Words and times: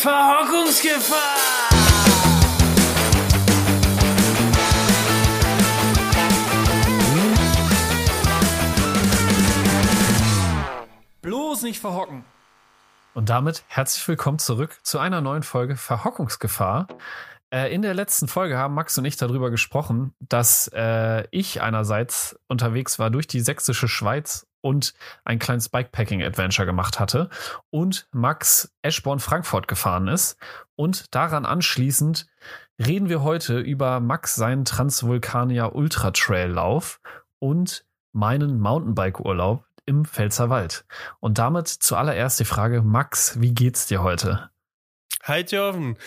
Verhockungsgefahr! 0.00 1.68
Bloß 11.20 11.64
nicht 11.64 11.80
verhocken. 11.80 12.24
Und 13.12 13.28
damit 13.28 13.62
herzlich 13.68 14.08
willkommen 14.08 14.38
zurück 14.38 14.78
zu 14.82 14.98
einer 14.98 15.20
neuen 15.20 15.42
Folge 15.42 15.76
Verhockungsgefahr. 15.76 16.88
Äh, 17.52 17.74
in 17.74 17.82
der 17.82 17.92
letzten 17.92 18.26
Folge 18.26 18.56
haben 18.56 18.72
Max 18.72 18.96
und 18.96 19.04
ich 19.04 19.18
darüber 19.18 19.50
gesprochen, 19.50 20.14
dass 20.18 20.68
äh, 20.68 21.26
ich 21.30 21.60
einerseits 21.60 22.40
unterwegs 22.48 22.98
war 22.98 23.10
durch 23.10 23.26
die 23.26 23.40
sächsische 23.40 23.86
Schweiz 23.86 24.46
und 24.60 24.94
ein 25.24 25.38
kleines 25.38 25.68
Bikepacking-Adventure 25.68 26.66
gemacht 26.66 27.00
hatte 27.00 27.28
und 27.70 28.08
Max 28.12 28.74
Eschborn-Frankfurt 28.82 29.68
gefahren 29.68 30.08
ist. 30.08 30.36
Und 30.76 31.14
daran 31.14 31.46
anschließend 31.46 32.26
reden 32.78 33.08
wir 33.08 33.22
heute 33.22 33.58
über 33.58 34.00
Max 34.00 34.34
seinen 34.34 34.64
Transvulkanier 34.64 35.74
Ultra 35.74 36.10
Trail 36.10 36.50
Lauf 36.50 37.00
und 37.38 37.84
meinen 38.12 38.60
Mountainbike-Urlaub 38.60 39.64
im 39.86 40.04
Pfälzerwald. 40.04 40.84
Und 41.20 41.38
damit 41.38 41.68
zuallererst 41.68 42.40
die 42.40 42.44
Frage, 42.44 42.82
Max, 42.82 43.40
wie 43.40 43.54
geht's 43.54 43.86
dir 43.86 44.02
heute? 44.02 44.50
Hi 45.24 45.42
Joven, 45.42 45.98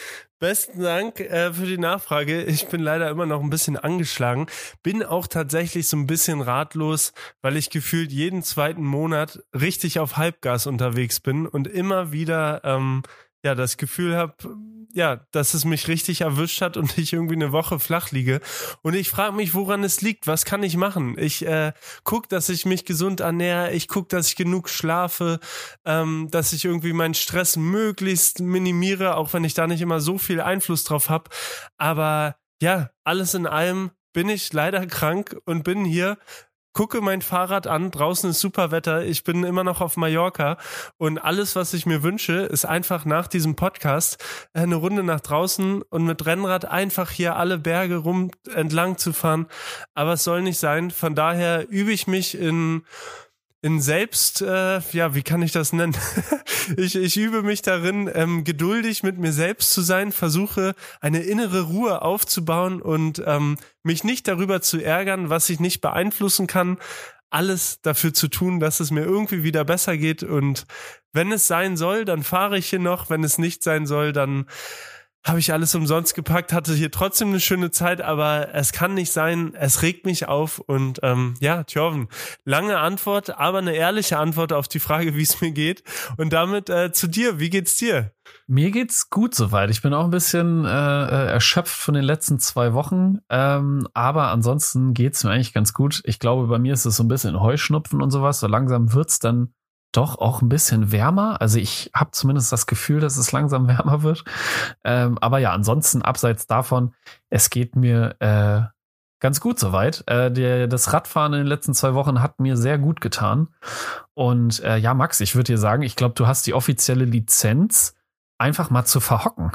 besten 0.43 0.81
Dank 0.81 1.21
äh, 1.21 1.53
für 1.53 1.65
die 1.65 1.77
Nachfrage. 1.77 2.43
Ich 2.43 2.67
bin 2.67 2.81
leider 2.81 3.09
immer 3.09 3.25
noch 3.25 3.41
ein 3.41 3.49
bisschen 3.49 3.77
angeschlagen, 3.77 4.47
bin 4.83 5.01
auch 5.01 5.25
tatsächlich 5.25 5.87
so 5.87 5.95
ein 5.95 6.05
bisschen 6.05 6.41
ratlos, 6.41 7.13
weil 7.41 7.55
ich 7.55 7.69
gefühlt 7.69 8.11
jeden 8.11 8.43
zweiten 8.43 8.83
Monat 8.83 9.41
richtig 9.53 9.99
auf 9.99 10.17
Halbgas 10.17 10.67
unterwegs 10.67 11.21
bin 11.21 11.47
und 11.47 11.69
immer 11.69 12.11
wieder 12.11 12.59
ähm, 12.65 13.03
ja 13.43 13.55
das 13.55 13.77
Gefühl 13.77 14.15
habe, 14.15 14.35
ja, 14.93 15.25
dass 15.31 15.55
es 15.55 15.65
mich 15.65 15.87
richtig 15.87 16.21
erwischt 16.21 16.61
hat 16.61 16.77
und 16.77 16.97
ich 16.97 17.13
irgendwie 17.13 17.35
eine 17.35 17.51
Woche 17.51 17.79
flach 17.79 18.11
liege. 18.11 18.39
Und 18.81 18.93
ich 18.93 19.09
frage 19.09 19.35
mich, 19.35 19.53
woran 19.53 19.83
es 19.83 20.01
liegt. 20.01 20.27
Was 20.27 20.45
kann 20.45 20.63
ich 20.63 20.77
machen? 20.77 21.17
Ich 21.17 21.45
äh, 21.45 21.73
guck, 22.03 22.29
dass 22.29 22.49
ich 22.49 22.65
mich 22.65 22.85
gesund 22.85 23.19
ernähre. 23.19 23.73
Ich 23.73 23.87
guck, 23.87 24.09
dass 24.09 24.29
ich 24.29 24.35
genug 24.35 24.69
schlafe, 24.69 25.39
ähm, 25.83 26.27
dass 26.31 26.53
ich 26.53 26.65
irgendwie 26.65 26.93
meinen 26.93 27.15
Stress 27.15 27.57
möglichst 27.57 28.39
minimiere, 28.39 29.17
auch 29.17 29.33
wenn 29.33 29.43
ich 29.43 29.55
da 29.55 29.67
nicht 29.67 29.81
immer 29.81 29.99
so 29.99 30.17
viel 30.17 30.41
Einfluss 30.41 30.83
drauf 30.83 31.09
habe. 31.09 31.29
Aber 31.77 32.35
ja, 32.61 32.91
alles 33.03 33.33
in 33.33 33.47
allem 33.47 33.91
bin 34.13 34.29
ich 34.29 34.53
leider 34.53 34.85
krank 34.85 35.35
und 35.45 35.63
bin 35.63 35.85
hier 35.85 36.17
gucke 36.73 37.01
mein 37.01 37.21
Fahrrad 37.21 37.67
an, 37.67 37.91
draußen 37.91 38.31
ist 38.31 38.39
super 38.39 38.71
Wetter, 38.71 39.05
ich 39.05 39.23
bin 39.23 39.43
immer 39.43 39.63
noch 39.63 39.81
auf 39.81 39.95
Mallorca 39.95 40.57
und 40.97 41.19
alles, 41.19 41.55
was 41.55 41.73
ich 41.73 41.85
mir 41.85 42.03
wünsche, 42.03 42.33
ist 42.33 42.65
einfach 42.65 43.05
nach 43.05 43.27
diesem 43.27 43.55
Podcast 43.55 44.23
eine 44.53 44.75
Runde 44.75 45.03
nach 45.03 45.21
draußen 45.21 45.81
und 45.83 46.05
mit 46.05 46.25
Rennrad 46.25 46.65
einfach 46.65 47.11
hier 47.11 47.35
alle 47.35 47.57
Berge 47.57 47.97
rum 47.97 48.31
entlang 48.53 48.97
zu 48.97 49.13
fahren. 49.13 49.47
Aber 49.93 50.13
es 50.13 50.23
soll 50.23 50.41
nicht 50.41 50.59
sein. 50.59 50.91
Von 50.91 51.15
daher 51.15 51.69
übe 51.69 51.91
ich 51.91 52.07
mich 52.07 52.37
in 52.37 52.83
in 53.63 53.79
selbst, 53.79 54.41
äh, 54.41 54.81
ja, 54.91 55.15
wie 55.15 55.23
kann 55.23 55.41
ich 55.41 55.53
das 55.53 55.71
nennen? 55.71 55.95
ich, 56.77 56.95
ich 56.95 57.15
übe 57.15 57.43
mich 57.43 57.61
darin, 57.61 58.11
ähm, 58.13 58.43
geduldig 58.43 59.03
mit 59.03 59.17
mir 59.17 59.31
selbst 59.31 59.71
zu 59.71 59.81
sein, 59.81 60.11
versuche 60.11 60.75
eine 60.99 61.19
innere 61.19 61.61
Ruhe 61.61 62.01
aufzubauen 62.01 62.81
und 62.81 63.23
ähm, 63.25 63.57
mich 63.81 64.03
nicht 64.03 64.27
darüber 64.27 64.59
zu 64.61 64.83
ärgern, 64.83 65.29
was 65.29 65.49
ich 65.49 65.61
nicht 65.61 65.79
beeinflussen 65.79 66.45
kann, 66.45 66.77
alles 67.29 67.79
dafür 67.81 68.13
zu 68.13 68.27
tun, 68.27 68.59
dass 68.59 68.81
es 68.81 68.91
mir 68.91 69.05
irgendwie 69.05 69.43
wieder 69.43 69.63
besser 69.63 69.97
geht 69.97 70.23
und 70.23 70.65
wenn 71.13 71.31
es 71.31 71.47
sein 71.47 71.77
soll, 71.77 72.03
dann 72.03 72.21
fahre 72.23 72.57
ich 72.57 72.69
hier 72.69 72.79
noch, 72.79 73.09
wenn 73.09 73.23
es 73.23 73.37
nicht 73.37 73.63
sein 73.63 73.85
soll, 73.85 74.11
dann 74.11 74.45
habe 75.25 75.39
ich 75.39 75.53
alles 75.53 75.73
umsonst 75.73 76.15
gepackt, 76.15 76.51
hatte 76.51 76.73
hier 76.73 76.91
trotzdem 76.91 77.29
eine 77.29 77.39
schöne 77.39 77.71
Zeit, 77.71 78.01
aber 78.01 78.53
es 78.53 78.73
kann 78.73 78.93
nicht 78.93 79.11
sein, 79.11 79.53
es 79.55 79.81
regt 79.81 80.05
mich 80.05 80.27
auf 80.27 80.59
und 80.59 80.99
ähm, 81.01 81.35
ja, 81.39 81.63
Tjorven, 81.63 82.09
lange 82.43 82.77
Antwort, 82.79 83.37
aber 83.39 83.59
eine 83.59 83.73
ehrliche 83.73 84.17
Antwort 84.17 84.51
auf 84.51 84.67
die 84.67 84.79
Frage, 84.79 85.15
wie 85.15 85.21
es 85.21 85.39
mir 85.39 85.51
geht 85.51 85.83
und 86.17 86.33
damit 86.33 86.69
äh, 86.69 86.91
zu 86.91 87.07
dir, 87.07 87.39
wie 87.39 87.49
geht's 87.49 87.75
dir? 87.77 88.11
Mir 88.47 88.71
geht's 88.71 89.09
gut 89.09 89.33
soweit. 89.33 89.69
Ich 89.69 89.81
bin 89.81 89.93
auch 89.93 90.03
ein 90.03 90.09
bisschen 90.11 90.65
äh, 90.65 90.69
äh, 90.69 91.27
erschöpft 91.31 91.75
von 91.75 91.93
den 91.93 92.03
letzten 92.03 92.39
zwei 92.39 92.73
Wochen, 92.73 93.19
ähm, 93.29 93.87
aber 93.93 94.27
ansonsten 94.27 94.93
geht's 94.93 95.23
mir 95.23 95.31
eigentlich 95.31 95.53
ganz 95.53 95.73
gut. 95.73 96.01
Ich 96.05 96.19
glaube, 96.19 96.47
bei 96.47 96.59
mir 96.59 96.73
ist 96.73 96.85
es 96.85 96.97
so 96.97 97.03
ein 97.03 97.07
bisschen 97.07 97.39
Heuschnupfen 97.39 98.01
und 98.01 98.11
sowas. 98.11 98.39
So 98.39 98.47
langsam 98.47 98.93
wird's 98.93 99.19
dann 99.19 99.53
doch 99.93 100.17
auch 100.17 100.41
ein 100.41 100.49
bisschen 100.49 100.91
wärmer. 100.91 101.39
Also 101.41 101.59
ich 101.59 101.91
habe 101.93 102.11
zumindest 102.11 102.51
das 102.51 102.67
Gefühl, 102.67 102.99
dass 102.99 103.17
es 103.17 103.31
langsam 103.31 103.67
wärmer 103.69 104.03
wird. 104.03 104.25
Ähm, 104.83 105.17
aber 105.19 105.39
ja, 105.39 105.53
ansonsten 105.53 106.01
abseits 106.01 106.47
davon, 106.47 106.93
es 107.29 107.49
geht 107.49 107.75
mir 107.75 108.15
äh, 108.19 108.61
ganz 109.19 109.39
gut 109.39 109.57
soweit. 109.57 110.03
Äh, 110.07 110.31
der, 110.31 110.67
das 110.67 110.91
Radfahren 110.91 111.33
in 111.33 111.39
den 111.39 111.47
letzten 111.47 111.73
zwei 111.73 111.93
Wochen 111.93 112.21
hat 112.21 112.39
mir 112.39 112.57
sehr 112.57 112.77
gut 112.77 112.99
getan. 112.99 113.47
Und 114.13 114.61
äh, 114.63 114.77
ja, 114.77 114.93
Max, 114.93 115.21
ich 115.21 115.35
würde 115.35 115.53
dir 115.53 115.57
sagen, 115.57 115.83
ich 115.83 115.95
glaube, 115.95 116.15
du 116.15 116.27
hast 116.27 116.45
die 116.45 116.53
offizielle 116.53 117.05
Lizenz, 117.05 117.95
einfach 118.37 118.69
mal 118.69 118.85
zu 118.85 118.99
verhocken. 118.99 119.51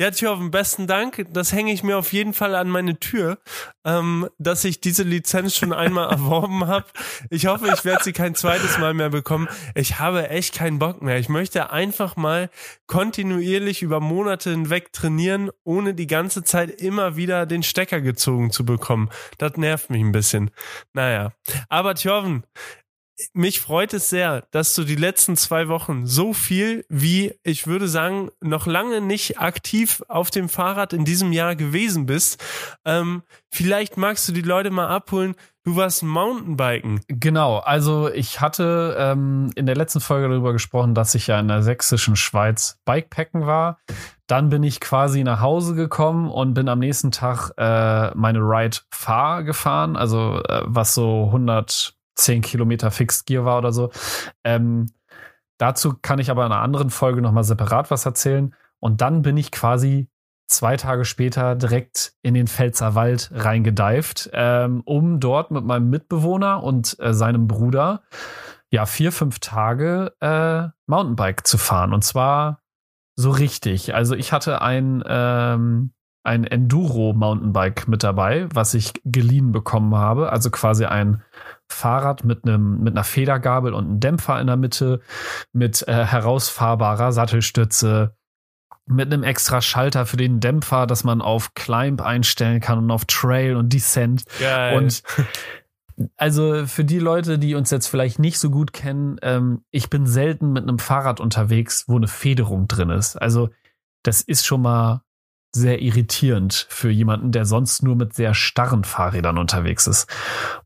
Ja, 0.00 0.10
Tjorven, 0.10 0.50
besten 0.50 0.86
Dank. 0.86 1.24
Das 1.32 1.52
hänge 1.52 1.72
ich 1.72 1.82
mir 1.82 1.96
auf 1.98 2.12
jeden 2.12 2.32
Fall 2.32 2.54
an 2.54 2.68
meine 2.68 2.98
Tür, 2.98 3.38
ähm, 3.84 4.28
dass 4.38 4.64
ich 4.64 4.80
diese 4.80 5.02
Lizenz 5.02 5.54
schon 5.54 5.72
einmal 5.72 6.10
erworben 6.10 6.66
habe. 6.66 6.86
Ich 7.30 7.46
hoffe, 7.46 7.70
ich 7.72 7.84
werde 7.84 8.02
sie 8.02 8.12
kein 8.12 8.34
zweites 8.34 8.78
Mal 8.78 8.94
mehr 8.94 9.10
bekommen. 9.10 9.48
Ich 9.74 9.98
habe 9.98 10.28
echt 10.28 10.54
keinen 10.54 10.78
Bock 10.78 11.02
mehr. 11.02 11.18
Ich 11.18 11.28
möchte 11.28 11.70
einfach 11.70 12.16
mal 12.16 12.50
kontinuierlich 12.86 13.82
über 13.82 14.00
Monate 14.00 14.50
hinweg 14.50 14.92
trainieren, 14.92 15.50
ohne 15.62 15.94
die 15.94 16.06
ganze 16.06 16.42
Zeit 16.42 16.80
immer 16.80 17.16
wieder 17.16 17.46
den 17.46 17.62
Stecker 17.62 18.00
gezogen 18.00 18.50
zu 18.50 18.64
bekommen. 18.64 19.10
Das 19.38 19.56
nervt 19.56 19.90
mich 19.90 20.02
ein 20.02 20.12
bisschen. 20.12 20.50
Naja. 20.94 21.32
Aber 21.68 21.94
Tjorven, 21.94 22.44
mich 23.34 23.60
freut 23.60 23.94
es 23.94 24.10
sehr, 24.10 24.44
dass 24.50 24.74
du 24.74 24.84
die 24.84 24.96
letzten 24.96 25.36
zwei 25.36 25.68
Wochen 25.68 26.06
so 26.06 26.32
viel 26.32 26.84
wie, 26.88 27.34
ich 27.42 27.66
würde 27.66 27.88
sagen, 27.88 28.30
noch 28.40 28.66
lange 28.66 29.00
nicht 29.00 29.38
aktiv 29.38 30.02
auf 30.08 30.30
dem 30.30 30.48
Fahrrad 30.48 30.92
in 30.92 31.04
diesem 31.04 31.32
Jahr 31.32 31.56
gewesen 31.56 32.06
bist. 32.06 32.42
Ähm, 32.84 33.22
vielleicht 33.50 33.96
magst 33.96 34.28
du 34.28 34.32
die 34.32 34.42
Leute 34.42 34.70
mal 34.70 34.88
abholen. 34.88 35.34
Du 35.64 35.76
warst 35.76 36.02
Mountainbiken. 36.02 37.00
Genau, 37.06 37.58
also 37.58 38.08
ich 38.08 38.40
hatte 38.40 38.96
ähm, 38.98 39.50
in 39.54 39.66
der 39.66 39.76
letzten 39.76 40.00
Folge 40.00 40.28
darüber 40.28 40.52
gesprochen, 40.52 40.94
dass 40.94 41.14
ich 41.14 41.28
ja 41.28 41.38
in 41.38 41.46
der 41.46 41.62
sächsischen 41.62 42.16
Schweiz 42.16 42.80
Bikepacken 42.84 43.46
war. 43.46 43.78
Dann 44.26 44.48
bin 44.48 44.64
ich 44.64 44.80
quasi 44.80 45.22
nach 45.22 45.40
Hause 45.40 45.76
gekommen 45.76 46.28
und 46.28 46.54
bin 46.54 46.68
am 46.68 46.80
nächsten 46.80 47.12
Tag 47.12 47.52
äh, 47.58 48.10
meine 48.16 48.40
Ride 48.40 48.78
Fahr 48.90 49.44
gefahren, 49.44 49.96
also 49.96 50.42
äh, 50.42 50.62
was 50.64 50.94
so 50.94 51.26
100 51.26 51.94
10 52.14 52.42
Kilometer 52.42 52.90
Fixed 52.90 53.26
Gear 53.26 53.44
war 53.44 53.58
oder 53.58 53.72
so. 53.72 53.90
Ähm, 54.44 54.86
dazu 55.58 55.94
kann 56.00 56.18
ich 56.18 56.30
aber 56.30 56.46
in 56.46 56.52
einer 56.52 56.62
anderen 56.62 56.90
Folge 56.90 57.22
nochmal 57.22 57.44
separat 57.44 57.90
was 57.90 58.06
erzählen. 58.06 58.54
Und 58.80 59.00
dann 59.00 59.22
bin 59.22 59.36
ich 59.36 59.50
quasi 59.50 60.08
zwei 60.48 60.76
Tage 60.76 61.04
später 61.04 61.54
direkt 61.54 62.14
in 62.22 62.34
den 62.34 62.46
Pfälzer 62.46 62.94
Wald 62.94 63.30
reingedeift, 63.32 64.30
ähm, 64.32 64.82
um 64.84 65.20
dort 65.20 65.50
mit 65.50 65.64
meinem 65.64 65.88
Mitbewohner 65.88 66.62
und 66.62 66.98
äh, 67.00 67.14
seinem 67.14 67.48
Bruder 67.48 68.02
ja 68.70 68.86
vier, 68.86 69.12
fünf 69.12 69.38
Tage 69.38 70.14
äh, 70.20 70.68
Mountainbike 70.86 71.46
zu 71.46 71.58
fahren. 71.58 71.92
Und 71.92 72.02
zwar 72.02 72.60
so 73.16 73.30
richtig. 73.30 73.94
Also 73.94 74.14
ich 74.14 74.32
hatte 74.32 74.62
ein, 74.62 75.02
ähm, 75.06 75.92
ein 76.24 76.44
Enduro-Mountainbike 76.44 77.88
mit 77.88 78.04
dabei, 78.04 78.46
was 78.52 78.74
ich 78.74 78.92
geliehen 79.04 79.52
bekommen 79.52 79.94
habe. 79.94 80.30
Also 80.30 80.50
quasi 80.50 80.84
ein 80.84 81.22
Fahrrad 81.68 82.24
mit 82.24 82.44
einem 82.44 82.80
mit 82.82 82.94
einer 82.94 83.04
Federgabel 83.04 83.74
und 83.74 83.86
einem 83.86 84.00
Dämpfer 84.00 84.40
in 84.40 84.46
der 84.46 84.56
Mitte, 84.56 85.00
mit 85.52 85.86
äh, 85.88 86.04
herausfahrbarer 86.04 87.12
Sattelstütze, 87.12 88.14
mit 88.86 89.12
einem 89.12 89.24
extra 89.24 89.60
Schalter 89.60 90.06
für 90.06 90.16
den 90.16 90.40
Dämpfer, 90.40 90.86
dass 90.86 91.02
man 91.02 91.22
auf 91.22 91.54
Climb 91.54 92.00
einstellen 92.00 92.60
kann 92.60 92.78
und 92.78 92.90
auf 92.90 93.04
Trail 93.06 93.56
und 93.56 93.72
Descent. 93.72 94.24
Geil. 94.38 94.76
Und 94.76 95.02
also 96.16 96.66
für 96.66 96.84
die 96.84 96.98
Leute, 96.98 97.38
die 97.38 97.54
uns 97.54 97.70
jetzt 97.70 97.86
vielleicht 97.86 98.18
nicht 98.18 98.38
so 98.38 98.50
gut 98.50 98.72
kennen, 98.72 99.16
ähm, 99.22 99.64
ich 99.70 99.90
bin 99.90 100.06
selten 100.06 100.52
mit 100.52 100.62
einem 100.62 100.78
Fahrrad 100.78 101.20
unterwegs, 101.20 101.84
wo 101.88 101.96
eine 101.96 102.08
Federung 102.08 102.68
drin 102.68 102.90
ist. 102.90 103.16
Also 103.16 103.50
das 104.02 104.20
ist 104.20 104.46
schon 104.46 104.62
mal 104.62 105.02
sehr 105.54 105.82
irritierend 105.82 106.66
für 106.68 106.90
jemanden, 106.90 107.32
der 107.32 107.44
sonst 107.44 107.82
nur 107.82 107.96
mit 107.96 108.14
sehr 108.14 108.34
starren 108.34 108.84
Fahrrädern 108.84 109.38
unterwegs 109.38 109.86
ist. 109.86 110.08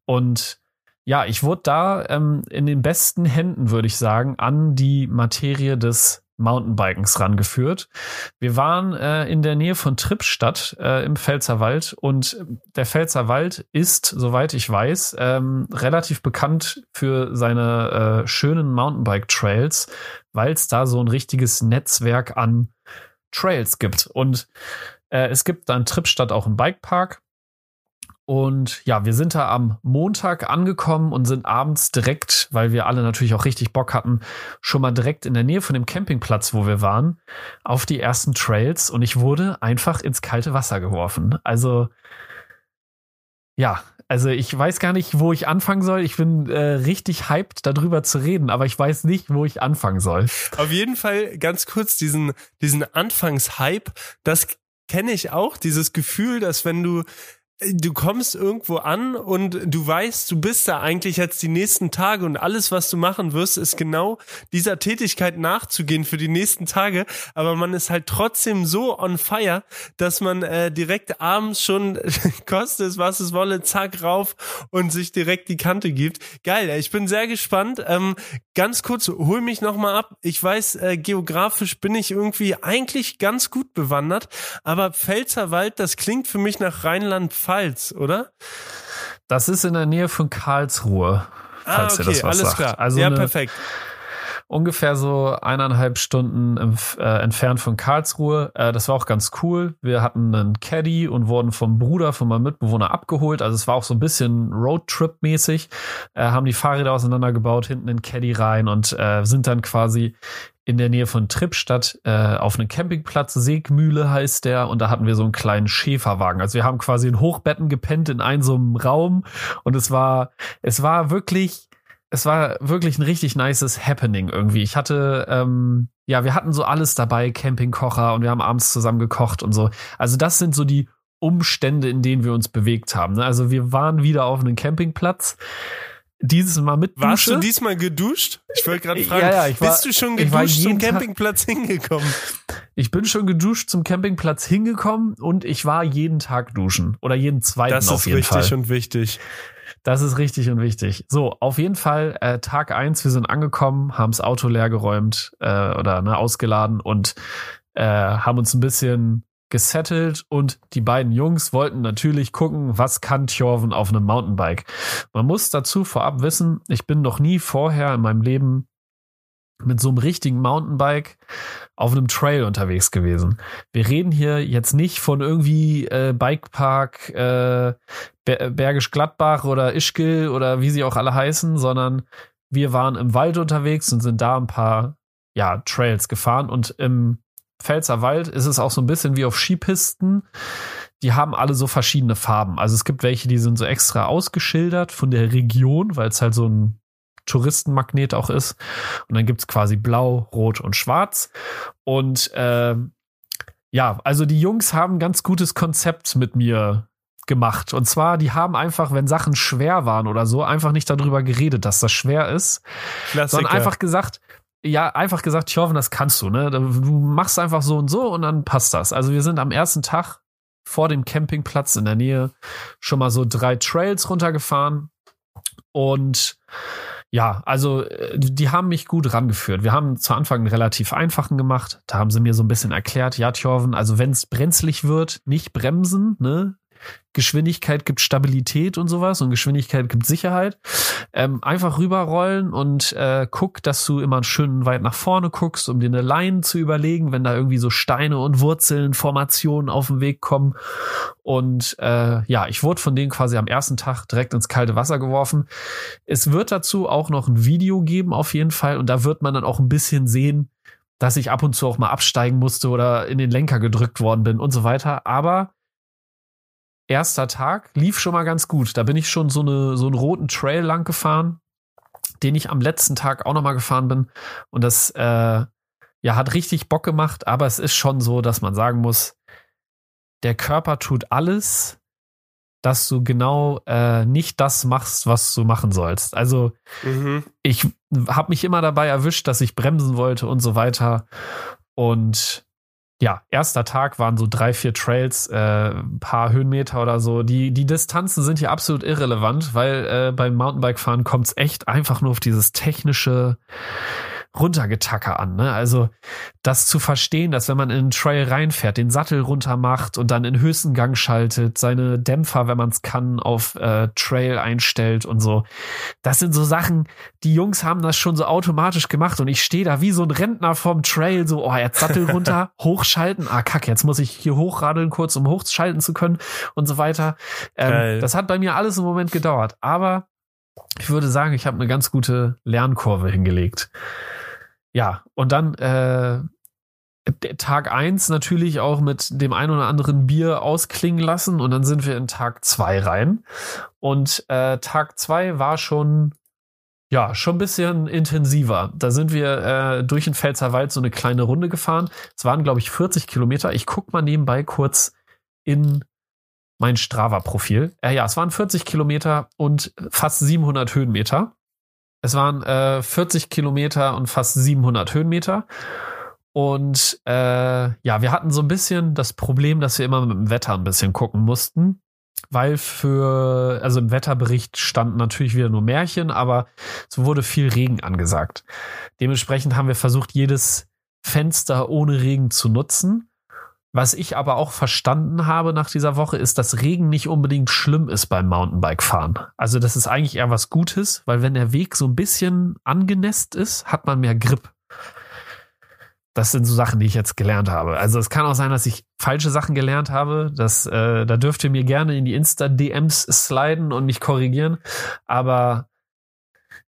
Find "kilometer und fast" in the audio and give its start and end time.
358.66-360.18, 363.30-364.34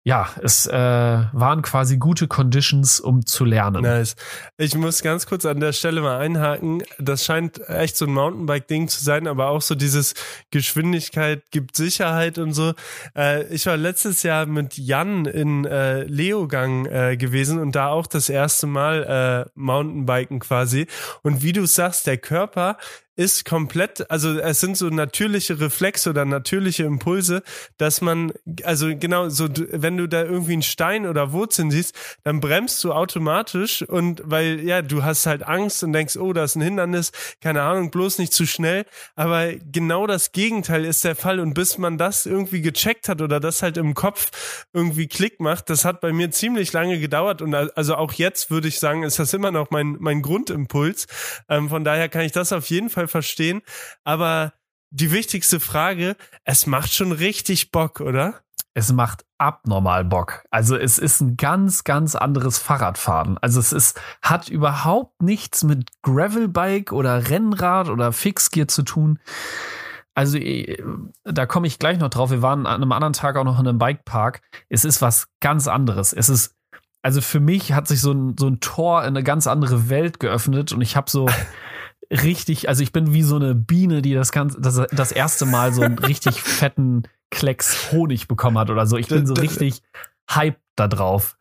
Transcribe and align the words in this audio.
ja, 0.06 0.28
es 0.40 0.68
äh, 0.68 0.72
waren 0.72 1.62
quasi 1.62 1.96
gute 1.96 2.28
Conditions, 2.28 3.00
um 3.00 3.26
zu 3.26 3.44
lernen. 3.44 3.82
Nice. 3.82 4.14
Ich 4.56 4.76
muss 4.76 5.02
ganz 5.02 5.26
kurz 5.26 5.44
an 5.44 5.58
der 5.58 5.72
Stelle 5.72 6.00
mal 6.00 6.18
einhaken. 6.18 6.84
Das 7.00 7.24
scheint 7.24 7.68
echt 7.68 7.96
so 7.96 8.04
ein 8.04 8.12
Mountainbike-Ding 8.12 8.86
zu 8.86 9.02
sein, 9.02 9.26
aber 9.26 9.48
auch 9.48 9.62
so 9.62 9.74
dieses 9.74 10.14
Geschwindigkeit 10.52 11.42
gibt 11.50 11.74
Sicherheit 11.74 12.38
und 12.38 12.52
so. 12.52 12.74
Äh, 13.16 13.52
ich 13.52 13.66
war 13.66 13.76
letztes 13.76 14.22
Jahr 14.22 14.46
mit 14.46 14.78
Jan 14.78 15.26
in 15.26 15.64
äh, 15.64 16.04
Leogang 16.04 16.86
äh, 16.86 17.16
gewesen 17.16 17.58
und 17.58 17.74
da 17.74 17.88
auch 17.88 18.06
das 18.06 18.28
erste 18.28 18.68
Mal 18.68 19.46
äh, 19.48 19.50
Mountainbiken 19.56 20.38
quasi. 20.38 20.86
Und 21.24 21.42
wie 21.42 21.52
du 21.52 21.66
sagst, 21.66 22.06
der 22.06 22.18
Körper 22.18 22.78
ist 23.16 23.46
komplett, 23.46 24.10
also 24.10 24.38
es 24.38 24.60
sind 24.60 24.76
so 24.76 24.88
natürliche 24.90 25.58
Reflexe 25.58 26.10
oder 26.10 26.26
natürliche 26.26 26.84
Impulse, 26.84 27.42
dass 27.78 28.02
man, 28.02 28.32
also 28.62 28.94
genau, 28.94 29.30
so 29.30 29.48
wenn 29.72 29.96
du 29.96 30.06
da 30.06 30.22
irgendwie 30.22 30.52
einen 30.52 30.62
Stein 30.62 31.06
oder 31.06 31.32
Wurzeln 31.32 31.70
siehst, 31.70 31.94
dann 32.24 32.40
bremst 32.40 32.84
du 32.84 32.92
automatisch 32.92 33.82
und 33.82 34.22
weil, 34.24 34.60
ja, 34.60 34.82
du 34.82 35.02
hast 35.02 35.24
halt 35.24 35.42
Angst 35.42 35.82
und 35.82 35.94
denkst, 35.94 36.16
oh, 36.16 36.34
da 36.34 36.44
ist 36.44 36.56
ein 36.56 36.62
Hindernis, 36.62 37.10
keine 37.40 37.62
Ahnung, 37.62 37.90
bloß 37.90 38.18
nicht 38.18 38.34
zu 38.34 38.46
schnell. 38.46 38.84
Aber 39.14 39.52
genau 39.72 40.06
das 40.06 40.32
Gegenteil 40.32 40.84
ist 40.84 41.04
der 41.04 41.16
Fall 41.16 41.40
und 41.40 41.54
bis 41.54 41.78
man 41.78 41.96
das 41.96 42.26
irgendwie 42.26 42.60
gecheckt 42.60 43.08
hat 43.08 43.22
oder 43.22 43.40
das 43.40 43.62
halt 43.62 43.78
im 43.78 43.94
Kopf 43.94 44.66
irgendwie 44.74 45.06
Klick 45.06 45.40
macht, 45.40 45.70
das 45.70 45.86
hat 45.86 46.02
bei 46.02 46.12
mir 46.12 46.30
ziemlich 46.30 46.72
lange 46.74 47.00
gedauert 47.00 47.40
und 47.40 47.54
also 47.54 47.94
auch 47.94 48.12
jetzt 48.12 48.50
würde 48.50 48.68
ich 48.68 48.78
sagen, 48.78 49.04
ist 49.04 49.18
das 49.18 49.32
immer 49.32 49.50
noch 49.50 49.70
mein, 49.70 49.96
mein 50.00 50.20
Grundimpuls. 50.20 51.06
Ähm, 51.48 51.70
von 51.70 51.82
daher 51.82 52.10
kann 52.10 52.22
ich 52.22 52.32
das 52.32 52.52
auf 52.52 52.68
jeden 52.68 52.90
Fall 52.90 53.05
Fall 53.08 53.22
verstehen. 53.22 53.62
Aber 54.04 54.52
die 54.90 55.10
wichtigste 55.10 55.60
Frage, 55.60 56.16
es 56.44 56.66
macht 56.66 56.92
schon 56.92 57.12
richtig 57.12 57.70
Bock, 57.72 58.00
oder? 58.00 58.40
Es 58.74 58.92
macht 58.92 59.24
abnormal 59.38 60.04
Bock. 60.04 60.44
Also 60.50 60.76
es 60.76 60.98
ist 60.98 61.20
ein 61.20 61.36
ganz, 61.36 61.84
ganz 61.84 62.14
anderes 62.14 62.58
Fahrradfahren. 62.58 63.38
Also 63.38 63.58
es 63.58 63.72
ist, 63.72 64.00
hat 64.20 64.48
überhaupt 64.48 65.22
nichts 65.22 65.64
mit 65.64 65.90
Gravelbike 66.02 66.92
oder 66.92 67.30
Rennrad 67.30 67.88
oder 67.88 68.12
Fixgear 68.12 68.68
zu 68.68 68.82
tun. 68.82 69.18
Also 70.14 70.38
äh, 70.38 70.82
da 71.24 71.46
komme 71.46 71.66
ich 71.66 71.78
gleich 71.78 71.98
noch 71.98 72.08
drauf. 72.08 72.30
Wir 72.30 72.42
waren 72.42 72.66
an 72.66 72.82
einem 72.82 72.92
anderen 72.92 73.12
Tag 73.12 73.36
auch 73.36 73.44
noch 73.44 73.60
in 73.60 73.68
einem 73.68 73.78
Bikepark. 73.78 74.40
Es 74.68 74.84
ist 74.84 75.02
was 75.02 75.28
ganz 75.40 75.68
anderes. 75.68 76.12
Es 76.12 76.28
ist, 76.28 76.54
also 77.02 77.20
für 77.20 77.40
mich 77.40 77.72
hat 77.72 77.88
sich 77.88 78.00
so 78.00 78.12
ein, 78.12 78.36
so 78.38 78.48
ein 78.48 78.60
Tor 78.60 79.02
in 79.02 79.08
eine 79.08 79.22
ganz 79.22 79.46
andere 79.46 79.88
Welt 79.88 80.20
geöffnet 80.20 80.72
und 80.72 80.80
ich 80.80 80.96
habe 80.96 81.10
so 81.10 81.28
richtig, 82.10 82.68
also 82.68 82.82
ich 82.82 82.92
bin 82.92 83.12
wie 83.12 83.22
so 83.22 83.36
eine 83.36 83.54
Biene, 83.54 84.02
die 84.02 84.14
das 84.14 84.32
ganze, 84.32 84.60
das, 84.60 84.82
das 84.90 85.12
erste 85.12 85.46
Mal 85.46 85.72
so 85.72 85.82
einen 85.82 85.98
richtig 86.00 86.40
fetten 86.40 87.04
Klecks 87.30 87.92
Honig 87.92 88.28
bekommen 88.28 88.58
hat 88.58 88.70
oder 88.70 88.86
so. 88.86 88.96
Ich 88.96 89.08
bin 89.08 89.26
so 89.26 89.34
richtig 89.34 89.82
hyped 90.30 90.60
da 90.76 90.88
drauf. 90.88 91.36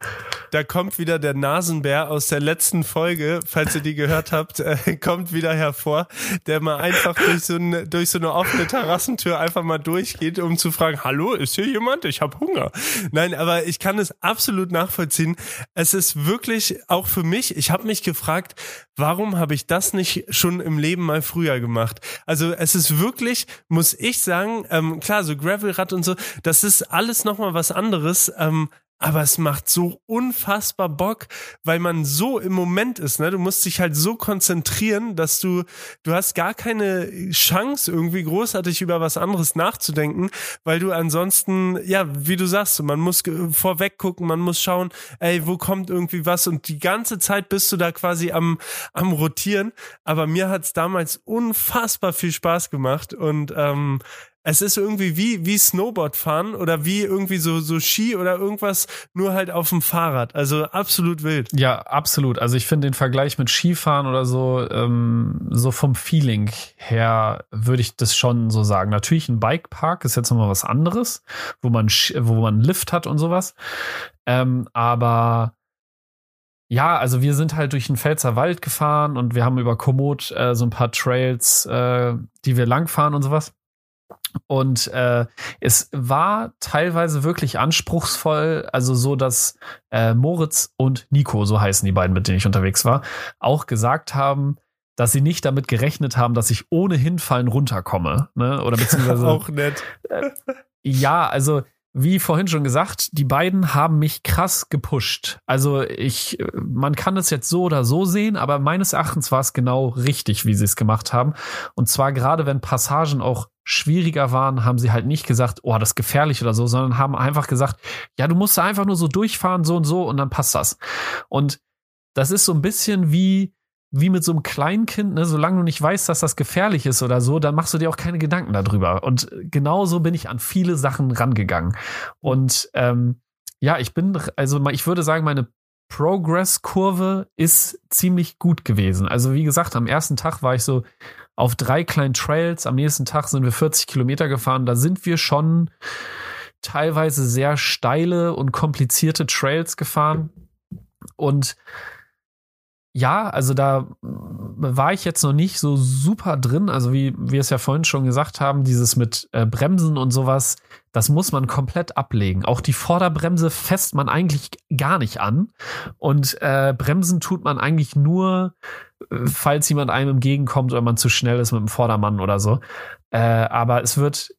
Da 0.52 0.64
kommt 0.64 0.98
wieder 0.98 1.20
der 1.20 1.34
Nasenbär 1.34 2.10
aus 2.10 2.28
der 2.28 2.40
letzten 2.40 2.86
Folge, 2.86 3.42
falls 3.46 3.76
ihr 3.76 3.82
die 3.82 3.94
gehört 3.96 4.32
habt, 4.32 4.62
äh, 4.62 4.96
kommt 4.96 5.34
wieder 5.34 5.54
hervor, 5.54 6.08
der 6.48 6.62
mal 6.62 6.78
einfach 6.78 7.14
durch 7.16 7.44
so, 7.44 7.56
eine, 7.56 7.88
durch 7.88 8.10
so 8.10 8.20
eine 8.20 8.32
offene 8.32 8.66
Terrassentür 8.66 9.38
einfach 9.40 9.64
mal 9.64 9.78
durchgeht, 9.78 10.40
um 10.40 10.58
zu 10.58 10.72
fragen, 10.72 11.04
hallo, 11.04 11.34
ist 11.34 11.56
hier 11.56 11.68
jemand? 11.68 12.06
Ich 12.06 12.22
habe 12.22 12.40
Hunger. 12.40 12.72
Nein, 13.12 13.34
aber 13.34 13.66
ich 13.66 13.80
kann 13.80 14.00
es 14.00 14.14
absolut 14.22 14.72
nachvollziehen. 14.72 15.36
Es 15.74 15.94
ist 15.94 16.26
wirklich 16.26 16.80
auch 16.88 17.08
für 17.08 17.24
mich, 17.24 17.58
ich 17.58 17.72
habe 17.72 17.86
mich 17.86 18.02
gefragt, 18.04 18.56
warum 18.96 19.38
habe 19.38 19.54
ich 19.54 19.68
das 19.68 19.94
nicht 19.94 20.26
schon 20.30 20.62
im 20.62 20.78
Leben 20.78 21.04
mal 21.04 21.22
früher 21.22 21.60
gemacht? 21.60 22.00
Also 22.26 22.54
es 22.54 22.76
ist 22.76 23.00
wirklich, 23.00 23.48
muss 23.68 23.94
ich 23.94 24.22
sagen, 24.22 24.66
ähm, 24.70 25.02
klar, 25.02 25.26
so 25.26 25.36
Gravelrad 25.36 25.92
und 25.92 26.04
so, 26.04 26.16
das 26.44 26.64
ist 26.64 26.84
alles 26.84 27.26
nochmal 27.26 27.54
was 27.54 27.72
anderes. 27.72 28.32
Ähm, 28.38 28.70
aber 28.98 29.22
es 29.22 29.38
macht 29.38 29.70
so 29.70 30.02
unfassbar 30.06 30.88
Bock, 30.90 31.28
weil 31.64 31.80
man 31.80 32.06
so 32.06 32.40
im 32.40 32.54
Moment 32.54 32.98
ist, 32.98 33.20
ne? 33.20 33.30
Du 33.30 33.38
musst 33.38 33.66
dich 33.66 33.80
halt 33.80 33.96
so 33.96 34.16
konzentrieren, 34.16 35.16
dass 35.16 35.40
du, 35.40 35.64
du 36.04 36.14
hast 36.14 36.34
gar 36.34 36.54
keine 36.54 37.30
Chance, 37.32 37.92
irgendwie 37.92 38.24
großartig 38.24 38.82
über 38.82 39.02
was 39.02 39.18
anderes 39.18 39.56
nachzudenken, 39.56 40.30
weil 40.64 40.80
du 40.80 40.92
ansonsten, 40.92 41.78
ja, 41.86 42.06
wie 42.08 42.38
du 42.38 42.46
sagst, 42.46 42.82
man 42.84 43.00
muss 43.00 43.22
vorweg 43.52 43.98
gucken, 43.98 44.28
man 44.28 44.40
muss 44.40 44.62
schauen, 44.62 44.90
ey, 45.20 45.46
wo 45.46 45.58
kommt 45.58 45.90
irgendwie 45.90 46.26
was 46.26 46.48
und 46.48 46.68
die 46.70 46.80
ganze 46.80 47.20
Zeit 47.20 47.50
bist 47.50 47.72
du 47.72 47.78
da 47.78 47.92
quasi 47.92 48.32
am, 48.32 48.58
am 48.94 49.12
rotieren. 49.12 49.74
Aber 50.04 50.26
mir 50.26 50.50
hat's 50.50 50.74
damals 50.74 51.18
unfassbar 51.26 52.14
viel 52.14 52.32
Spaß 52.32 52.70
gemacht 52.70 53.14
und 53.14 53.54
ähm, 53.56 54.00
es 54.48 54.62
ist 54.62 54.78
irgendwie 54.78 55.18
wie, 55.18 55.44
wie 55.44 55.58
Snowboard 55.58 56.16
fahren 56.16 56.54
oder 56.54 56.86
wie 56.86 57.02
irgendwie 57.02 57.38
so, 57.38 57.60
so 57.60 57.80
Ski 57.80 58.16
oder 58.16 58.36
irgendwas, 58.38 58.86
nur 59.16 59.34
halt 59.34 59.50
auf 59.50 59.70
dem 59.70 59.82
Fahrrad. 59.82 60.36
Also 60.36 60.66
absolut 60.66 61.24
wild. 61.24 61.50
Ja, 61.52 61.80
absolut. 61.80 62.38
Also 62.38 62.56
ich 62.56 62.68
finde 62.68 62.88
den 62.88 62.94
Vergleich 62.94 63.40
mit 63.40 63.50
Skifahren 63.50 64.06
oder 64.06 64.24
so, 64.24 64.66
ähm, 64.70 65.48
so 65.50 65.72
vom 65.72 65.96
Feeling 65.96 66.52
her 66.76 67.46
würde 67.50 67.82
ich 67.82 67.96
das 67.96 68.16
schon 68.16 68.52
so 68.52 68.64
sagen. 68.64 68.92
Natürlich 68.92 69.30
ein 69.30 69.40
Bikepark 69.40 70.06
ist 70.06 70.16
jetzt 70.16 70.30
nochmal 70.30 70.50
was 70.50 70.64
anderes, 70.64 71.24
wo 71.64 71.70
man, 71.70 71.88
wo 71.88 72.36
man 72.36 72.62
Lift 72.62 72.94
hat 72.94 73.08
und 73.08 73.18
sowas. 73.18 73.56
Ähm, 74.28 74.68
aber 74.74 75.56
ja, 76.68 76.98
also 76.98 77.24
wir 77.24 77.34
sind 77.34 77.56
halt 77.56 77.74
durch 77.74 77.88
den 77.88 77.98
Pfälzer 77.98 78.36
Wald 78.36 78.62
gefahren 78.62 79.18
und 79.18 79.34
wir 79.34 79.44
haben 79.44 79.58
über 79.58 79.76
Komoot 79.76 80.32
äh, 80.32 80.54
so 80.54 80.68
ein 80.68 80.70
paar 80.70 80.92
Trails, 80.92 81.66
äh, 81.66 82.14
die 82.46 82.58
wir 82.58 82.68
langfahren 82.68 83.16
und 83.16 83.24
sowas. 83.24 83.52
Und 84.48 84.88
äh, 84.88 85.26
es 85.60 85.90
war 85.92 86.54
teilweise 86.60 87.24
wirklich 87.24 87.60
anspruchsvoll, 87.60 88.68
also 88.72 88.96
so, 88.96 89.16
dass 89.16 89.58
äh, 89.92 90.14
Moritz 90.14 90.74
und 90.78 91.08
Nico, 91.10 91.46
so 91.46 91.60
heißen 91.60 91.86
die 91.86 91.92
beiden, 91.92 92.14
mit 92.14 92.28
denen 92.28 92.38
ich 92.38 92.46
unterwegs 92.46 92.86
war, 92.86 93.02
auch 93.40 93.66
gesagt 93.66 94.16
haben, 94.16 94.58
dass 94.96 95.12
sie 95.12 95.22
nicht 95.22 95.44
damit 95.46 95.68
gerechnet 95.68 96.18
haben, 96.18 96.34
dass 96.34 96.50
ich 96.50 96.66
ohne 96.70 96.96
Hinfallen 96.96 97.48
runterkomme. 97.48 98.30
Ne? 98.36 98.64
Oder 98.64 98.78
beziehungsweise. 98.78 99.28
auch 99.30 99.50
nett. 99.50 99.84
Äh, 100.10 100.30
ja, 100.84 101.28
also 101.28 101.64
wie 101.98 102.20
vorhin 102.20 102.50
schon 102.50 102.66
gesagt, 102.66 103.18
die 103.18 103.24
beiden 103.24 103.74
haben 103.74 104.00
mich 104.00 104.22
krass 104.22 104.68
gepusht. 104.68 105.40
Also 105.46 105.82
ich, 105.82 106.38
man 106.54 106.94
kann 106.94 107.16
es 107.16 107.30
jetzt 107.30 107.48
so 107.48 107.64
oder 107.64 107.86
so 107.86 108.04
sehen, 108.04 108.36
aber 108.36 108.60
meines 108.60 108.92
Erachtens 108.92 109.32
war 109.32 109.40
es 109.40 109.54
genau 109.54 109.88
richtig, 109.88 110.46
wie 110.46 110.56
sie 110.56 110.66
es 110.66 110.76
gemacht 110.76 111.14
haben. 111.14 111.36
Und 111.74 111.88
zwar 111.88 112.12
gerade 112.12 112.46
wenn 112.46 112.60
Passagen 112.60 113.22
auch 113.22 113.48
schwieriger 113.66 114.32
waren, 114.32 114.64
haben 114.64 114.78
sie 114.78 114.92
halt 114.92 115.08
nicht 115.08 115.26
gesagt, 115.26 115.60
oh, 115.64 115.78
das 115.78 115.90
ist 115.90 115.96
gefährlich 115.96 116.42
oder 116.42 116.54
so, 116.54 116.68
sondern 116.68 116.98
haben 116.98 117.16
einfach 117.16 117.48
gesagt, 117.48 117.82
ja, 118.18 118.28
du 118.28 118.36
musst 118.36 118.58
da 118.58 118.64
einfach 118.64 118.86
nur 118.86 118.96
so 118.96 119.08
durchfahren, 119.08 119.64
so 119.64 119.76
und 119.76 119.84
so, 119.84 120.08
und 120.08 120.18
dann 120.18 120.30
passt 120.30 120.56
das. 120.56 120.78
Und 121.28 121.60
das 122.14 122.32
ist 122.32 122.46
so 122.46 122.54
ein 122.54 122.62
bisschen 122.62 123.12
wie, 123.12 123.54
wie 123.92 124.10
mit 124.10 124.24
so 124.24 124.32
einem 124.32 124.44
Kleinkind, 124.44 125.16
ne, 125.16 125.26
solange 125.26 125.58
du 125.58 125.64
nicht 125.64 125.82
weißt, 125.82 126.08
dass 126.08 126.20
das 126.20 126.36
gefährlich 126.36 126.86
ist 126.86 127.02
oder 127.02 127.22
so, 127.22 127.40
dann 127.40 127.56
machst 127.56 127.74
du 127.74 127.80
dir 127.80 127.90
auch 127.90 127.98
keine 127.98 128.20
Gedanken 128.20 128.54
darüber. 128.54 129.04
Und 129.04 129.30
genauso 129.52 130.00
bin 130.00 130.14
ich 130.14 130.30
an 130.30 130.38
viele 130.40 130.76
Sachen 130.76 131.10
rangegangen. 131.12 131.76
Und 132.20 132.70
ähm, 132.74 133.20
ja, 133.60 133.80
ich 133.80 133.96
bin, 133.96 134.16
also 134.36 134.64
ich 134.70 134.86
würde 134.86 135.02
sagen, 135.02 135.26
meine 135.26 135.48
Progress-Kurve 135.90 137.30
ist 137.36 137.80
ziemlich 137.90 138.38
gut 138.38 138.64
gewesen. 138.64 139.08
Also 139.08 139.34
wie 139.34 139.44
gesagt, 139.44 139.76
am 139.76 139.88
ersten 139.88 140.18
Tag 140.18 140.44
war 140.44 140.54
ich 140.54 140.64
so 140.64 140.84
auf 141.36 141.56
drei 141.56 141.84
kleinen 141.84 142.14
Trails, 142.14 142.66
am 142.66 142.76
nächsten 142.76 143.06
Tag 143.06 143.28
sind 143.28 143.44
wir 143.44 143.52
40 143.52 143.88
Kilometer 143.88 144.28
gefahren. 144.28 144.66
Da 144.66 144.76
sind 144.76 145.06
wir 145.06 145.18
schon 145.18 145.70
teilweise 146.62 147.28
sehr 147.28 147.58
steile 147.58 148.34
und 148.34 148.52
komplizierte 148.52 149.26
Trails 149.26 149.78
gefahren. 149.78 150.30
Und 151.18 151.56
ja, 152.98 153.30
also 153.30 153.54
da 153.54 153.90
war 154.00 154.94
ich 154.94 155.04
jetzt 155.04 155.22
noch 155.22 155.34
nicht 155.34 155.60
so 155.60 155.76
super 155.76 156.38
drin. 156.38 156.70
Also 156.70 156.94
wie 156.94 157.14
wir 157.18 157.42
es 157.42 157.50
ja 157.50 157.58
vorhin 157.58 157.84
schon 157.84 158.06
gesagt 158.06 158.40
haben, 158.40 158.64
dieses 158.64 158.96
mit 158.96 159.28
äh, 159.34 159.46
Bremsen 159.46 159.98
und 159.98 160.12
sowas, 160.12 160.56
das 160.94 161.10
muss 161.10 161.34
man 161.34 161.46
komplett 161.46 161.98
ablegen. 161.98 162.46
Auch 162.46 162.62
die 162.62 162.72
Vorderbremse 162.72 163.50
fässt 163.50 163.96
man 163.96 164.08
eigentlich 164.08 164.52
gar 164.78 164.98
nicht 164.98 165.20
an. 165.20 165.52
Und 165.98 166.42
äh, 166.42 166.74
Bremsen 166.76 167.20
tut 167.20 167.44
man 167.44 167.60
eigentlich 167.60 167.98
nur, 167.98 168.56
äh, 169.12 169.26
falls 169.26 169.68
jemand 169.68 169.92
einem 169.92 170.12
entgegenkommt 170.12 170.72
oder 170.72 170.82
man 170.82 170.96
zu 170.96 171.10
schnell 171.10 171.42
ist 171.42 171.52
mit 171.52 171.60
dem 171.60 171.68
Vordermann 171.68 172.22
oder 172.22 172.40
so. 172.40 172.62
Äh, 173.10 173.20
aber 173.20 173.84
es 173.84 173.98
wird 173.98 174.30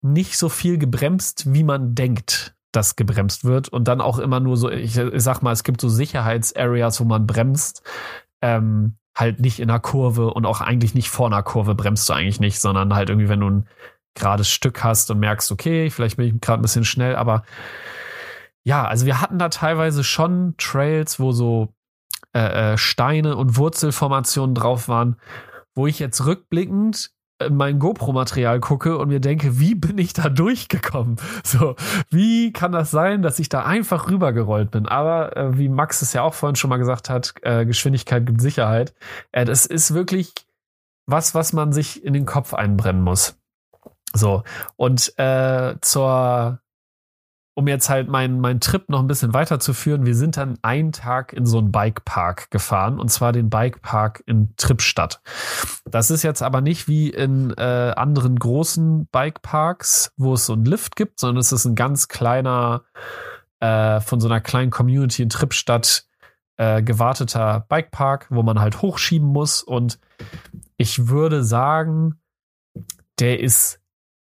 nicht 0.00 0.38
so 0.38 0.48
viel 0.48 0.78
gebremst, 0.78 1.52
wie 1.52 1.64
man 1.64 1.96
denkt 1.96 2.55
das 2.72 2.96
gebremst 2.96 3.44
wird. 3.44 3.68
Und 3.68 3.88
dann 3.88 4.00
auch 4.00 4.18
immer 4.18 4.40
nur 4.40 4.56
so, 4.56 4.70
ich, 4.70 4.96
ich 4.96 5.22
sag 5.22 5.42
mal, 5.42 5.52
es 5.52 5.64
gibt 5.64 5.80
so 5.80 5.88
Sicherheitsareas, 5.88 7.00
wo 7.00 7.04
man 7.04 7.26
bremst, 7.26 7.82
ähm, 8.42 8.96
halt 9.16 9.40
nicht 9.40 9.60
in 9.60 9.70
einer 9.70 9.80
Kurve 9.80 10.32
und 10.32 10.44
auch 10.44 10.60
eigentlich 10.60 10.94
nicht 10.94 11.08
vor 11.08 11.26
einer 11.26 11.42
Kurve 11.42 11.74
bremst 11.74 12.08
du 12.08 12.12
eigentlich 12.12 12.38
nicht, 12.38 12.60
sondern 12.60 12.94
halt 12.94 13.08
irgendwie, 13.08 13.30
wenn 13.30 13.40
du 13.40 13.48
ein 13.48 13.68
gerades 14.14 14.50
Stück 14.50 14.84
hast 14.84 15.10
und 15.10 15.18
merkst, 15.18 15.50
okay, 15.50 15.90
vielleicht 15.90 16.18
bin 16.18 16.26
ich 16.26 16.40
gerade 16.40 16.60
ein 16.60 16.62
bisschen 16.62 16.84
schnell, 16.84 17.16
aber 17.16 17.44
ja, 18.62 18.86
also 18.86 19.06
wir 19.06 19.20
hatten 19.20 19.38
da 19.38 19.48
teilweise 19.48 20.04
schon 20.04 20.54
Trails, 20.58 21.18
wo 21.20 21.32
so 21.32 21.72
äh, 22.34 22.72
äh 22.72 22.78
Steine 22.78 23.36
und 23.36 23.56
Wurzelformationen 23.56 24.54
drauf 24.54 24.88
waren, 24.88 25.16
wo 25.74 25.86
ich 25.86 25.98
jetzt 25.98 26.26
rückblickend 26.26 27.12
mein 27.50 27.78
GoPro-Material 27.78 28.60
gucke 28.60 28.96
und 28.98 29.08
mir 29.08 29.20
denke, 29.20 29.58
wie 29.58 29.74
bin 29.74 29.98
ich 29.98 30.12
da 30.12 30.28
durchgekommen? 30.28 31.16
So, 31.44 31.76
wie 32.10 32.52
kann 32.52 32.72
das 32.72 32.90
sein, 32.90 33.22
dass 33.22 33.38
ich 33.38 33.48
da 33.48 33.64
einfach 33.64 34.08
rübergerollt 34.10 34.70
bin? 34.70 34.86
Aber 34.86 35.36
äh, 35.36 35.58
wie 35.58 35.68
Max 35.68 36.02
es 36.02 36.12
ja 36.12 36.22
auch 36.22 36.34
vorhin 36.34 36.56
schon 36.56 36.70
mal 36.70 36.78
gesagt 36.78 37.10
hat, 37.10 37.34
äh, 37.42 37.64
Geschwindigkeit 37.66 38.26
gibt 38.26 38.40
Sicherheit. 38.40 38.94
Äh, 39.32 39.44
das 39.44 39.66
ist 39.66 39.94
wirklich 39.94 40.32
was, 41.06 41.34
was 41.34 41.52
man 41.52 41.72
sich 41.72 42.04
in 42.04 42.12
den 42.12 42.26
Kopf 42.26 42.52
einbrennen 42.54 43.02
muss. 43.02 43.38
So, 44.12 44.42
und 44.76 45.12
äh, 45.18 45.74
zur 45.80 46.60
um 47.56 47.68
jetzt 47.68 47.88
halt 47.88 48.08
meinen 48.08 48.38
mein 48.38 48.60
Trip 48.60 48.86
noch 48.90 49.00
ein 49.00 49.06
bisschen 49.06 49.32
weiterzuführen, 49.32 50.04
wir 50.04 50.14
sind 50.14 50.36
dann 50.36 50.58
einen 50.60 50.92
Tag 50.92 51.32
in 51.32 51.46
so 51.46 51.56
einen 51.56 51.72
Bikepark 51.72 52.50
gefahren 52.50 53.00
und 53.00 53.08
zwar 53.08 53.32
den 53.32 53.48
Bikepark 53.48 54.22
in 54.26 54.52
Trippstadt. 54.58 55.22
Das 55.86 56.10
ist 56.10 56.22
jetzt 56.22 56.42
aber 56.42 56.60
nicht 56.60 56.86
wie 56.86 57.08
in 57.08 57.54
äh, 57.56 57.94
anderen 57.96 58.38
großen 58.38 59.06
Bikeparks, 59.06 60.12
wo 60.18 60.34
es 60.34 60.44
so 60.44 60.52
einen 60.52 60.66
Lift 60.66 60.96
gibt, 60.96 61.18
sondern 61.18 61.38
es 61.38 61.50
ist 61.50 61.64
ein 61.64 61.74
ganz 61.74 62.08
kleiner, 62.08 62.84
äh, 63.60 64.00
von 64.00 64.20
so 64.20 64.28
einer 64.28 64.42
kleinen 64.42 64.70
Community 64.70 65.22
in 65.22 65.30
Trippstadt 65.30 66.04
äh, 66.58 66.82
gewarteter 66.82 67.64
Bikepark, 67.70 68.26
wo 68.28 68.42
man 68.42 68.60
halt 68.60 68.82
hochschieben 68.82 69.28
muss 69.28 69.62
und 69.62 69.98
ich 70.76 71.08
würde 71.08 71.42
sagen, 71.42 72.20
der 73.18 73.40
ist 73.40 73.80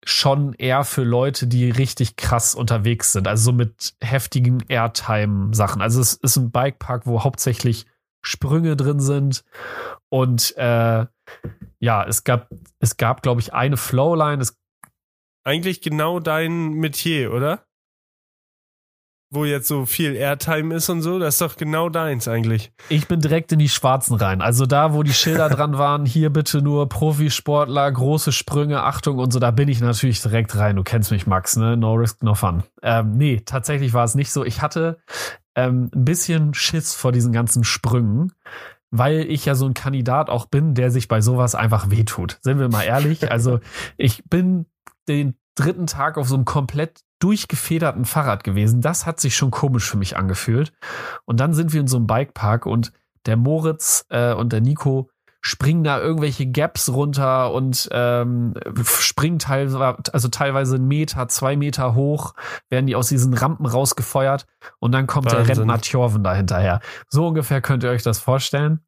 schon 0.08 0.54
eher 0.54 0.86
für 0.86 1.04
Leute, 1.04 1.48
die 1.48 1.70
richtig 1.70 2.16
krass 2.16 2.56
unterwegs 2.56 3.12
sind. 3.12 3.28
Also 3.28 3.52
so 3.52 3.52
mit 3.52 3.96
heftigen 4.02 4.64
Airtime-Sachen. 4.70 5.82
Also 5.82 6.00
es 6.00 6.14
ist 6.14 6.38
ein 6.38 6.52
Bikepark, 6.52 7.06
wo 7.06 7.24
hauptsächlich 7.24 7.86
Sprünge 8.22 8.78
drin 8.78 9.02
sind. 9.02 9.44
Und 10.10 10.56
äh, 10.58 11.06
ja, 11.80 12.06
es 12.06 12.24
gab, 12.24 12.50
es 12.80 12.96
gab, 12.96 13.22
glaube 13.22 13.42
ich, 13.42 13.54
eine 13.54 13.76
Flowline. 13.76 14.42
Es 14.42 14.58
Eigentlich 15.44 15.82
genau 15.82 16.20
dein 16.22 16.72
Metier, 16.72 17.34
oder? 17.34 17.67
Wo 19.30 19.44
jetzt 19.44 19.68
so 19.68 19.86
viel 19.86 20.16
Airtime 20.16 20.76
ist 20.76 20.90
und 20.90 21.02
so, 21.02 21.20
das 21.20 21.36
ist 21.36 21.42
doch 21.42 21.58
genau 21.58 21.90
deins 21.90 22.28
eigentlich. 22.28 22.72
Ich 22.90 23.08
bin 23.08 23.20
direkt 23.20 23.52
in 23.52 23.60
die 23.60 23.70
Schwarzen 23.70 24.16
rein. 24.16 24.42
Also 24.42 24.66
da, 24.66 24.94
wo 24.94 25.04
die 25.04 25.14
Schilder 25.14 25.50
dran 25.56 25.78
waren, 25.78 26.06
hier 26.06 26.30
bitte 26.30 26.62
nur 26.62 26.88
Profisportler, 26.88 27.92
große 27.92 28.32
Sprünge, 28.32 28.84
Achtung 28.84 29.18
und 29.18 29.32
so, 29.32 29.40
da 29.40 29.52
bin 29.52 29.68
ich 29.68 29.82
natürlich 29.82 30.22
direkt 30.22 30.56
rein. 30.56 30.78
Du 30.78 30.84
kennst 30.84 31.12
mich, 31.12 31.28
Max, 31.28 31.58
ne? 31.58 31.76
No 31.76 31.94
risk, 31.94 32.24
no 32.24 32.36
fun. 32.36 32.64
Ähm, 32.82 33.18
nee, 33.18 33.42
tatsächlich 33.44 33.94
war 33.94 34.06
es 34.06 34.16
nicht 34.16 34.32
so. 34.32 34.46
Ich 34.46 34.62
hatte 34.62 34.98
ähm, 35.56 35.90
ein 35.94 36.06
bisschen 36.06 36.54
Schiss 36.54 36.94
vor 36.94 37.12
diesen 37.12 37.34
ganzen 37.34 37.64
Sprüngen 37.64 38.32
weil 38.90 39.30
ich 39.30 39.46
ja 39.46 39.54
so 39.54 39.66
ein 39.66 39.74
Kandidat 39.74 40.30
auch 40.30 40.46
bin, 40.46 40.74
der 40.74 40.92
sich 40.92 41.10
bei 41.10 41.20
sowas 41.20 41.56
einfach 41.56 41.90
wehtut. 41.90 42.40
Sind 42.42 42.58
wir 42.58 42.70
mal 42.70 42.84
ehrlich? 42.84 43.30
Also 43.30 43.60
ich 43.98 44.24
bin 44.26 44.66
den 45.08 45.36
dritten 45.56 45.88
Tag 45.88 46.18
auf 46.18 46.28
so 46.28 46.36
einem 46.36 46.46
komplett 46.46 47.02
durchgefederten 47.20 48.06
Fahrrad 48.06 48.44
gewesen. 48.44 48.82
Das 48.82 49.06
hat 49.06 49.20
sich 49.20 49.36
schon 49.36 49.52
komisch 49.52 49.90
für 49.90 49.98
mich 49.98 50.18
angefühlt. 50.18 50.74
Und 51.26 51.40
dann 51.40 51.54
sind 51.54 51.74
wir 51.74 51.82
in 51.82 51.88
so 51.88 51.98
einem 51.98 52.08
Bikepark 52.08 52.66
und 52.66 52.92
der 53.26 53.38
Moritz 53.38 54.06
äh, 54.10 54.34
und 54.34 54.54
der 54.54 54.62
Nico 54.62 55.10
springen 55.42 55.84
da 55.84 56.00
irgendwelche 56.00 56.46
Gaps 56.46 56.90
runter 56.90 57.54
und 57.54 57.88
ähm, 57.92 58.54
springen 58.84 59.40
teilweise, 59.40 59.98
also 60.12 60.28
teilweise 60.28 60.76
einen 60.76 60.88
Meter, 60.88 61.28
zwei 61.30 61.56
Meter 61.56 61.96
hoch, 61.96 62.34
werden 62.70 62.88
die 62.88 62.96
aus 62.96 63.08
diesen 63.08 63.34
Rampen 63.34 63.66
rausgefeuert 63.66 64.46
und 64.80 64.92
dann 64.92 65.08
kommt 65.08 65.28
Wahnsinn. 65.28 65.46
der 65.46 65.58
Rentner 65.58 65.80
Tjorven 65.80 66.24
da 66.24 66.34
hinterher. 66.34 66.82
So 67.08 67.28
ungefähr 67.28 67.62
könnt 67.62 67.84
ihr 67.84 67.92
euch 67.92 68.04
das 68.04 68.20
vorstellen. 68.20 68.82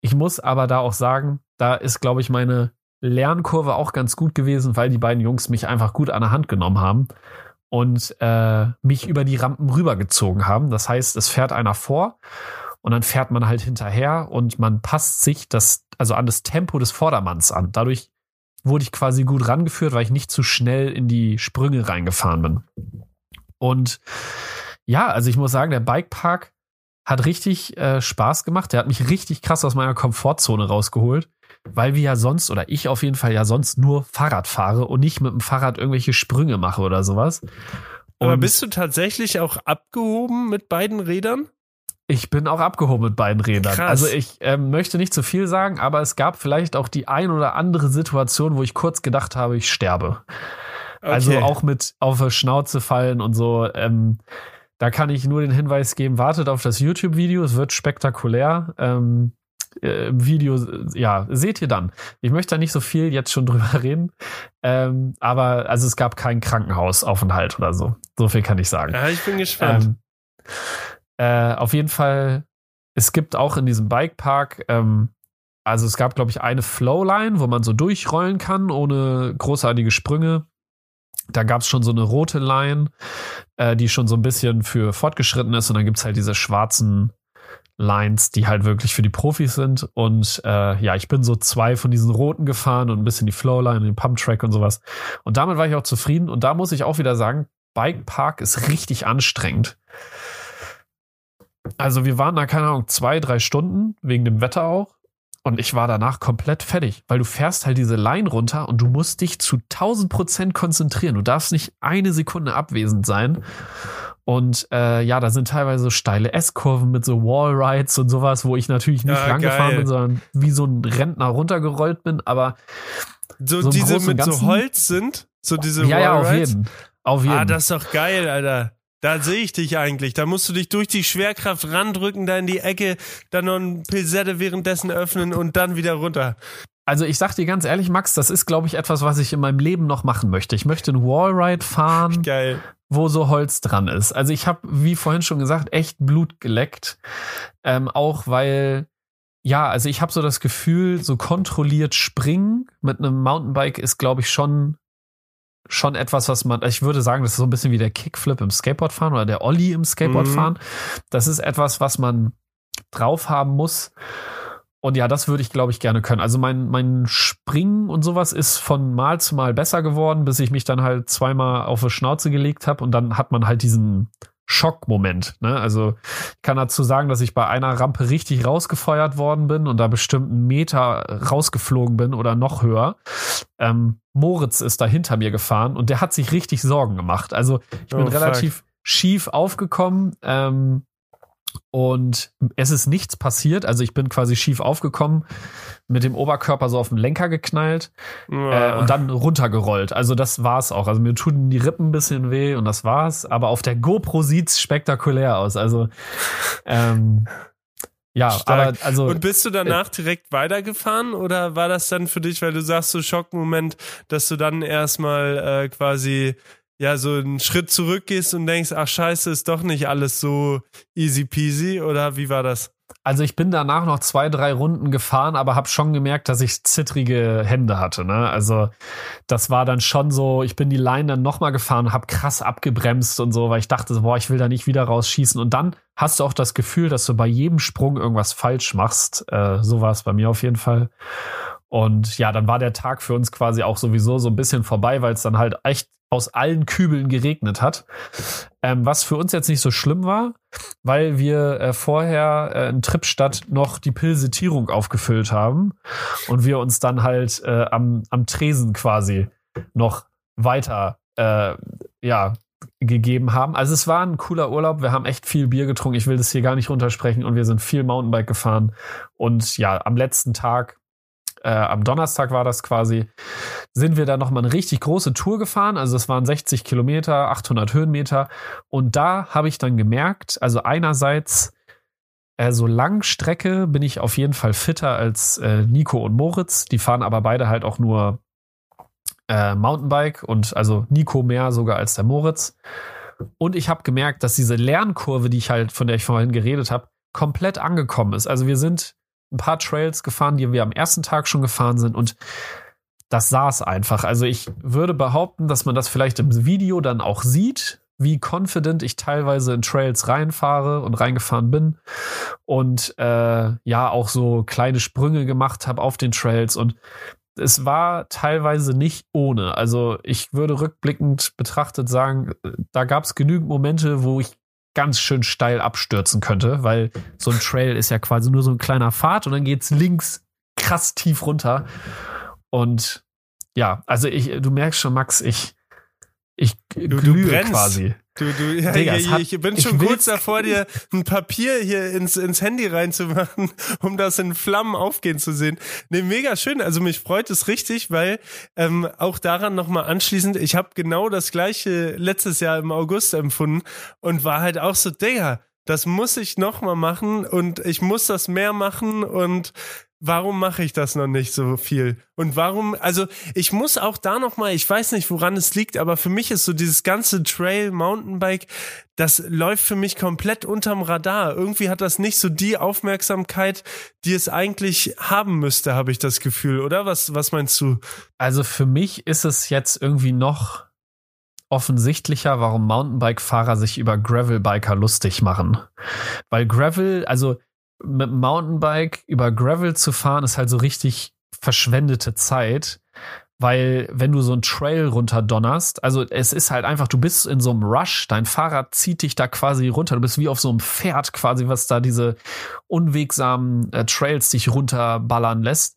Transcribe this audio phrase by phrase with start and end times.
[0.00, 4.34] Ich muss aber da auch sagen, da ist, glaube ich, meine Lernkurve auch ganz gut
[4.34, 7.08] gewesen, weil die beiden Jungs mich einfach gut an der Hand genommen haben
[7.74, 10.70] und äh, mich über die Rampen rübergezogen haben.
[10.70, 12.20] Das heißt, es fährt einer vor
[12.82, 16.78] und dann fährt man halt hinterher und man passt sich das, also an das Tempo
[16.78, 17.72] des Vordermanns an.
[17.72, 18.12] Dadurch
[18.62, 22.62] wurde ich quasi gut rangeführt, weil ich nicht zu schnell in die Sprünge reingefahren bin.
[23.58, 23.98] Und
[24.86, 26.52] ja, also ich muss sagen, der Bikepark
[27.04, 28.72] hat richtig äh, Spaß gemacht.
[28.72, 31.28] Der hat mich richtig krass aus meiner Komfortzone rausgeholt
[31.68, 35.00] weil wir ja sonst, oder ich auf jeden Fall ja sonst nur Fahrrad fahre und
[35.00, 37.40] nicht mit dem Fahrrad irgendwelche Sprünge mache oder sowas.
[38.18, 41.48] Und Aber bist du tatsächlich auch abgehoben mit beiden Rädern?
[42.06, 43.74] Ich bin auch abgehoben mit beiden Rädern.
[43.74, 44.02] Krass.
[44.02, 47.30] Also ich ähm, möchte nicht zu viel sagen, aber es gab vielleicht auch die ein
[47.30, 50.22] oder andere Situation, wo ich kurz gedacht habe, ich sterbe.
[51.00, 51.40] Also okay.
[51.40, 53.68] Also auch mit auf der Schnauze fallen und so.
[53.74, 54.18] Ähm,
[54.78, 58.74] da kann ich nur den Hinweis geben, wartet auf das YouTube-Video, es wird spektakulär.
[58.76, 59.32] Ähm,
[59.82, 60.56] äh, Video,
[60.94, 61.92] ja, seht ihr dann.
[62.20, 64.12] Ich möchte da nicht so viel jetzt schon drüber reden.
[64.62, 67.96] Ähm, aber also es gab keinen Krankenhausaufenthalt oder so.
[68.18, 68.92] So viel kann ich sagen.
[68.94, 69.84] Ja, ich bin gespannt.
[69.84, 69.96] Ähm,
[71.16, 72.44] äh, auf jeden Fall,
[72.94, 75.10] es gibt auch in diesem Bikepark, ähm,
[75.64, 80.46] also es gab, glaube ich, eine Flowline, wo man so durchrollen kann, ohne großartige Sprünge.
[81.28, 82.90] Da gab es schon so eine rote Line,
[83.56, 85.70] äh, die schon so ein bisschen für fortgeschritten ist.
[85.70, 87.12] Und dann gibt es halt diese schwarzen
[87.76, 89.88] Lines, die halt wirklich für die Profis sind.
[89.94, 93.32] Und äh, ja, ich bin so zwei von diesen roten gefahren und ein bisschen die
[93.32, 94.80] Flowline und den Pumptrack und sowas.
[95.24, 96.28] Und damit war ich auch zufrieden.
[96.28, 99.76] Und da muss ich auch wieder sagen, Bike Park ist richtig anstrengend.
[101.76, 104.94] Also wir waren da, keine Ahnung, zwei, drei Stunden, wegen dem Wetter auch.
[105.42, 108.86] Und ich war danach komplett fertig, weil du fährst halt diese Line runter und du
[108.86, 111.16] musst dich zu 1000 Prozent konzentrieren.
[111.16, 113.44] Du darfst nicht eine Sekunde abwesend sein.
[114.26, 118.56] Und äh, ja, da sind teilweise so steile S-Kurven mit so Wallrides und sowas, wo
[118.56, 119.78] ich natürlich nicht Ja, lang gefahren geil.
[119.78, 122.22] bin, sondern wie so ein Rentner runtergerollt bin.
[122.24, 122.56] Aber
[123.38, 126.50] So, So diese mit so Ganzen- Holz sind, so diese ja, ja, auf Wallrides.
[126.50, 126.68] jeden.
[127.02, 127.36] Auf jeden.
[127.36, 128.72] Ah, das ist doch geil, Alter.
[129.02, 130.14] Da sehe ich dich eigentlich.
[130.14, 132.96] Da musst du dich durch die Schwerkraft randrücken, da in die Ecke,
[133.30, 136.36] dann noch ein Pilsette währenddessen öffnen und dann wieder runter.
[136.86, 139.40] Also ich sag dir ganz ehrlich, Max, das ist, glaube ich, etwas, was ich in
[139.40, 140.56] meinem Leben noch machen möchte.
[140.56, 142.60] Ich möchte einen Wallride fahren, Geil.
[142.88, 144.12] Wo so Holz dran ist.
[144.12, 146.98] Also ich habe, wie vorhin schon gesagt, echt Blut geleckt.
[147.62, 148.86] Ähm, auch weil,
[149.42, 154.20] ja, also ich habe so das Gefühl, so kontrolliert springen mit einem Mountainbike ist, glaube
[154.20, 154.76] ich, schon
[155.68, 158.42] schon etwas, was man, ich würde sagen, das ist so ein bisschen wie der Kickflip
[158.42, 160.58] im Skateboardfahren oder der Ollie im Skateboardfahren.
[161.08, 162.34] Das ist etwas, was man
[162.90, 163.92] drauf haben muss.
[164.84, 166.20] Und ja, das würde ich, glaube ich, gerne können.
[166.20, 170.50] Also mein, mein Springen und sowas ist von Mal zu Mal besser geworden, bis ich
[170.50, 174.10] mich dann halt zweimal auf die Schnauze gelegt habe und dann hat man halt diesen
[174.44, 175.36] Schockmoment.
[175.40, 175.58] Ne?
[175.58, 179.78] Also ich kann dazu sagen, dass ich bei einer Rampe richtig rausgefeuert worden bin und
[179.78, 182.96] da bestimmt einen Meter rausgeflogen bin oder noch höher.
[183.58, 187.32] Ähm, Moritz ist da hinter mir gefahren und der hat sich richtig Sorgen gemacht.
[187.32, 190.14] Also ich bin Oh, relativ schief aufgekommen.
[190.20, 190.82] Ähm,
[191.70, 193.64] und es ist nichts passiert.
[193.66, 195.24] Also ich bin quasi schief aufgekommen,
[195.88, 197.92] mit dem Oberkörper so auf den Lenker geknallt
[198.30, 198.78] äh, Ah.
[198.78, 199.92] und dann runtergerollt.
[199.92, 200.88] Also das war's auch.
[200.88, 203.24] Also mir tun die Rippen ein bisschen weh und das war's.
[203.26, 205.56] Aber auf der GoPro sieht's spektakulär aus.
[205.56, 205.88] Also
[206.66, 207.26] ähm,
[208.16, 208.68] ja, Stark.
[208.76, 212.52] aber also Und bist du danach direkt weitergefahren oder war das dann für dich, weil
[212.52, 213.76] du sagst, so Schockmoment,
[214.08, 216.36] dass du dann erstmal äh, quasi
[216.78, 220.60] ja so einen Schritt zurückgehst und denkst, ach scheiße, ist doch nicht alles so
[220.94, 222.74] easy peasy oder wie war das?
[223.02, 226.64] Also ich bin danach noch zwei, drei Runden gefahren, aber habe schon gemerkt, dass ich
[226.64, 228.04] zittrige Hände hatte.
[228.04, 228.28] Ne?
[228.30, 228.70] Also
[229.26, 233.20] das war dann schon so, ich bin die Line dann nochmal gefahren, habe krass abgebremst
[233.20, 235.40] und so, weil ich dachte, boah, ich will da nicht wieder rausschießen.
[235.40, 239.24] Und dann hast du auch das Gefühl, dass du bei jedem Sprung irgendwas falsch machst.
[239.30, 240.88] Äh, so war es bei mir auf jeden Fall.
[241.74, 245.02] Und ja, dann war der Tag für uns quasi auch sowieso so ein bisschen vorbei,
[245.02, 247.84] weil es dann halt echt aus allen Kübeln geregnet hat.
[248.62, 250.34] Ähm, was für uns jetzt nicht so schlimm war,
[250.84, 255.72] weil wir äh, vorher äh, in Trippstadt noch die Pilsetierung aufgefüllt haben
[256.28, 259.26] und wir uns dann halt äh, am, am Tresen quasi
[259.72, 260.04] noch
[260.36, 261.56] weiter äh,
[262.04, 262.34] ja,
[262.78, 263.56] gegeben haben.
[263.56, 264.80] Also es war ein cooler Urlaub.
[264.80, 265.96] Wir haben echt viel Bier getrunken.
[265.96, 268.76] Ich will das hier gar nicht runtersprechen und wir sind viel Mountainbike gefahren.
[269.14, 270.78] Und ja, am letzten Tag,
[271.44, 273.06] äh, am Donnerstag war das quasi,
[273.74, 275.76] sind wir dann nochmal eine richtig große Tour gefahren.
[275.76, 278.28] Also es waren 60 Kilometer, 800 Höhenmeter.
[278.70, 281.52] Und da habe ich dann gemerkt, also einerseits
[282.38, 286.64] äh, so Langstrecke bin ich auf jeden Fall fitter als äh, Nico und Moritz.
[286.64, 288.20] Die fahren aber beide halt auch nur
[289.28, 292.56] äh, Mountainbike und also Nico mehr sogar als der Moritz.
[293.38, 296.70] Und ich habe gemerkt, dass diese Lernkurve, die ich halt, von der ich vorhin geredet
[296.70, 298.26] habe, komplett angekommen ist.
[298.26, 298.96] Also wir sind
[299.34, 302.16] ein paar Trails gefahren, die wir am ersten Tag schon gefahren sind und
[303.08, 304.04] das saß einfach.
[304.04, 308.82] Also ich würde behaupten, dass man das vielleicht im Video dann auch sieht, wie confident
[308.82, 311.78] ich teilweise in Trails reinfahre und reingefahren bin
[312.44, 316.74] und äh, ja auch so kleine Sprünge gemacht habe auf den Trails und
[317.36, 319.56] es war teilweise nicht ohne.
[319.56, 322.32] Also ich würde rückblickend betrachtet sagen,
[322.72, 324.36] da gab es genügend Momente, wo ich
[324.74, 328.58] ganz schön steil abstürzen könnte, weil so ein Trail ist ja quasi nur so ein
[328.58, 330.24] kleiner Pfad und dann geht's links
[330.56, 331.66] krass tief runter.
[332.50, 333.04] Und
[333.56, 335.54] ja, also ich, du merkst schon, Max, ich,
[336.36, 337.52] ich Du- du brennst.
[337.52, 337.94] quasi.
[338.16, 341.58] Du, du, ja, Digga, hat- ich bin ich schon will's- kurz davor, dir ein Papier
[341.58, 343.50] hier ins, ins Handy reinzumachen,
[343.80, 345.58] um das in Flammen aufgehen zu sehen.
[345.88, 346.60] Nee, mega schön.
[346.60, 348.20] Also mich freut es richtig, weil
[348.56, 353.62] ähm, auch daran nochmal anschließend, ich habe genau das gleiche letztes Jahr im August empfunden
[354.00, 358.28] und war halt auch so, Digga, das muss ich nochmal machen und ich muss das
[358.28, 359.52] mehr machen und
[360.06, 361.96] warum mache ich das noch nicht so viel?
[362.14, 365.96] Und warum, also ich muss auch da nochmal, ich weiß nicht, woran es liegt, aber
[365.96, 368.46] für mich ist so dieses ganze Trail, Mountainbike,
[368.96, 371.34] das läuft für mich komplett unterm Radar.
[371.34, 373.64] Irgendwie hat das nicht so die Aufmerksamkeit,
[374.04, 376.84] die es eigentlich haben müsste, habe ich das Gefühl, oder?
[376.84, 377.78] Was, was meinst du?
[378.18, 380.64] Also für mich ist es jetzt irgendwie noch
[381.48, 385.58] offensichtlicher, warum Mountainbike-Fahrer sich über Gravel-Biker lustig machen.
[386.28, 387.38] Weil Gravel, also
[387.82, 392.80] mit dem Mountainbike über Gravel zu fahren, ist halt so richtig verschwendete Zeit.
[393.40, 397.40] Weil, wenn du so einen Trail runterdonnerst, also es ist halt einfach, du bist in
[397.40, 400.50] so einem Rush, dein Fahrrad zieht dich da quasi runter, du bist wie auf so
[400.50, 402.14] einem Pferd quasi, was da diese
[402.68, 405.76] unwegsamen äh, Trails dich runterballern lässt.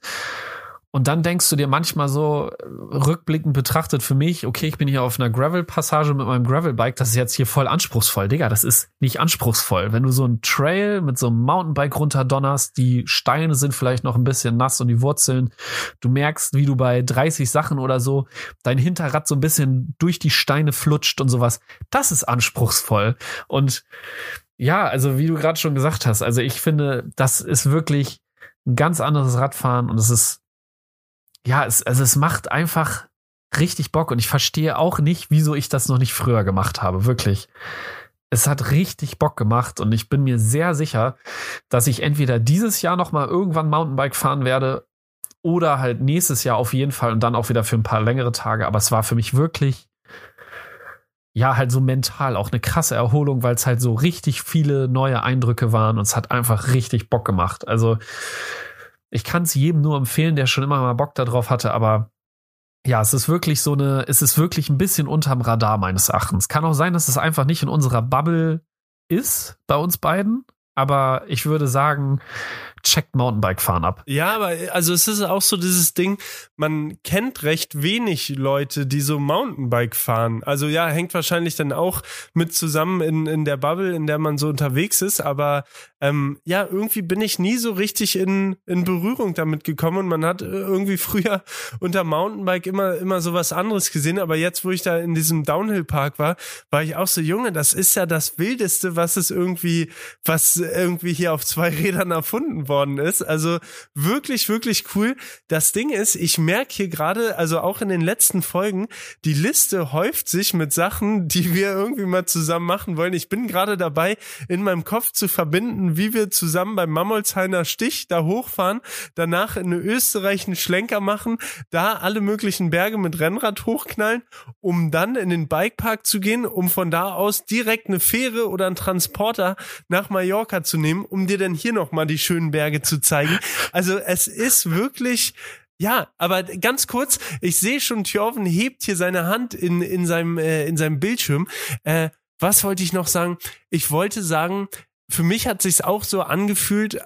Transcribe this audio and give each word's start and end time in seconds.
Und 0.98 1.08
dann 1.08 1.22
denkst 1.22 1.48
du 1.52 1.56
dir 1.56 1.68
manchmal 1.68 2.10
so, 2.10 2.50
rückblickend 2.66 3.54
betrachtet 3.54 4.02
für 4.02 4.16
mich, 4.16 4.48
okay, 4.48 4.66
ich 4.66 4.80
bin 4.80 4.88
hier 4.88 5.04
auf 5.04 5.20
einer 5.20 5.30
Gravel-Passage 5.30 6.16
mit 6.16 6.26
meinem 6.26 6.44
Gravel-Bike, 6.44 6.96
das 6.96 7.10
ist 7.10 7.16
jetzt 7.16 7.36
hier 7.36 7.46
voll 7.46 7.68
anspruchsvoll. 7.68 8.28
Digga, 8.28 8.50
das 8.50 8.64
ist 8.64 8.90
nicht 9.00 9.20
anspruchsvoll. 9.20 9.94
Wenn 9.94 10.02
du 10.02 10.10
so 10.10 10.24
einen 10.24 10.42
Trail 10.42 11.02
mit 11.02 11.20
so 11.20 11.28
einem 11.28 11.44
Mountainbike 11.44 12.00
runterdonnerst, 12.00 12.76
die 12.78 13.04
Steine 13.06 13.54
sind 13.54 13.76
vielleicht 13.76 14.04
noch 14.04 14.16
ein 14.16 14.24
bisschen 14.24 14.58
nass 14.58 14.82
und 14.82 14.88
die 14.88 15.04
Wurzeln, 15.04 15.54
du 16.00 16.10
merkst, 16.10 16.56
wie 16.56 16.66
du 16.66 16.76
bei 16.76 17.04
30 17.04 17.48
Sachen 17.48 17.78
oder 17.78 18.00
so 18.00 18.26
dein 18.64 18.80
Hinterrad 18.80 19.28
so 19.28 19.36
ein 19.36 19.40
bisschen 19.40 19.94
durch 20.00 20.18
die 20.18 20.32
Steine 20.32 20.74
flutscht 20.74 21.22
und 21.22 21.30
sowas. 21.30 21.60
Das 21.92 22.12
ist 22.12 22.24
anspruchsvoll. 22.24 23.18
Und 23.48 23.84
ja, 24.58 24.88
also 24.88 25.20
wie 25.20 25.28
du 25.28 25.36
gerade 25.36 25.60
schon 25.60 25.76
gesagt 25.76 26.08
hast, 26.08 26.24
also 26.24 26.42
ich 26.42 26.60
finde, 26.60 27.08
das 27.16 27.40
ist 27.40 27.70
wirklich 27.70 28.20
ein 28.66 28.76
ganz 28.76 29.00
anderes 29.00 29.38
Radfahren 29.38 29.92
und 29.92 30.00
es 30.00 30.10
ist 30.10 30.42
ja, 31.46 31.66
es, 31.66 31.84
also 31.84 32.04
es 32.04 32.16
macht 32.16 32.52
einfach 32.52 33.08
richtig 33.58 33.92
Bock 33.92 34.12
und 34.12 34.20
ich 34.20 34.28
verstehe 34.28 34.78
auch 34.78 35.00
nicht, 35.00 35.30
wieso 35.30 35.56
ich 35.56 35.70
das 35.70 35.88
noch 35.88 35.98
nicht 35.98 36.14
früher 36.14 36.44
gemacht 36.44 36.82
habe, 36.82 37.06
wirklich. 37.06 37.48
Es 38.30 38.48
hat 38.48 38.72
richtig 38.72 39.20
Bock 39.20 39.38
gemacht 39.38 39.80
und 39.80 39.94
ich 39.94 40.10
bin 40.10 40.24
mir 40.24 40.38
sehr 40.38 40.76
sicher, 40.76 41.16
dass 41.70 41.88
ich 41.88 42.04
entweder 42.04 42.40
dieses 42.40 42.82
Jahr 42.82 42.98
noch 42.98 43.14
mal 43.14 43.28
irgendwann 43.28 43.70
Mountainbike 43.70 44.16
fahren 44.16 44.44
werde 44.44 44.86
oder 45.42 45.80
halt 45.80 46.02
nächstes 46.02 46.44
Jahr 46.44 46.58
auf 46.58 46.74
jeden 46.74 46.92
Fall 46.92 47.14
und 47.14 47.22
dann 47.22 47.36
auch 47.36 47.48
wieder 47.48 47.64
für 47.64 47.78
ein 47.78 47.84
paar 47.84 48.02
längere 48.02 48.34
Tage, 48.34 48.68
aber 48.68 48.80
es 48.80 48.92
war 48.92 49.04
für 49.04 49.16
mich 49.16 49.34
wirklich 49.34 49.88
ja, 51.38 51.56
halt 51.56 51.72
so 51.72 51.80
mental 51.80 52.36
auch 52.36 52.52
eine 52.52 52.60
krasse 52.60 52.96
Erholung, 52.96 53.44
weil 53.44 53.54
es 53.54 53.68
halt 53.68 53.80
so 53.80 53.94
richtig 53.94 54.42
viele 54.42 54.88
neue 54.88 55.22
Eindrücke 55.22 55.72
waren 55.72 56.00
und 56.00 56.02
es 56.02 56.16
hat 56.16 56.32
einfach 56.32 56.74
richtig 56.74 57.12
Bock 57.12 57.26
gemacht. 57.26 57.68
Also 57.68 58.00
ich 59.10 59.24
kann 59.24 59.44
es 59.44 59.54
jedem 59.54 59.82
nur 59.82 59.98
empfehlen, 59.98 60.36
der 60.36 60.48
schon 60.48 60.64
immer 60.64 60.82
mal 60.82 60.94
Bock 60.94 61.16
darauf 61.16 61.50
hatte, 61.50 61.74
aber 61.74 62.12
ja, 62.86 63.02
es 63.02 63.14
ist 63.14 63.28
wirklich 63.28 63.62
so 63.62 63.74
eine, 63.74 64.06
es 64.08 64.22
ist 64.22 64.38
wirklich 64.38 64.70
ein 64.70 64.78
bisschen 64.78 65.08
unterm 65.08 65.42
Radar 65.42 65.78
meines 65.78 66.10
Erachtens. 66.10 66.48
Kann 66.48 66.64
auch 66.64 66.74
sein, 66.74 66.94
dass 66.94 67.10
es 67.10 67.18
einfach 67.18 67.46
nicht 67.46 67.64
in 67.64 67.70
unserer 67.70 68.02
Bubble 68.02 68.62
ist 69.10 69.60
bei 69.68 69.76
uns 69.76 69.98
beiden, 69.98 70.46
aber 70.76 71.24
ich 71.28 71.46
würde 71.46 71.68
sagen, 71.68 72.20
checkt 72.88 73.16
Mountainbike 73.16 73.62
fahren 73.62 73.86
ab. 73.86 74.04
Ja, 74.08 74.36
aber 74.36 74.54
also 74.72 74.94
es 74.94 75.08
ist 75.08 75.22
auch 75.22 75.42
so 75.42 75.58
dieses 75.58 75.94
Ding, 75.94 76.18
man 76.56 77.02
kennt 77.04 77.44
recht 77.44 77.82
wenig 77.82 78.30
Leute, 78.30 78.86
die 78.86 79.02
so 79.02 79.20
Mountainbike 79.20 79.96
fahren. 79.96 80.44
Also 80.44 80.68
ja, 80.68 80.88
hängt 80.88 81.14
wahrscheinlich 81.14 81.56
dann 81.56 81.74
auch 81.74 82.02
mit 82.34 82.54
zusammen 82.54 83.02
in, 83.02 83.28
in 83.28 83.46
der 83.46 83.58
Bubble, 83.58 83.96
in 83.96 84.08
der 84.08 84.20
man 84.20 84.38
so 84.38 84.48
unterwegs 84.48 85.02
ist, 85.02 85.22
aber 85.22 85.64
ähm, 86.00 86.40
ja, 86.44 86.66
irgendwie 86.66 87.02
bin 87.02 87.22
ich 87.22 87.40
nie 87.40 87.58
so 87.58 87.72
richtig 87.72 88.18
in, 88.18 88.56
in 88.66 88.84
Berührung 88.84 89.34
damit 89.34 89.64
gekommen 89.64 89.98
und 89.98 90.08
man 90.08 90.24
hat 90.24 90.42
irgendwie 90.42 90.98
früher 90.98 91.44
unter 91.80 92.04
Mountainbike 92.04 92.68
immer, 92.68 92.96
immer 92.96 93.22
so 93.22 93.34
was 93.34 93.52
anderes 93.52 93.92
gesehen, 93.92 94.20
aber 94.20 94.36
jetzt, 94.36 94.64
wo 94.64 94.72
ich 94.72 94.84
da 94.84 94.98
in 94.98 95.16
diesem 95.16 95.44
Downhill-Park 95.44 96.20
war, 96.20 96.38
war 96.70 96.84
ich 96.84 96.96
auch 96.96 97.08
so, 97.08 97.22
Junge, 97.22 97.52
das 97.52 97.74
ist 97.74 97.96
ja 97.96 98.06
das 98.06 98.38
Wildeste, 98.38 98.96
was 98.96 99.18
es 99.18 99.32
irgendwie, 99.32 99.92
was 100.24 100.58
irgendwie 100.58 101.14
hier 101.14 101.34
auf 101.34 101.46
zwei 101.46 101.70
Rädern 101.70 102.12
erfunden 102.12 102.68
worden 102.78 103.00
ist. 103.00 103.24
Also 103.24 103.58
wirklich, 103.96 104.50
wirklich 104.50 104.96
cool. 104.96 105.16
Das 105.48 105.72
Ding 105.72 105.90
ist, 105.90 106.16
ich 106.16 106.38
merke 106.38 106.74
hier 106.74 106.88
gerade, 106.90 107.38
also 107.38 107.60
auch 107.60 107.82
in 107.82 107.90
den 107.90 108.02
letzten 108.02 108.44
Folgen, 108.44 108.88
die 109.26 109.34
Liste 109.34 109.92
häuft 109.94 110.30
sich 110.30 110.54
mit 110.54 110.74
Sachen, 110.74 111.28
die 111.28 111.56
wir 111.56 111.72
irgendwie 111.72 112.06
mal 112.06 112.26
zusammen 112.26 112.68
machen 112.68 112.98
wollen. 112.98 113.14
Ich 113.14 113.30
bin 113.30 113.48
gerade 113.48 113.78
dabei, 113.78 114.18
in 114.48 114.62
meinem 114.62 114.84
Kopf 114.84 115.12
zu 115.12 115.28
verbinden, 115.28 115.98
wie 115.98 116.14
wir 116.14 116.30
zusammen 116.30 116.76
beim 116.76 116.92
Mammolsheimer 116.92 117.66
Stich 117.66 118.08
da 118.08 118.24
hochfahren, 118.24 118.82
danach 119.16 119.58
in 119.58 119.74
Österreich 119.74 120.46
einen 120.46 120.56
Schlenker 120.56 121.00
machen, 121.00 121.38
da 121.72 121.94
alle 121.94 122.22
möglichen 122.22 122.70
Berge 122.70 123.00
mit 123.00 123.20
Rennrad 123.20 123.66
hochknallen, 123.66 124.22
um 124.62 124.92
dann 124.92 125.16
in 125.16 125.30
den 125.30 125.48
Bikepark 125.48 126.06
zu 126.06 126.20
gehen, 126.20 126.46
um 126.46 126.70
von 126.70 126.92
da 126.92 127.14
aus 127.14 127.46
direkt 127.46 127.88
eine 127.88 128.00
Fähre 128.00 128.50
oder 128.50 128.68
einen 128.68 128.76
Transporter 128.76 129.56
nach 129.88 130.12
Mallorca 130.12 130.62
zu 130.62 130.78
nehmen, 130.78 131.06
um 131.06 131.26
dir 131.26 131.40
dann 131.40 131.56
hier 131.56 131.74
nochmal 131.74 132.06
die 132.06 132.20
schönen 132.20 132.52
Berge 132.52 132.57
zu 132.82 133.00
zeigen. 133.00 133.38
Also 133.72 133.98
es 133.98 134.28
ist 134.28 134.70
wirklich 134.72 135.34
ja, 135.80 136.08
aber 136.18 136.42
ganz 136.42 136.88
kurz, 136.88 137.20
ich 137.40 137.60
sehe 137.60 137.80
schon, 137.80 138.04
Thjorven 138.04 138.48
hebt 138.48 138.84
hier 138.84 138.96
seine 138.96 139.28
Hand 139.28 139.54
in, 139.54 139.84
in, 139.84 140.08
seinem, 140.08 140.40
äh, 140.40 140.66
in 140.66 140.76
seinem 140.76 141.00
Bildschirm. 141.00 141.48
Äh, 141.84 142.10
was 142.40 142.64
wollte 142.64 142.82
ich 142.82 142.94
noch 142.94 143.08
sagen? 143.08 143.38
Ich 143.70 143.92
wollte 143.92 144.24
sagen, 144.24 144.70
für 145.10 145.24
mich 145.24 145.48
hat 145.48 145.62
sich's 145.62 145.82
auch 145.82 146.04
so 146.04 146.22
angefühlt, 146.22 146.96
äh, 146.96 147.02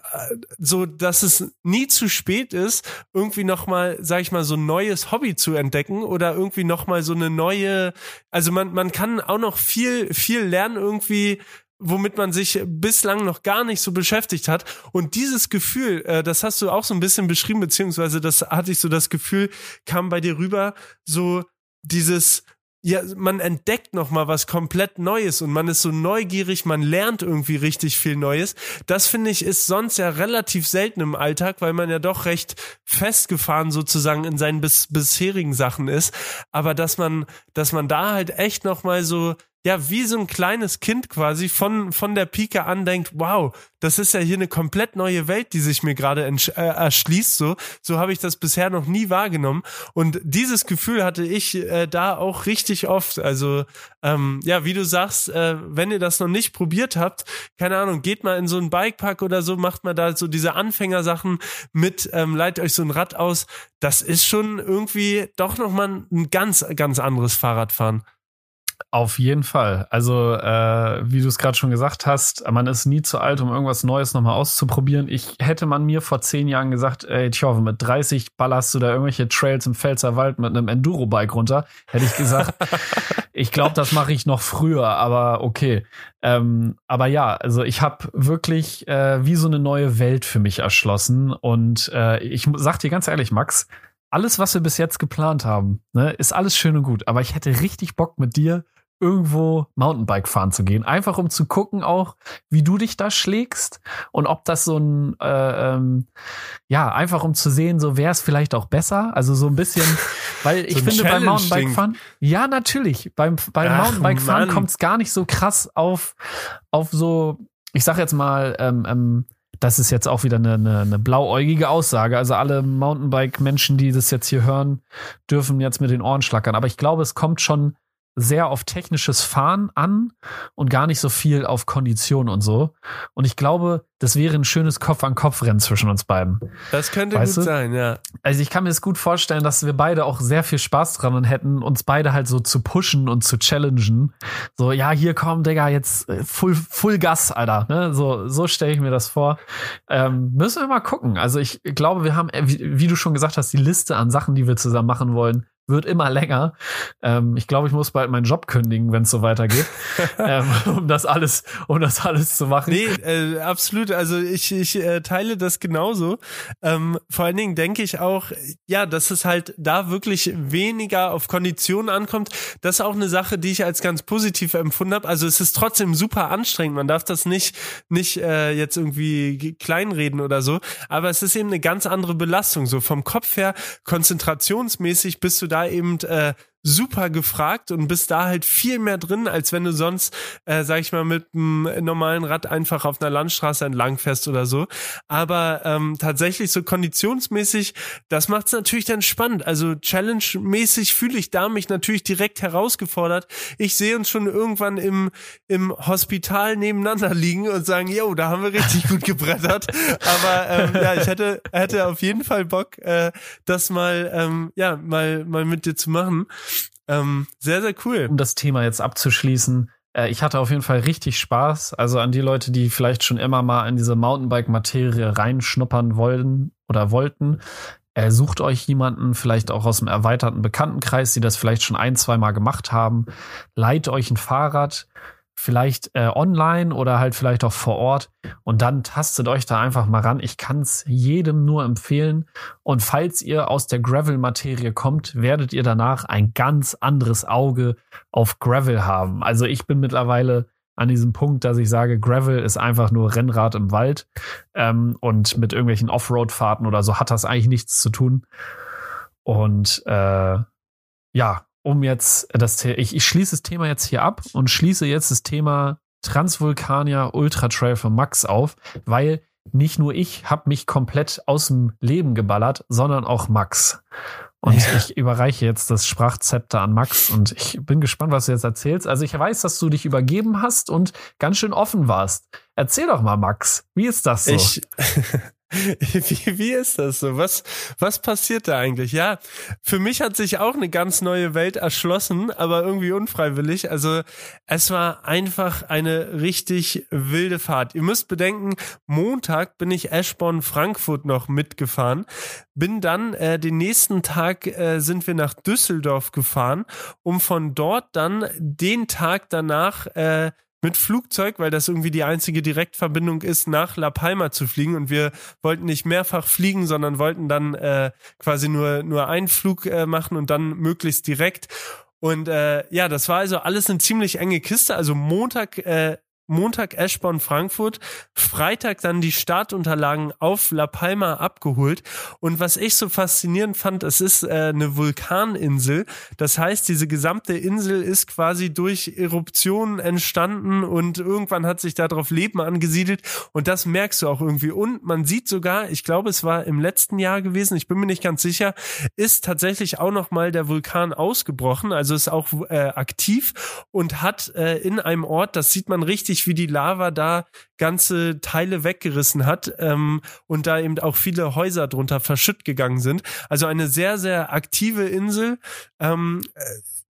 so 0.58 0.86
dass 0.86 1.22
es 1.22 1.54
nie 1.64 1.88
zu 1.88 2.10
spät 2.10 2.54
ist, 2.54 2.88
irgendwie 3.14 3.44
noch 3.44 3.68
mal, 3.68 3.98
sag 4.02 4.22
ich 4.22 4.32
mal, 4.32 4.44
so 4.44 4.56
ein 4.56 4.66
neues 4.66 5.12
Hobby 5.12 5.36
zu 5.36 5.54
entdecken 5.54 6.04
oder 6.04 6.34
irgendwie 6.34 6.64
noch 6.64 6.88
mal 6.88 7.04
so 7.04 7.14
eine 7.14 7.30
neue. 7.30 7.94
Also 8.32 8.52
man 8.52 8.74
man 8.74 8.92
kann 8.92 9.22
auch 9.22 9.38
noch 9.38 9.58
viel 9.58 10.14
viel 10.14 10.42
lernen 10.42 10.78
irgendwie 10.78 11.40
womit 11.82 12.16
man 12.18 12.32
sich 12.32 12.62
bislang 12.66 13.26
noch 13.26 13.44
gar 13.44 13.64
nicht 13.64 13.82
so 13.82 13.92
beschäftigt 13.92 14.48
hat. 14.48 14.64
Und 14.92 15.16
dieses 15.16 15.50
Gefühl, 15.50 16.04
äh, 16.06 16.24
das 16.24 16.44
hast 16.44 16.62
du 16.62 16.70
auch 16.70 16.84
so 16.84 16.94
ein 16.94 17.00
bisschen 17.00 17.28
beschrieben, 17.28 17.60
beziehungsweise 17.60 18.22
das 18.22 18.42
hatte 18.42 18.72
ich 18.72 18.80
so 18.80 18.88
das 18.88 19.10
Gefühl, 19.10 19.50
kam 19.86 20.10
bei 20.10 20.22
dir 20.22 20.38
rüber, 20.38 20.76
so 21.04 21.44
dieses, 21.84 22.44
ja, 22.84 23.02
man 23.16 23.40
entdeckt 23.40 23.94
noch 23.94 24.12
mal 24.12 24.28
was 24.28 24.48
komplett 24.48 25.00
Neues 25.00 25.42
und 25.42 25.52
man 25.52 25.68
ist 25.68 25.82
so 25.82 25.92
neugierig, 25.92 26.66
man 26.66 26.82
lernt 26.82 27.22
irgendwie 27.22 27.56
richtig 27.56 27.98
viel 27.98 28.16
Neues. 28.16 28.56
Das 28.86 29.08
finde 29.08 29.32
ich 29.32 29.44
ist 29.44 29.68
sonst 29.68 29.98
ja 29.98 30.10
relativ 30.10 30.68
selten 30.68 31.02
im 31.02 31.16
Alltag, 31.16 31.58
weil 31.60 31.74
man 31.74 31.90
ja 31.90 32.00
doch 32.00 32.26
recht 32.26 32.56
festgefahren 32.84 33.72
sozusagen 33.72 34.24
in 34.24 34.38
seinen 34.38 34.62
bis 34.62 34.88
bisherigen 34.88 35.54
Sachen 35.54 35.88
ist. 35.88 36.14
Aber 36.52 36.74
dass 36.74 36.98
man, 36.98 37.26
dass 37.54 37.72
man 37.72 37.88
da 37.88 38.14
halt 38.14 38.32
echt 38.38 38.66
noch 38.66 38.84
mal 38.84 39.04
so 39.04 39.36
ja, 39.64 39.90
wie 39.90 40.06
so 40.06 40.20
ein 40.20 40.28
kleines 40.28 40.80
Kind 40.80 41.10
quasi 41.10 41.48
von, 41.48 41.92
von 41.92 42.16
der 42.16 42.26
Pike 42.26 42.66
an 42.66 42.84
denkt, 42.84 43.12
wow, 43.14 43.56
das 43.80 44.00
ist 44.00 44.14
ja 44.14 44.20
hier 44.20 44.36
eine 44.36 44.48
komplett 44.48 44.96
neue 44.96 45.28
Welt, 45.28 45.54
die 45.54 45.60
sich 45.60 45.84
mir 45.84 45.94
gerade 45.94 46.26
äh, 46.26 46.62
erschließt, 46.62 47.38
so. 47.38 47.56
So 47.82 48.00
habe 48.00 48.12
ich 48.12 48.20
das 48.20 48.38
bisher 48.38 48.70
noch 48.72 48.88
nie 48.88 49.10
wahrgenommen. 49.10 49.62
Und 49.94 50.20
dieses 50.24 50.66
Gefühl 50.66 51.04
hatte 51.04 51.24
ich 51.24 51.56
äh, 51.56 51.88
da 51.88 52.18
auch 52.18 52.48
richtig 52.48 52.88
oft. 52.88 53.20
Also, 53.20 53.66
ähm, 54.02 54.40
ja, 54.44 54.66
wie 54.66 54.74
du 54.74 54.84
sagst, 54.84 55.30
äh, 55.30 55.58
wenn 55.62 55.92
ihr 55.92 56.00
das 56.00 56.20
noch 56.20 56.28
nicht 56.28 56.54
probiert 56.54 56.96
habt, 56.96 57.26
keine 57.60 57.78
Ahnung, 57.78 58.02
geht 58.02 58.24
mal 58.24 58.38
in 58.38 58.48
so 58.48 58.58
einen 58.58 58.72
Bikepark 58.72 59.22
oder 59.22 59.44
so, 59.44 59.58
macht 59.58 59.84
mal 59.84 59.94
da 59.94 60.16
so 60.16 60.28
diese 60.28 60.56
Anfängersachen 60.56 61.38
mit, 61.72 62.10
ähm, 62.14 62.36
leitet 62.36 62.64
euch 62.64 62.74
so 62.74 62.82
ein 62.82 62.92
Rad 62.92 63.16
aus. 63.16 63.46
Das 63.80 64.02
ist 64.02 64.26
schon 64.26 64.58
irgendwie 64.58 65.30
doch 65.36 65.58
nochmal 65.58 66.06
ein 66.12 66.30
ganz, 66.32 66.66
ganz 66.76 66.98
anderes 66.98 67.36
Fahrradfahren. 67.36 68.04
Auf 68.90 69.20
jeden 69.20 69.44
Fall. 69.44 69.88
Also, 69.90 70.34
äh, 70.34 71.02
wie 71.04 71.22
du 71.22 71.28
es 71.28 71.38
gerade 71.38 71.58
schon 71.58 71.70
gesagt 71.70 72.06
hast, 72.06 72.50
man 72.50 72.68
ist 72.68 72.86
nie 72.86 73.02
zu 73.02 73.20
alt, 73.20 73.42
um 73.42 73.50
irgendwas 73.50 73.84
Neues 73.84 74.14
nochmal 74.14 74.36
auszuprobieren. 74.36 75.08
Ich 75.08 75.36
hätte 75.40 75.66
man 75.66 75.86
mir 75.86 76.02
vor 76.02 76.22
zehn 76.22 76.48
Jahren 76.48 76.72
gesagt, 76.72 77.04
ey, 77.04 77.30
Tjove, 77.30 77.62
mit 77.62 77.82
30 77.82 78.36
ballerst 78.38 78.74
du 78.74 78.80
da 78.80 78.90
irgendwelche 78.90 79.28
Trails 79.28 79.66
im 79.66 79.76
Pfälzer 79.76 80.16
Wald 80.16 80.40
mit 80.40 80.50
einem 80.50 80.68
Enduro-Bike 80.68 81.36
runter, 81.36 81.66
hätte 81.88 82.06
ich 82.06 82.16
gesagt, 82.16 82.54
ich 83.34 83.52
glaube, 83.52 83.76
das 83.76 83.92
mache 83.92 84.14
ich 84.14 84.26
noch 84.26 84.42
früher, 84.42 84.88
aber 84.88 85.42
okay. 85.42 85.86
Ähm, 86.22 86.78
aber 86.88 87.08
ja, 87.08 87.36
also 87.36 87.64
ich 87.64 87.82
habe 87.82 88.10
wirklich 88.14 88.88
äh, 88.88 89.26
wie 89.26 89.36
so 89.36 89.48
eine 89.48 89.60
neue 89.60 90.00
Welt 90.00 90.26
für 90.26 90.40
mich 90.40 90.60
erschlossen. 90.60 91.32
Und 91.32 91.90
äh, 91.94 92.20
ich 92.24 92.48
sag 92.56 92.80
dir 92.80 92.90
ganz 92.90 93.08
ehrlich, 93.08 93.32
Max, 93.32 93.68
alles, 94.12 94.40
was 94.40 94.54
wir 94.54 94.62
bis 94.62 94.78
jetzt 94.78 95.00
geplant 95.00 95.46
haben, 95.46 95.82
ne, 95.94 96.12
ist 96.12 96.34
alles 96.34 96.56
schön 96.56 96.76
und 96.78 96.84
gut. 96.84 97.08
Aber 97.08 97.22
ich 97.22 97.34
hätte 97.34 97.62
richtig 97.62 97.96
Bock 97.96 98.20
mit 98.20 98.36
dir 98.36 98.66
irgendwo 99.02 99.66
Mountainbike 99.76 100.28
fahren 100.28 100.52
zu 100.52 100.64
gehen. 100.64 100.84
Einfach 100.84 101.18
um 101.18 101.30
zu 101.30 101.46
gucken 101.46 101.84
auch, 101.84 102.16
wie 102.50 102.64
du 102.64 102.78
dich 102.78 102.96
da 102.96 103.10
schlägst 103.10 103.82
und 104.12 104.28
ob 104.28 104.46
das 104.46 104.64
so 104.64 104.78
ein, 104.78 105.20
äh, 105.20 105.74
ähm, 105.74 106.08
ja, 106.68 106.94
einfach 106.94 107.24
um 107.24 107.34
zu 107.34 107.50
sehen, 107.50 107.80
so 107.80 107.98
wäre 107.98 108.12
es 108.12 108.22
vielleicht 108.22 108.54
auch 108.54 108.66
besser. 108.66 109.12
Also 109.16 109.34
so 109.34 109.48
ein 109.48 109.56
bisschen, 109.56 109.86
weil 110.44 110.66
ich 110.66 110.76
so 110.76 110.84
finde 110.84 111.04
beim 111.04 111.26
Mountainbike 111.26 111.70
fahren, 111.70 111.98
ja 112.20 112.48
natürlich, 112.48 113.12
beim, 113.16 113.36
beim 113.52 113.76
Mountainbike 113.76 114.22
fahren 114.22 114.50
kommt 114.50 114.70
es 114.70 114.78
gar 114.78 114.98
nicht 114.98 115.12
so 115.12 115.26
krass 115.26 115.70
auf, 115.76 116.16
auf 116.70 116.90
so, 116.92 117.40
ich 117.74 117.84
sag 117.84 117.98
jetzt 117.98 118.14
mal, 118.14 118.56
ähm, 118.60 118.86
ähm, 118.88 119.26
das 119.62 119.78
ist 119.78 119.92
jetzt 119.92 120.08
auch 120.08 120.24
wieder 120.24 120.38
eine, 120.38 120.56
eine, 120.56 120.80
eine 120.80 121.00
blauäugige 121.00 121.70
Aussage. 121.70 122.18
Also 122.18 122.34
alle 122.34 122.64
Mountainbike-Menschen, 122.64 123.78
die 123.78 123.92
das 123.92 124.10
jetzt 124.10 124.28
hier 124.28 124.44
hören, 124.44 124.82
dürfen 125.30 125.62
jetzt 125.62 125.80
mit 125.80 125.92
den 125.92 126.02
Ohren 126.02 126.24
schlackern. 126.24 126.56
Aber 126.56 126.66
ich 126.66 126.78
glaube, 126.78 127.04
es 127.04 127.14
kommt 127.14 127.42
schon 127.42 127.76
sehr 128.16 128.48
auf 128.48 128.64
technisches 128.64 129.22
Fahren 129.22 129.70
an 129.76 130.12
und 130.56 130.70
gar 130.70 130.88
nicht 130.88 131.00
so 131.00 131.10
viel 131.10 131.46
auf 131.46 131.66
Kondition 131.66 132.30
und 132.30 132.42
so. 132.42 132.74
Und 133.14 133.26
ich 133.26 133.36
glaube, 133.36 133.86
das 134.00 134.16
wäre 134.16 134.36
ein 134.36 134.44
schönes 134.44 134.80
Kopf-an-Kopf-Rennen 134.80 135.60
zwischen 135.60 135.90
uns 135.90 136.04
beiden. 136.04 136.40
Das 136.72 136.92
könnte 136.92 137.18
Weißt 137.18 137.36
gut 137.36 137.44
du? 137.44 137.46
sein, 137.46 137.74
ja. 137.74 138.00
Also 138.24 138.42
ich 138.42 138.50
kann 138.50 138.64
mir 138.64 138.72
es 138.72 138.82
gut 138.82 138.98
vorstellen, 138.98 139.44
dass 139.44 139.66
wir 139.66 139.74
beide 139.74 140.06
auch 140.06 140.20
sehr 140.20 140.44
viel 140.44 140.58
Spaß 140.58 140.98
dran 140.98 141.24
hätten, 141.24 141.62
uns 141.62 141.84
beide 141.84 142.12
halt 142.12 142.28
so 142.28 142.40
zu 142.40 142.62
pushen 142.64 143.08
und 143.08 143.24
zu 143.24 143.38
challengen. 143.38 144.14
So, 144.58 144.72
ja, 144.72 144.92
hier 144.92 145.14
komm, 145.14 145.44
Digga, 145.44 145.70
jetzt 145.70 146.10
äh, 146.10 146.24
Full, 146.24 146.56
Full 146.56 146.98
Gas, 146.98 147.32
Alter. 147.32 147.68
Ne? 147.70 147.94
So, 147.94 148.28
so 148.28 148.48
stelle 148.48 148.74
ich 148.74 148.80
mir 148.80 148.92
das 148.92 149.08
vor. 149.08 149.38
Ähm, 149.88 150.32
müssen 150.34 150.64
wir 150.64 150.68
mal 150.68 150.80
gucken. 150.80 151.18
Also 151.18 151.40
ich 151.40 151.62
glaube, 151.64 152.04
wir 152.04 152.16
haben, 152.16 152.30
äh, 152.30 152.42
wie, 152.48 152.80
wie 152.80 152.88
du 152.88 152.96
schon 152.96 153.14
gesagt 153.14 153.38
hast, 153.38 153.54
die 153.54 153.58
Liste 153.58 153.96
an 153.96 154.10
Sachen, 154.10 154.34
die 154.34 154.48
wir 154.48 154.56
zusammen 154.56 154.88
machen 154.88 155.14
wollen, 155.14 155.46
wird 155.68 155.86
immer 155.86 156.10
länger. 156.10 156.54
Ähm, 157.02 157.38
ich 157.38 157.48
glaube, 157.48 157.68
ich 157.68 157.74
muss 157.74 157.92
bald 157.92 158.12
meinen 158.12 158.26
Job 158.26 158.48
kündigen, 158.48 158.92
wenn 158.92 159.04
es 159.04 159.12
so 159.12 159.22
weitergeht, 159.22 159.66
ähm, 160.20 160.46
um 160.66 160.88
das 160.88 161.06
alles, 161.06 161.44
um 161.68 161.80
das 161.80 162.06
alles 162.06 162.38
zu 162.38 162.48
machen. 162.48 162.74
Nee, 162.74 162.86
äh, 163.04 163.40
absolut. 163.40 163.92
Also 163.92 164.18
ich, 164.18 164.52
ich 164.52 164.76
äh, 164.76 165.02
teile 165.02 165.38
das 165.38 165.60
genauso. 165.60 166.18
Ähm, 166.62 167.00
vor 167.10 167.26
allen 167.26 167.38
Dingen 167.38 167.56
denke 167.56 167.84
ich 167.84 168.00
auch, 168.00 168.32
ja, 168.68 168.86
dass 168.86 169.12
es 169.12 169.26
halt 169.26 169.54
da 169.58 169.90
wirklich 169.90 170.34
weniger 170.36 171.12
auf 171.12 171.28
Konditionen 171.28 171.90
ankommt. 171.90 172.30
Das 172.62 172.76
ist 172.76 172.82
auch 172.82 172.96
eine 172.96 173.10
Sache, 173.10 173.38
die 173.38 173.52
ich 173.52 173.64
als 173.64 173.82
ganz 173.82 174.04
positiv 174.04 174.54
empfunden 174.54 174.94
habe. 174.94 175.08
Also 175.08 175.28
es 175.28 175.40
ist 175.40 175.56
trotzdem 175.56 175.96
super 175.96 176.30
anstrengend. 176.30 176.76
Man 176.76 176.88
darf 176.88 177.04
das 177.04 177.26
nicht, 177.26 177.58
nicht 177.90 178.18
äh, 178.18 178.52
jetzt 178.52 178.78
irgendwie 178.78 179.56
kleinreden 179.60 180.20
oder 180.20 180.42
so. 180.42 180.60
Aber 180.90 181.10
es 181.10 181.24
ist 181.24 181.36
eben 181.36 181.50
eine 181.50 181.60
ganz 181.60 181.86
andere 181.86 182.16
Belastung. 182.16 182.66
So 182.66 182.82
vom 182.82 183.04
Kopf 183.04 183.38
her, 183.38 183.54
konzentrationsmäßig 183.84 185.20
bist 185.20 185.42
du 185.42 185.48
da 185.52 185.68
eben 185.68 185.98
äh, 186.00 186.34
super 186.64 187.10
gefragt 187.10 187.72
und 187.72 187.88
bist 187.88 188.12
da 188.12 188.26
halt 188.26 188.46
viel 188.46 188.80
mehr 188.80 188.98
drin, 188.98 189.28
als 189.28 189.52
wenn 189.52 189.64
du 189.64 189.74
sonst, 189.74 190.16
äh, 190.46 190.64
sag 190.64 190.80
ich 190.80 190.92
mal, 190.92 191.04
mit 191.04 191.26
einem 191.34 191.68
normalen 191.82 192.24
Rad 192.24 192.46
einfach 192.46 192.86
auf 192.86 193.02
einer 193.02 193.10
Landstraße 193.10 193.66
entlang 193.66 193.98
fährst 193.98 194.28
oder 194.28 194.46
so. 194.46 194.68
Aber 195.08 195.62
ähm, 195.66 195.98
tatsächlich 195.98 196.52
so 196.52 196.64
konditionsmäßig, 196.64 197.74
das 198.10 198.28
macht 198.28 198.48
es 198.48 198.54
natürlich 198.54 198.86
dann 198.86 199.02
spannend. 199.02 199.46
Also 199.46 199.76
Challenge-mäßig 199.76 200.94
fühle 200.94 201.18
ich 201.18 201.32
da 201.32 201.50
mich 201.50 201.70
natürlich 201.70 202.04
direkt 202.04 202.42
herausgefordert. 202.42 203.28
Ich 203.58 203.76
sehe 203.76 203.96
uns 203.96 204.10
schon 204.10 204.28
irgendwann 204.28 204.78
im, 204.78 205.10
im 205.48 205.76
Hospital 205.76 206.58
nebeneinander 206.58 207.14
liegen 207.14 207.50
und 207.50 207.66
sagen, 207.66 207.88
yo, 207.88 208.14
da 208.14 208.30
haben 208.30 208.44
wir 208.44 208.54
richtig 208.54 208.88
gut 208.88 209.04
gebrettert. 209.04 209.68
Aber 210.02 210.50
ähm, 210.50 210.74
ja, 210.76 210.94
ich 210.94 211.08
hätte, 211.08 211.42
hätte 211.52 211.88
auf 211.88 212.02
jeden 212.02 212.24
Fall 212.24 212.46
Bock, 212.46 212.78
äh, 212.80 213.12
das 213.46 213.70
mal, 213.70 214.12
ähm, 214.14 214.52
ja, 214.56 214.78
mal, 214.78 215.26
mal 215.26 215.46
mit 215.46 215.66
dir 215.66 215.76
zu 215.76 215.90
machen. 215.90 216.28
Ähm, 216.92 217.28
sehr, 217.40 217.62
sehr 217.62 217.74
cool. 217.86 218.08
um 218.10 218.18
das 218.18 218.36
Thema 218.36 218.64
jetzt 218.64 218.82
abzuschließen, 218.82 219.72
äh, 219.94 220.10
ich 220.10 220.24
hatte 220.24 220.40
auf 220.40 220.50
jeden 220.50 220.62
Fall 220.62 220.80
richtig 220.80 221.20
Spaß. 221.20 221.74
Also 221.74 222.00
an 222.00 222.12
die 222.12 222.22
Leute, 222.22 222.52
die 222.52 222.70
vielleicht 222.70 223.04
schon 223.04 223.18
immer 223.18 223.42
mal 223.42 223.68
in 223.68 223.78
diese 223.78 223.96
Mountainbike-Materie 223.96 225.18
reinschnuppern 225.18 225.96
wollen 225.96 226.52
oder 226.68 226.92
wollten. 226.92 227.40
Äh, 227.94 228.12
sucht 228.12 228.40
euch 228.42 228.68
jemanden, 228.68 229.14
vielleicht 229.14 229.52
auch 229.52 229.66
aus 229.66 229.80
dem 229.80 229.88
erweiterten 229.88 230.42
Bekanntenkreis, 230.42 231.14
die 231.14 231.20
das 231.20 231.36
vielleicht 231.36 231.64
schon 231.64 231.76
ein, 231.76 231.96
zwei 231.96 232.18
Mal 232.18 232.32
gemacht 232.32 232.72
haben. 232.72 233.06
Leiht 233.56 233.88
euch 233.90 234.12
ein 234.12 234.18
Fahrrad, 234.18 234.88
vielleicht 235.42 235.90
äh, 235.96 236.08
online 236.08 236.74
oder 236.74 237.00
halt 237.00 237.16
vielleicht 237.16 237.44
auch 237.44 237.52
vor 237.52 237.78
Ort 237.78 238.12
und 238.44 238.62
dann 238.62 238.84
tastet 238.84 239.28
euch 239.28 239.48
da 239.48 239.60
einfach 239.60 239.88
mal 239.88 240.02
ran. 240.02 240.20
Ich 240.20 240.38
kann 240.38 240.62
es 240.62 240.86
jedem 240.88 241.46
nur 241.46 241.64
empfehlen. 241.64 242.26
Und 242.62 242.84
falls 242.84 243.24
ihr 243.24 243.50
aus 243.50 243.66
der 243.66 243.80
Gravel-Materie 243.80 244.72
kommt, 244.72 245.16
werdet 245.16 245.52
ihr 245.52 245.64
danach 245.64 246.06
ein 246.06 246.34
ganz 246.36 246.78
anderes 246.80 247.26
Auge 247.26 247.76
auf 248.12 248.38
Gravel 248.38 248.86
haben. 248.86 249.24
Also 249.24 249.46
ich 249.46 249.66
bin 249.66 249.80
mittlerweile 249.80 250.46
an 250.76 250.90
diesem 250.90 251.12
Punkt, 251.12 251.44
dass 251.44 251.58
ich 251.58 251.70
sage, 251.70 252.00
Gravel 252.00 252.40
ist 252.40 252.58
einfach 252.58 252.92
nur 252.92 253.16
Rennrad 253.16 253.56
im 253.56 253.72
Wald 253.72 254.08
ähm, 254.54 254.96
und 255.02 255.40
mit 255.40 255.54
irgendwelchen 255.54 255.90
Offroad-Fahrten 255.90 256.68
oder 256.68 256.84
so 256.84 257.00
hat 257.00 257.10
das 257.10 257.26
eigentlich 257.26 257.48
nichts 257.48 257.82
zu 257.82 257.90
tun. 257.90 258.28
Und 259.24 259.82
äh, 259.88 260.38
ja, 261.14 261.46
um 261.64 261.84
jetzt 261.84 262.28
das, 262.34 262.60
The- 262.60 262.72
ich, 262.72 262.96
ich 262.96 263.06
schließe 263.06 263.32
das 263.32 263.42
Thema 263.44 263.68
jetzt 263.68 263.86
hier 263.86 264.02
ab 264.04 264.22
und 264.34 264.50
schließe 264.50 264.86
jetzt 264.86 265.12
das 265.12 265.24
Thema 265.24 265.80
Transvulkania 266.04 267.10
Ultra 267.14 267.48
Trail 267.48 267.76
von 267.76 267.94
Max 267.96 268.26
auf, 268.26 268.56
weil 268.86 269.22
nicht 269.52 269.80
nur 269.80 269.94
ich 269.94 270.30
habe 270.30 270.44
mich 270.46 270.66
komplett 270.68 271.22
aus 271.26 271.48
dem 271.48 271.74
Leben 271.80 272.14
geballert, 272.16 272.64
sondern 272.70 273.06
auch 273.06 273.28
Max. 273.28 273.82
Und 274.40 274.56
Ja. 274.56 274.76
ich 274.78 274.98
überreiche 274.98 275.46
jetzt 275.46 275.70
das 275.70 275.86
Sprachzepter 275.86 276.62
an 276.62 276.74
Max 276.74 277.10
und 277.12 277.32
ich 277.34 277.60
bin 277.62 277.80
gespannt, 277.82 278.12
was 278.12 278.26
du 278.26 278.32
jetzt 278.32 278.44
erzählst. 278.44 278.88
Also 278.88 279.04
ich 279.06 279.18
weiß, 279.18 279.42
dass 279.42 279.60
du 279.60 279.70
dich 279.70 279.86
übergeben 279.86 280.42
hast 280.42 280.70
und 280.72 280.94
ganz 281.20 281.38
schön 281.38 281.54
offen 281.54 281.88
warst. 281.88 282.28
Erzähl 282.56 282.88
doch 282.88 283.02
mal, 283.02 283.18
Max, 283.18 283.66
wie 283.76 283.86
ist 283.86 284.06
das 284.08 284.26
so? 284.26 284.32
Ich, 284.34 284.62
wie, 285.80 286.38
wie 286.38 286.52
ist 286.54 286.80
das 286.80 287.02
so? 287.02 287.18
Was, 287.18 287.44
was 287.78 288.00
passiert 288.00 288.48
da 288.48 288.58
eigentlich? 288.58 288.94
Ja, 288.94 289.20
für 289.62 289.80
mich 289.80 290.02
hat 290.02 290.16
sich 290.16 290.38
auch 290.38 290.56
eine 290.56 290.70
ganz 290.70 291.02
neue 291.02 291.34
Welt 291.34 291.58
erschlossen, 291.58 292.32
aber 292.32 292.64
irgendwie 292.64 292.94
unfreiwillig. 292.94 293.70
Also 293.70 294.02
es 294.46 294.72
war 294.72 295.06
einfach 295.06 295.64
eine 295.64 296.22
richtig 296.22 296.88
wilde 296.90 297.38
Fahrt. 297.38 297.76
Ihr 297.76 297.82
müsst 297.82 298.08
bedenken, 298.08 298.56
Montag 298.88 299.58
bin 299.58 299.72
ich 299.72 299.92
Eschborn-Frankfurt 299.92 301.04
noch 301.06 301.28
mitgefahren. 301.28 302.06
Bin 302.56 302.80
dann 302.80 303.14
äh, 303.14 303.38
den 303.38 303.58
nächsten 303.58 304.04
Tag 304.04 304.48
äh, 304.48 304.80
sind 304.80 305.06
wir 305.06 305.16
nach 305.16 305.34
Düsseldorf 305.34 306.12
gefahren, 306.12 306.66
um 307.04 307.20
von 307.20 307.56
dort 307.56 307.94
dann 307.94 308.26
den 308.38 308.88
Tag 308.88 309.30
danach 309.30 309.88
äh, 309.96 310.32
mit 310.62 310.78
Flugzeug, 310.78 311.40
weil 311.40 311.50
das 311.50 311.68
irgendwie 311.68 311.92
die 311.92 312.04
einzige 312.04 312.42
Direktverbindung 312.42 313.22
ist, 313.22 313.48
nach 313.48 313.78
La 313.78 313.90
Palma 313.90 314.32
zu 314.32 314.48
fliegen. 314.48 314.76
Und 314.76 314.90
wir 314.90 315.12
wollten 315.42 315.66
nicht 315.66 315.86
mehrfach 315.86 316.26
fliegen, 316.26 316.68
sondern 316.68 317.00
wollten 317.00 317.28
dann 317.28 317.56
äh, 317.56 317.92
quasi 318.20 318.48
nur, 318.48 318.84
nur 318.84 319.08
einen 319.08 319.28
Flug 319.28 319.66
äh, 319.66 319.86
machen 319.86 320.18
und 320.18 320.30
dann 320.30 320.58
möglichst 320.58 321.08
direkt. 321.08 321.48
Und 322.00 322.28
äh, 322.28 322.64
ja, 322.74 322.90
das 322.90 323.10
war 323.10 323.20
also 323.20 323.38
alles 323.38 323.70
eine 323.70 323.80
ziemlich 323.80 324.20
enge 324.20 324.40
Kiste. 324.40 324.76
Also 324.76 324.96
Montag, 324.96 325.58
äh, 325.60 325.98
Montag 326.32 326.74
Eschborn 326.76 327.20
Frankfurt, 327.20 327.80
Freitag 328.14 328.82
dann 328.82 329.02
die 329.02 329.12
Startunterlagen 329.12 330.14
auf 330.20 330.52
La 330.52 330.66
Palma 330.66 331.16
abgeholt. 331.16 331.84
Und 332.20 332.40
was 332.40 332.58
ich 332.58 332.76
so 332.76 332.90
faszinierend 332.90 333.58
fand, 333.58 333.84
es 333.84 334.02
ist 334.02 334.24
äh, 334.24 334.52
eine 334.54 334.78
Vulkaninsel. 334.78 335.86
Das 336.18 336.38
heißt, 336.38 336.68
diese 336.70 336.88
gesamte 336.88 337.34
Insel 337.34 337.84
ist 337.84 338.08
quasi 338.08 338.54
durch 338.54 338.94
Eruptionen 338.96 339.80
entstanden 339.80 340.64
und 340.64 340.98
irgendwann 340.98 341.46
hat 341.46 341.60
sich 341.60 341.74
darauf 341.74 342.12
Leben 342.12 342.40
angesiedelt. 342.40 343.02
Und 343.34 343.48
das 343.48 343.66
merkst 343.66 344.02
du 344.02 344.08
auch 344.08 344.22
irgendwie. 344.22 344.52
Und 344.52 344.84
man 344.84 345.06
sieht 345.06 345.28
sogar, 345.28 345.70
ich 345.70 345.84
glaube, 345.84 346.10
es 346.10 346.24
war 346.24 346.46
im 346.46 346.60
letzten 346.62 346.98
Jahr 346.98 347.22
gewesen, 347.22 347.58
ich 347.58 347.68
bin 347.68 347.78
mir 347.78 347.86
nicht 347.86 348.04
ganz 348.04 348.22
sicher, 348.22 348.54
ist 348.96 349.26
tatsächlich 349.26 349.80
auch 349.80 349.92
noch 349.92 350.12
mal 350.12 350.32
der 350.32 350.48
Vulkan 350.48 350.94
ausgebrochen. 350.94 351.74
Also 351.74 351.94
ist 351.94 352.08
auch 352.08 352.28
äh, 352.50 352.72
aktiv 352.76 353.34
und 353.72 354.02
hat 354.02 354.34
äh, 354.36 354.58
in 354.60 354.80
einem 354.80 355.04
Ort, 355.04 355.36
das 355.36 355.52
sieht 355.52 355.68
man 355.68 355.84
richtig, 355.84 356.21
wie 356.28 356.34
die 356.34 356.48
Lava 356.48 356.92
da 356.92 357.26
ganze 357.58 358.22
Teile 358.22 358.64
weggerissen 358.64 359.26
hat 359.26 359.54
ähm, 359.60 360.02
und 360.28 360.48
da 360.48 360.60
eben 360.60 360.80
auch 360.80 360.96
viele 360.96 361.36
Häuser 361.36 361.68
drunter 361.68 362.00
verschütt 362.00 362.46
gegangen 362.46 362.80
sind. 362.80 363.04
Also 363.30 363.46
eine 363.46 363.68
sehr, 363.68 363.98
sehr 363.98 364.34
aktive 364.34 364.84
Insel. 364.84 365.38
Ähm, 365.80 366.22
äh, 366.36 366.42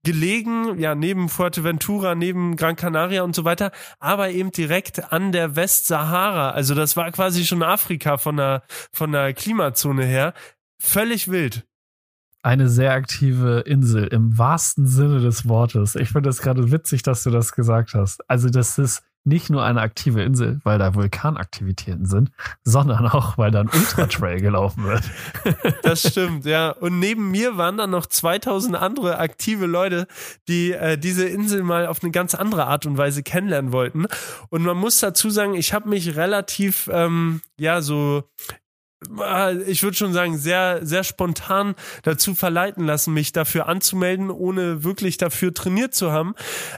gelegen, 0.03 0.79
ja, 0.79 0.95
neben 0.95 1.29
Fuerteventura, 1.29 2.15
neben 2.15 2.55
Gran 2.55 2.75
Canaria 2.75 3.21
und 3.21 3.35
so 3.35 3.45
weiter, 3.45 3.71
aber 3.99 4.31
eben 4.31 4.51
direkt 4.51 5.11
an 5.13 5.31
der 5.31 5.55
Westsahara. 5.55 6.51
Also 6.51 6.73
das 6.73 6.97
war 6.97 7.11
quasi 7.11 7.45
schon 7.45 7.61
Afrika 7.61 8.17
von 8.17 8.37
der, 8.37 8.63
von 8.91 9.11
der 9.11 9.33
Klimazone 9.33 10.03
her. 10.05 10.33
Völlig 10.79 11.29
wild. 11.29 11.67
eine 12.43 12.69
sehr 12.69 12.93
aktive 12.93 13.59
Insel 13.67 14.07
im 14.07 14.37
wahrsten 14.37 14.87
Sinne 14.87 15.19
des 15.19 15.47
Wortes. 15.47 15.95
Ich 15.95 16.09
finde 16.09 16.29
es 16.29 16.41
gerade 16.41 16.71
witzig, 16.71 17.03
dass 17.03 17.21
du 17.23 17.29
das 17.29 17.51
gesagt 17.51 17.93
hast. 17.93 18.27
Also 18.27 18.49
das 18.49 18.79
ist 18.79 19.03
nicht 19.23 19.49
nur 19.49 19.63
eine 19.63 19.81
aktive 19.81 20.23
Insel, 20.23 20.59
weil 20.63 20.79
da 20.79 20.95
Vulkanaktivitäten 20.95 22.05
sind, 22.05 22.31
sondern 22.63 23.07
auch, 23.07 23.37
weil 23.37 23.51
da 23.51 23.61
ein 23.61 23.69
Ultratrail 23.69 24.39
gelaufen 24.41 24.83
wird. 24.83 25.03
Das 25.83 26.07
stimmt, 26.07 26.45
ja. 26.45 26.71
Und 26.71 26.99
neben 26.99 27.29
mir 27.29 27.57
waren 27.57 27.77
dann 27.77 27.91
noch 27.91 28.05
2000 28.05 28.75
andere 28.75 29.19
aktive 29.19 29.67
Leute, 29.67 30.07
die 30.47 30.71
äh, 30.71 30.97
diese 30.97 31.27
Insel 31.27 31.63
mal 31.63 31.85
auf 31.85 32.01
eine 32.01 32.11
ganz 32.11 32.33
andere 32.33 32.65
Art 32.65 32.85
und 32.85 32.97
Weise 32.97 33.21
kennenlernen 33.21 33.71
wollten. 33.71 34.05
Und 34.49 34.63
man 34.63 34.77
muss 34.77 34.99
dazu 34.99 35.29
sagen, 35.29 35.53
ich 35.53 35.73
habe 35.73 35.89
mich 35.89 36.15
relativ, 36.15 36.89
ähm, 36.91 37.41
ja, 37.59 37.81
so 37.81 38.23
ich 39.65 39.81
würde 39.81 39.97
schon 39.97 40.13
sagen, 40.13 40.37
sehr, 40.37 40.85
sehr 40.85 41.03
spontan 41.03 41.75
dazu 42.03 42.35
verleiten 42.35 42.85
lassen, 42.85 43.13
mich 43.13 43.31
dafür 43.31 43.67
anzumelden, 43.67 44.29
ohne 44.29 44.83
wirklich 44.83 45.17
dafür 45.17 45.53
trainiert 45.53 45.95
zu 45.95 46.11
haben. 46.11 46.35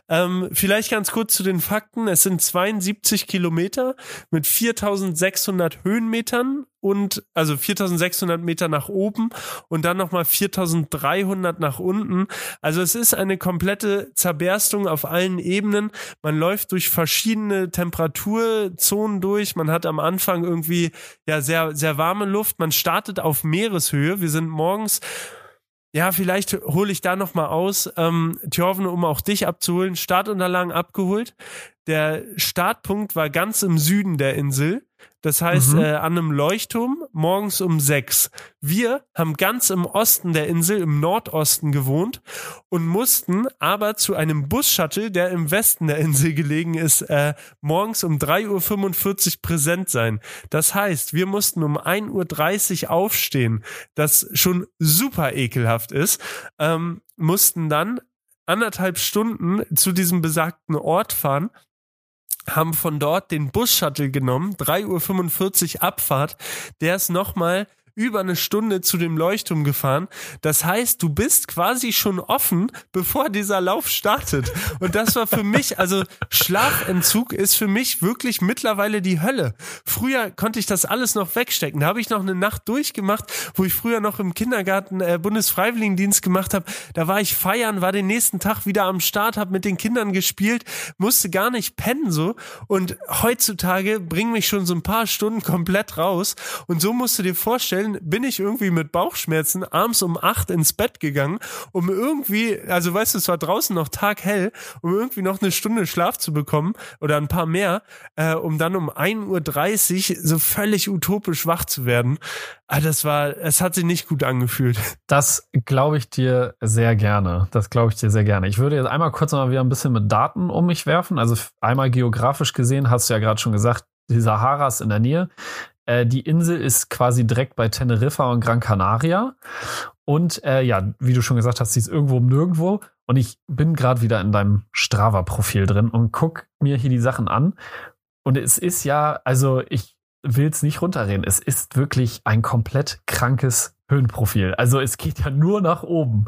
Ähm, 0.08 0.50
vielleicht 0.54 0.92
ganz 0.92 1.12
kurz 1.12 1.34
zu 1.34 1.44
den 1.44 1.60
Fakten. 1.60 2.08
Es 2.08 2.24
sind 2.24 2.42
72 2.42 3.28
Kilometer 3.28 3.96
mit 4.32 4.48
4600 4.48 5.84
Höhenmetern 5.84 6.66
und 6.84 7.24
also 7.34 7.56
4600 7.56 8.42
Meter 8.42 8.68
nach 8.68 8.90
oben 8.90 9.30
und 9.70 9.86
dann 9.86 9.96
nochmal 9.96 10.26
4300 10.26 11.60
nach 11.60 11.80
unten. 11.80 12.28
Also 12.62 12.82
es 12.82 12.94
ist 12.94 13.14
eine 13.14 13.38
komplette 13.38 14.12
Zerberstung 14.16 14.88
auf 14.88 15.06
allen 15.06 15.40
Ebenen. 15.40 15.92
Man 16.22 16.38
läuft 16.38 16.74
durch 16.74 16.90
verschiedene 16.90 17.72
Temperaturzonen 17.72 19.22
durch. 19.22 19.56
Man 19.56 19.72
hat 19.72 19.86
am 19.86 20.00
Anfang 20.00 20.44
irgendwie 20.44 20.92
ja 21.26 21.40
sehr, 21.40 21.74
sehr 21.74 21.98
warme 21.98 22.26
Luft. 22.26 22.60
Man 22.60 22.74
startet 22.74 23.22
auf 23.22 23.46
Meereshöhe. 23.46 24.20
Wir 24.20 24.30
sind 24.30 24.50
morgens 24.50 25.00
ja, 25.96 26.12
vielleicht 26.12 26.54
hole 26.54 26.92
ich 26.92 27.02
da 27.02 27.16
noch 27.16 27.36
mal 27.36 27.46
aus, 27.46 27.88
ähm, 27.98 28.40
Thjorven, 28.50 28.88
um 28.88 29.06
auch 29.06 29.22
dich 29.22 29.46
abzuholen, 29.46 29.96
Startunterlagen 29.96 30.72
abgeholt. 30.72 31.36
Der 31.86 32.24
Startpunkt 32.36 33.16
war 33.16 33.30
ganz 33.30 33.62
im 33.62 33.78
Süden 33.78 34.18
der 34.18 34.34
Insel. 34.34 34.88
Das 35.24 35.42
heißt, 35.42 35.74
mhm. 35.74 35.80
äh, 35.80 35.94
an 35.94 36.18
einem 36.18 36.32
Leuchtturm 36.32 37.06
morgens 37.14 37.62
um 37.62 37.80
sechs. 37.80 38.30
Wir 38.60 39.06
haben 39.16 39.36
ganz 39.36 39.70
im 39.70 39.86
Osten 39.86 40.34
der 40.34 40.48
Insel, 40.48 40.82
im 40.82 41.00
Nordosten 41.00 41.72
gewohnt 41.72 42.22
und 42.68 42.86
mussten 42.86 43.48
aber 43.58 43.96
zu 43.96 44.16
einem 44.16 44.50
Bus-Shuttle, 44.50 45.12
der 45.12 45.30
im 45.30 45.50
Westen 45.50 45.88
der 45.88 45.98
Insel 46.00 46.34
gelegen 46.34 46.74
ist, 46.74 47.04
äh, 47.04 47.36
morgens 47.62 48.04
um 48.04 48.18
3.45 48.18 49.36
Uhr 49.38 49.42
präsent 49.42 49.90
sein. 49.90 50.20
Das 50.50 50.76
heißt, 50.76 51.14
wir 51.14 51.26
mussten 51.26 51.64
um 51.64 51.78
1.30 51.78 52.84
Uhr 52.84 52.92
aufstehen, 52.92 53.64
das 53.96 54.30
schon 54.34 54.68
super 54.78 55.34
ekelhaft 55.34 55.94
ist, 55.94 56.22
ähm, 56.60 57.02
mussten 57.16 57.70
dann 57.70 58.02
anderthalb 58.46 58.98
Stunden 58.98 59.64
zu 59.74 59.94
diesem 59.94 60.22
besagten 60.22 60.76
Ort 60.76 61.14
fahren 61.14 61.50
haben 62.50 62.74
von 62.74 63.00
dort 63.00 63.32
den 63.32 63.52
Bus-Shuttle 63.52 64.10
genommen, 64.10 64.56
3.45 64.56 65.76
Uhr 65.76 65.84
Abfahrt, 65.84 66.38
der 66.82 66.96
ist 66.96 67.10
nochmal 67.10 67.68
über 67.96 68.22
eine 68.22 68.36
Stunde 68.36 68.82
zu 68.82 68.98
dem 68.98 69.18
Leuchtturm 69.18 69.64
gefahren. 69.64 70.08
Das 70.42 70.66
heißt, 70.66 71.02
du 71.02 71.10
bist 71.10 71.48
quasi 71.48 71.94
schon 71.94 72.20
offen, 72.20 72.72
bevor 72.92 73.30
dieser 73.30 73.62
Lauf 73.62 73.88
startet. 73.88 74.52
Und 74.80 74.96
das 74.96 75.16
war 75.16 75.28
für 75.28 75.44
mich, 75.44 75.78
also 75.80 76.04
Schlafentzug 76.30 77.34
ist 77.34 77.56
für 77.56 77.68
mich 77.68 78.02
wirklich 78.02 78.42
mittlerweile 78.42 79.02
die 79.02 79.22
Hölle. 79.22 79.54
Früher 79.86 80.32
konnte 80.32 80.60
ich 80.60 80.66
das 80.66 80.86
alles 80.86 81.14
noch 81.14 81.36
wegstecken. 81.36 81.82
Da 81.82 81.88
habe 81.88 82.02
ich 82.02 82.10
noch 82.10 82.22
eine 82.22 82.36
Nacht 82.36 82.68
durchgemacht, 82.68 83.26
wo 83.56 83.64
ich 83.64 83.74
früher 83.74 84.00
noch 84.00 84.20
im 84.20 84.34
Kindergarten 84.34 85.02
äh, 85.02 85.20
Bundesfreiwilligendienst 85.22 86.22
gemacht 86.22 86.54
habe. 86.54 86.66
Da 86.94 87.08
war 87.08 87.22
ich 87.22 87.36
feiern, 87.36 87.82
war 87.82 87.92
den 87.92 88.08
nächsten 88.08 88.40
Tag 88.40 88.66
wieder 88.66 88.86
am 88.86 89.00
Start, 89.00 89.38
habe 89.38 89.52
mit 89.52 89.66
den 89.66 89.78
Kindern 89.78 90.14
gespielt, 90.14 90.64
musste 90.98 91.30
gar 91.30 91.52
nicht 91.52 91.76
pennen 91.76 92.12
so. 92.12 92.36
Und 92.68 92.98
heutzutage 93.22 94.00
bringen 94.00 94.32
mich 94.32 94.48
schon 94.48 94.66
so 94.66 94.74
ein 94.74 94.82
paar 94.82 95.06
Stunden 95.06 95.44
komplett 95.44 95.98
raus. 95.98 96.36
Und 96.68 96.82
so 96.82 96.94
musst 96.94 97.20
du 97.20 97.24
dir 97.24 97.36
vorstellen, 97.36 97.83
Fällen 97.84 98.00
bin 98.02 98.24
ich 98.24 98.40
irgendwie 98.40 98.72
mit 98.72 98.92
Bauchschmerzen 98.92 99.64
abends 99.64 100.02
um 100.02 100.18
acht 100.18 100.50
ins 100.50 100.74
Bett 100.74 101.00
gegangen, 101.00 101.40
um 101.72 101.90
irgendwie, 101.90 102.60
also 102.68 102.94
weißt 102.94 103.14
du, 103.14 103.18
es 103.18 103.28
war 103.28 103.38
draußen 103.38 103.76
noch 103.76 103.90
taghell, 103.90 104.52
um 104.82 104.94
irgendwie 104.94 105.22
noch 105.22 105.42
eine 105.42 105.52
Stunde 105.52 105.86
Schlaf 105.86 106.18
zu 106.18 106.34
bekommen 106.34 106.74
oder 107.02 107.18
ein 107.18 107.28
paar 107.28 107.46
mehr, 107.46 107.84
äh, 108.16 108.34
um 108.36 108.58
dann 108.58 108.76
um 108.76 108.90
1.30 108.90 110.12
Uhr 110.12 110.22
so 110.24 110.40
völlig 110.40 110.90
utopisch 110.90 111.46
wach 111.46 111.66
zu 111.66 111.86
werden. 111.86 112.20
Ah, 112.68 112.80
das 112.80 113.06
war, 113.06 113.38
es 113.38 113.62
hat 113.62 113.76
sich 113.76 113.84
nicht 113.84 114.08
gut 114.08 114.24
angefühlt. 114.24 114.80
Das 115.08 115.50
glaube 115.66 115.98
ich 115.98 116.10
dir 116.10 116.56
sehr 116.62 116.96
gerne. 116.96 117.48
Das 117.52 117.70
glaube 117.70 117.92
ich 117.92 118.00
dir 118.00 118.10
sehr 118.10 118.24
gerne. 118.24 118.48
Ich 118.48 118.58
würde 118.58 118.78
jetzt 118.78 118.88
einmal 118.88 119.12
kurz 119.12 119.32
mal 119.32 119.52
wieder 119.52 119.62
ein 119.62 119.70
bisschen 119.70 119.94
mit 119.94 120.12
Daten 120.12 120.50
um 120.50 120.66
mich 120.66 120.86
werfen. 120.86 121.20
Also 121.20 121.36
einmal 121.62 121.92
geografisch 121.92 122.54
gesehen, 122.54 122.90
hast 122.90 123.10
du 123.10 123.14
ja 123.14 123.20
gerade 123.20 123.40
schon 123.40 123.52
gesagt, 123.52 123.86
die 124.10 124.22
Sahara 124.22 124.68
ist 124.68 124.82
in 124.82 124.90
der 124.90 125.00
Nähe. 125.00 125.30
Äh, 125.86 126.06
die 126.06 126.22
Insel 126.22 126.62
ist 126.62 126.90
quasi 126.90 127.26
direkt 127.26 127.56
bei 127.56 127.70
Teneriffa 127.70 128.32
und 128.32 128.40
Gran 128.40 128.60
Canaria. 128.60 129.36
Und 130.06 130.44
äh, 130.44 130.62
ja, 130.62 130.94
wie 131.00 131.14
du 131.14 131.22
schon 131.22 131.38
gesagt 131.38 131.60
hast, 131.60 131.74
sie 131.74 131.80
ist 131.80 131.88
irgendwo 131.88 132.18
um 132.18 132.28
nirgendwo. 132.28 132.82
Und 133.06 133.18
ich 133.18 133.38
bin 133.48 133.76
gerade 133.76 134.02
wieder 134.02 134.22
in 134.22 134.32
deinem 134.32 134.64
Strava-Profil 134.72 135.66
drin 135.66 135.90
und 135.90 136.12
guck 136.12 136.48
mir 136.60 136.78
hier 136.78 136.90
die 136.90 137.00
Sachen 137.00 137.28
an. 137.28 137.54
Und 138.24 138.38
es 138.38 138.58
ist 138.58 138.86
ja, 138.86 139.20
also 139.26 139.62
ich 139.70 139.93
will 140.24 140.48
es 140.48 140.64
nicht 140.64 140.82
runterreden. 140.82 141.24
Es 141.26 141.40
ist 141.40 141.76
wirklich 141.76 142.22
ein 142.24 142.42
komplett 142.42 143.00
krankes 143.06 143.76
Höhenprofil. 143.90 144.56
Also 144.56 144.80
es 144.80 144.98
geht 144.98 145.20
ja 145.20 145.30
nur 145.30 145.62
nach 145.62 145.84
oben. 145.84 146.26